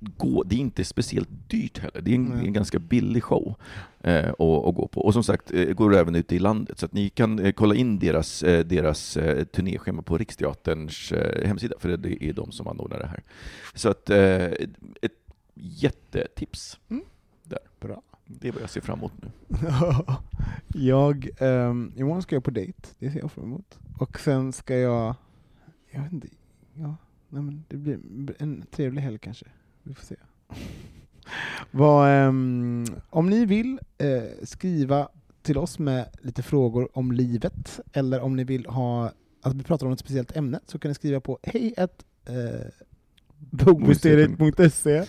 gå, 0.00 0.42
det 0.42 0.54
är 0.54 0.58
inte 0.58 0.84
speciellt 0.84 1.28
dyrt 1.48 1.78
heller. 1.78 2.00
Det 2.00 2.10
är 2.10 2.14
en, 2.14 2.32
en 2.32 2.52
ganska 2.52 2.78
billig 2.78 3.22
show 3.22 3.54
eh, 4.00 4.28
att, 4.28 4.40
att 4.40 4.74
gå 4.74 4.88
på. 4.92 5.00
Och 5.00 5.12
som 5.12 5.24
sagt, 5.24 5.52
eh, 5.54 5.64
går 5.64 5.94
även 5.96 6.14
ute 6.14 6.36
i 6.36 6.38
landet, 6.38 6.78
så 6.78 6.86
att 6.86 6.92
ni 6.92 7.08
kan 7.08 7.38
eh, 7.38 7.52
kolla 7.52 7.74
in 7.74 7.98
deras, 7.98 8.42
eh, 8.42 8.64
deras 8.64 9.16
eh, 9.16 9.44
turnéschema 9.44 10.02
på 10.02 10.18
Riksteaterns 10.18 11.12
eh, 11.12 11.46
hemsida, 11.48 11.76
för 11.78 11.96
det 11.96 12.24
är 12.24 12.32
de 12.32 12.52
som 12.52 12.68
anordnar 12.68 12.98
det 12.98 13.06
här. 13.06 13.22
Så 13.74 13.88
att, 13.88 14.10
eh, 14.10 14.44
ett 15.02 15.12
jättetips. 15.82 16.78
Mm. 16.90 17.02
Bra. 17.80 18.02
Det 18.26 18.48
är 18.48 18.52
vad 18.52 18.62
jag 18.62 18.70
ser 18.70 18.80
fram 18.80 18.98
emot 18.98 19.12
nu. 19.22 19.30
jag, 20.88 21.28
um, 21.40 21.92
imorgon 21.96 22.22
ska 22.22 22.36
jag 22.36 22.44
på 22.44 22.50
dejt, 22.50 22.88
det 22.98 23.10
ser 23.10 23.18
jag 23.18 23.32
fram 23.32 23.44
emot. 23.44 23.78
Och 23.98 24.20
sen 24.20 24.52
ska 24.52 24.76
jag, 24.76 25.14
jag 25.90 26.02
vet 26.02 26.12
inte, 26.12 26.28
ja, 26.74 26.96
nej 27.28 27.42
men 27.42 27.64
det 27.68 27.76
blir 27.76 27.98
en 28.38 28.64
trevlig 28.70 29.02
helg 29.02 29.18
kanske. 29.18 29.46
Vi 29.82 29.94
får 29.94 30.04
se. 30.04 30.16
Vad, 31.70 32.10
ehm, 32.10 32.84
om 33.10 33.30
ni 33.30 33.46
vill 33.46 33.80
eh, 33.98 34.22
skriva 34.42 35.08
till 35.42 35.58
oss 35.58 35.78
med 35.78 36.08
lite 36.20 36.42
frågor 36.42 36.88
om 36.92 37.12
livet, 37.12 37.80
eller 37.92 38.20
om 38.20 38.36
ni 38.36 38.44
vill 38.44 38.66
ha 38.66 39.12
att 39.42 39.54
vi 39.54 39.62
pratar 39.62 39.86
om 39.86 39.92
ett 39.92 39.98
speciellt 39.98 40.36
ämne, 40.36 40.60
så 40.66 40.78
kan 40.78 40.88
ni 40.88 40.94
skriva 40.94 41.20
på 41.20 41.38
hej 41.42 41.74
eh, 41.76 41.86
bogmysteriet.se 43.38 45.04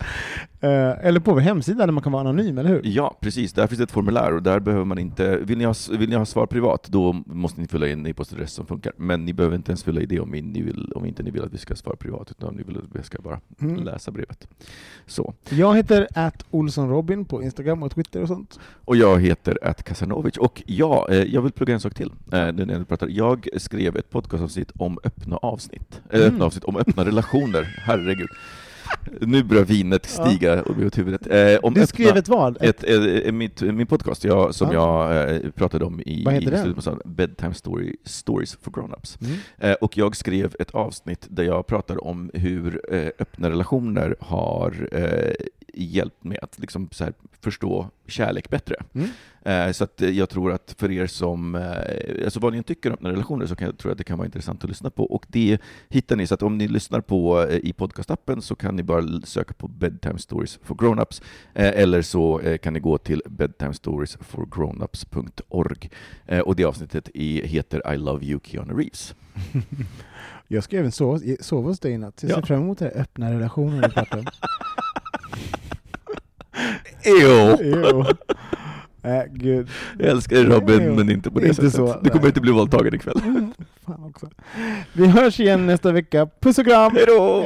eller 0.62 1.20
på 1.20 1.34
vår 1.34 1.40
hemsida 1.40 1.86
där 1.86 1.94
man 1.94 2.04
kan 2.04 2.12
vara 2.12 2.22
anonym, 2.22 2.58
eller 2.58 2.70
hur? 2.70 2.82
Ja, 2.84 3.18
precis. 3.22 3.54
Där 3.54 3.68
finns 3.68 3.82
ett 3.82 3.92
formulär 3.92 4.34
och 4.36 4.44
där 4.44 4.60
behöver 4.60 4.86
man 4.86 5.00
inte... 5.00 5.38
Vill 5.38 5.58
ni 5.58 5.64
ha, 5.64 5.74
vill 5.92 6.10
ni 6.10 6.16
ha 6.16 6.26
svar 6.26 6.46
privat, 6.46 6.88
då 6.90 7.14
måste 7.26 7.62
ni 7.62 7.68
fylla 7.68 7.88
i 7.88 7.92
en 7.92 8.08
e-postadress 8.08 8.54
som 8.54 8.66
funkar. 8.66 8.94
Men 8.98 9.26
ni 9.26 9.34
behöver 9.34 9.56
inte 9.56 9.72
ens 9.72 9.84
fylla 9.84 10.02
i 10.02 10.06
det 10.06 10.20
om, 10.20 10.30
ni 10.32 10.62
vill, 10.62 10.92
om 10.96 11.06
inte 11.06 11.24
ni 11.24 11.32
vill 11.32 11.44
att 11.44 11.54
vi 11.54 11.58
ska 11.58 11.76
svara 11.76 11.96
privat, 11.96 12.32
utan 12.32 12.50
om 12.50 12.56
ni 12.56 12.64
vill 12.64 12.78
att 12.78 12.84
vi 12.94 13.04
ska 13.04 13.22
bara 13.22 13.40
Mm. 13.62 13.84
läsa 13.84 14.12
brevet. 14.12 14.48
Så. 15.08 15.34
Jag 15.50 15.76
heter 15.76 16.08
att 16.16 16.46
Olssonrobin 16.52 17.26
på 17.26 17.44
Instagram 17.44 17.84
och 17.84 17.92
Twitter 17.96 18.22
och 18.22 18.28
sånt. 18.28 18.60
Och 18.86 18.96
jag 18.96 19.20
heter 19.22 19.58
att 19.62 19.84
Kasanovic. 19.84 20.38
Och 20.38 20.64
ja, 20.66 21.08
eh, 21.10 21.16
jag 21.24 21.42
vill 21.42 21.52
plugga 21.52 21.74
en 21.74 21.80
sak 21.80 21.94
till. 21.94 22.12
eh, 22.32 22.52
nu 22.54 22.66
när 22.66 22.74
jag 22.74 22.88
pratar. 22.88 23.08
Jag 23.12 23.48
skrev 23.58 23.98
ett 23.98 24.10
podcastavsnitt 24.10 24.72
om 24.78 25.00
öppna 25.04 25.38
avsnitt. 25.38 26.02
Mm. 26.10 26.28
öppna 26.28 26.46
avsnitt 26.46 26.64
om 26.64 26.78
öppna 26.78 27.06
relationer. 27.06 27.64
Herregud. 27.86 28.30
Nu 29.22 29.44
börjar 29.44 29.64
vinet 29.64 30.06
stiga 30.06 30.56
ja. 30.56 30.86
åt 30.86 30.98
huvudet. 30.98 31.28
Eh, 31.28 31.60
om 31.66 31.74
Du 31.74 31.88
skrev 31.88 32.08
öppna- 32.08 32.20
ett 32.20 32.28
vad? 32.28 32.58
ett, 32.62 32.84
ett, 32.84 33.26
ett, 33.26 33.34
mitt, 33.34 33.62
min 33.62 33.88
podcast 33.88 34.24
jag, 34.24 34.56
som 34.56 34.72
Ja. 34.74 35.14
jag 35.14 35.36
eh, 35.36 35.52
pratade 35.52 35.86
om 35.86 36.00
i, 36.06 36.24
Vad 36.26 36.34
heter 36.34 36.48
i 36.48 36.52
den? 36.52 37.00
Bedtime 37.06 37.54
Story, 37.54 37.96
Stories 38.04 38.58
for 38.62 38.72
Grown-Ups. 38.72 39.18
Mm. 39.22 39.36
Eh, 39.58 39.74
och 39.74 39.98
jag 39.98 40.16
skrev 40.16 40.56
ett 40.60 40.72
avsnitt 40.72 41.28
där 41.30 41.44
jag 41.44 41.68
pratar 41.68 42.04
om 42.08 42.32
hur 42.34 42.82
eh, 42.96 43.08
öppna 43.20 43.50
relationer 43.50 44.16
har 44.20 44.90
eh, 44.92 45.34
hjälpt 45.74 46.24
mig 46.24 46.38
att 46.42 46.60
liksom 46.60 46.90
förstå 47.42 47.90
kärlek 48.08 48.50
bättre. 48.50 48.76
Mm. 48.94 49.10
Eh, 49.42 49.72
så 49.72 49.84
att 49.84 50.02
jag 50.02 50.30
tror 50.30 50.52
att 50.52 50.76
för 50.78 50.92
er 50.92 51.08
som, 51.08 51.56
eh, 51.56 52.24
alltså 52.24 52.40
vad 52.40 52.54
ni 52.54 52.64
tycker 52.64 52.90
om 52.90 52.94
öppna 52.94 53.10
relationer 53.12 53.46
så 53.46 53.56
kan 53.56 53.66
jag 53.66 53.78
tror 53.78 53.92
att 53.92 53.98
det 53.98 54.04
kan 54.04 54.18
vara 54.18 54.26
intressant 54.26 54.64
att 54.64 54.70
lyssna 54.70 54.90
på. 54.90 55.04
Och 55.04 55.26
det 55.28 55.58
hittar 55.90 56.16
ni, 56.16 56.28
så 56.28 56.34
att 56.34 56.44
om 56.44 56.58
ni 56.58 56.68
lyssnar 56.68 57.02
på 57.02 57.44
eh, 57.44 57.56
i 57.58 57.74
podcastappen 57.74 58.42
så 58.42 58.56
kan 58.56 58.76
ni 58.76 58.84
bara 58.84 59.22
söka 59.24 59.54
på 59.54 59.68
Bedtime 59.68 60.20
Stories 60.20 60.60
for 60.64 60.76
Grown-Ups 60.76 61.22
eller 61.54 62.02
så 62.02 62.42
kan 62.62 62.74
ni 62.74 62.80
gå 62.80 62.98
till 62.98 63.22
bedtimestoriesforgrownups.org 63.26 65.90
och 66.46 66.56
det 66.56 66.64
avsnittet 66.66 67.10
heter 67.44 67.94
I 67.94 67.98
Love 67.98 68.26
You 68.26 68.40
Keanu 68.44 68.74
Reeves. 68.74 69.16
Jag 70.48 70.64
ska 70.64 70.78
även 70.78 70.92
sova, 70.92 71.20
sova 71.40 71.68
hos 71.68 71.80
dig 71.80 71.92
i 71.92 71.98
natt. 71.98 72.24
Jag 72.24 72.32
ser 72.32 72.38
Ja. 72.40 72.46
fram 72.46 72.62
emot 72.62 72.80
det 72.80 72.86
här 72.86 73.02
öppna 73.02 73.32
relationer 73.34 73.82
du 73.82 73.90
pratar 73.90 74.18
om. 74.18 74.26
Ew. 77.04 77.58
Jo. 77.62 78.06
Äh, 79.04 79.24
gud. 79.34 79.70
Jag 80.00 80.08
älskar 80.10 80.36
Robin, 80.44 80.84
Jo. 80.86 80.96
men 80.96 81.10
inte 81.12 81.32
på 81.32 81.40
det 81.40 81.48
Inte 81.48 81.56
sättet. 81.56 81.74
så, 81.74 81.86
du 82.04 82.10
kommer 82.10 82.22
nej. 82.22 82.28
inte 82.28 82.42
bli 82.42 82.52
våldtagen 82.52 82.94
ikväll. 82.96 83.22
Mm, 83.26 83.54
fan 83.86 84.04
också. 84.04 84.30
Vi 84.94 85.08
hörs 85.08 85.40
igen 85.40 85.66
nästa 85.68 85.92
vecka. 85.92 86.28
Puss 86.42 86.58
och 86.58 86.66
kram! 86.66 86.92
Hej 86.96 87.06
då! 87.08 87.46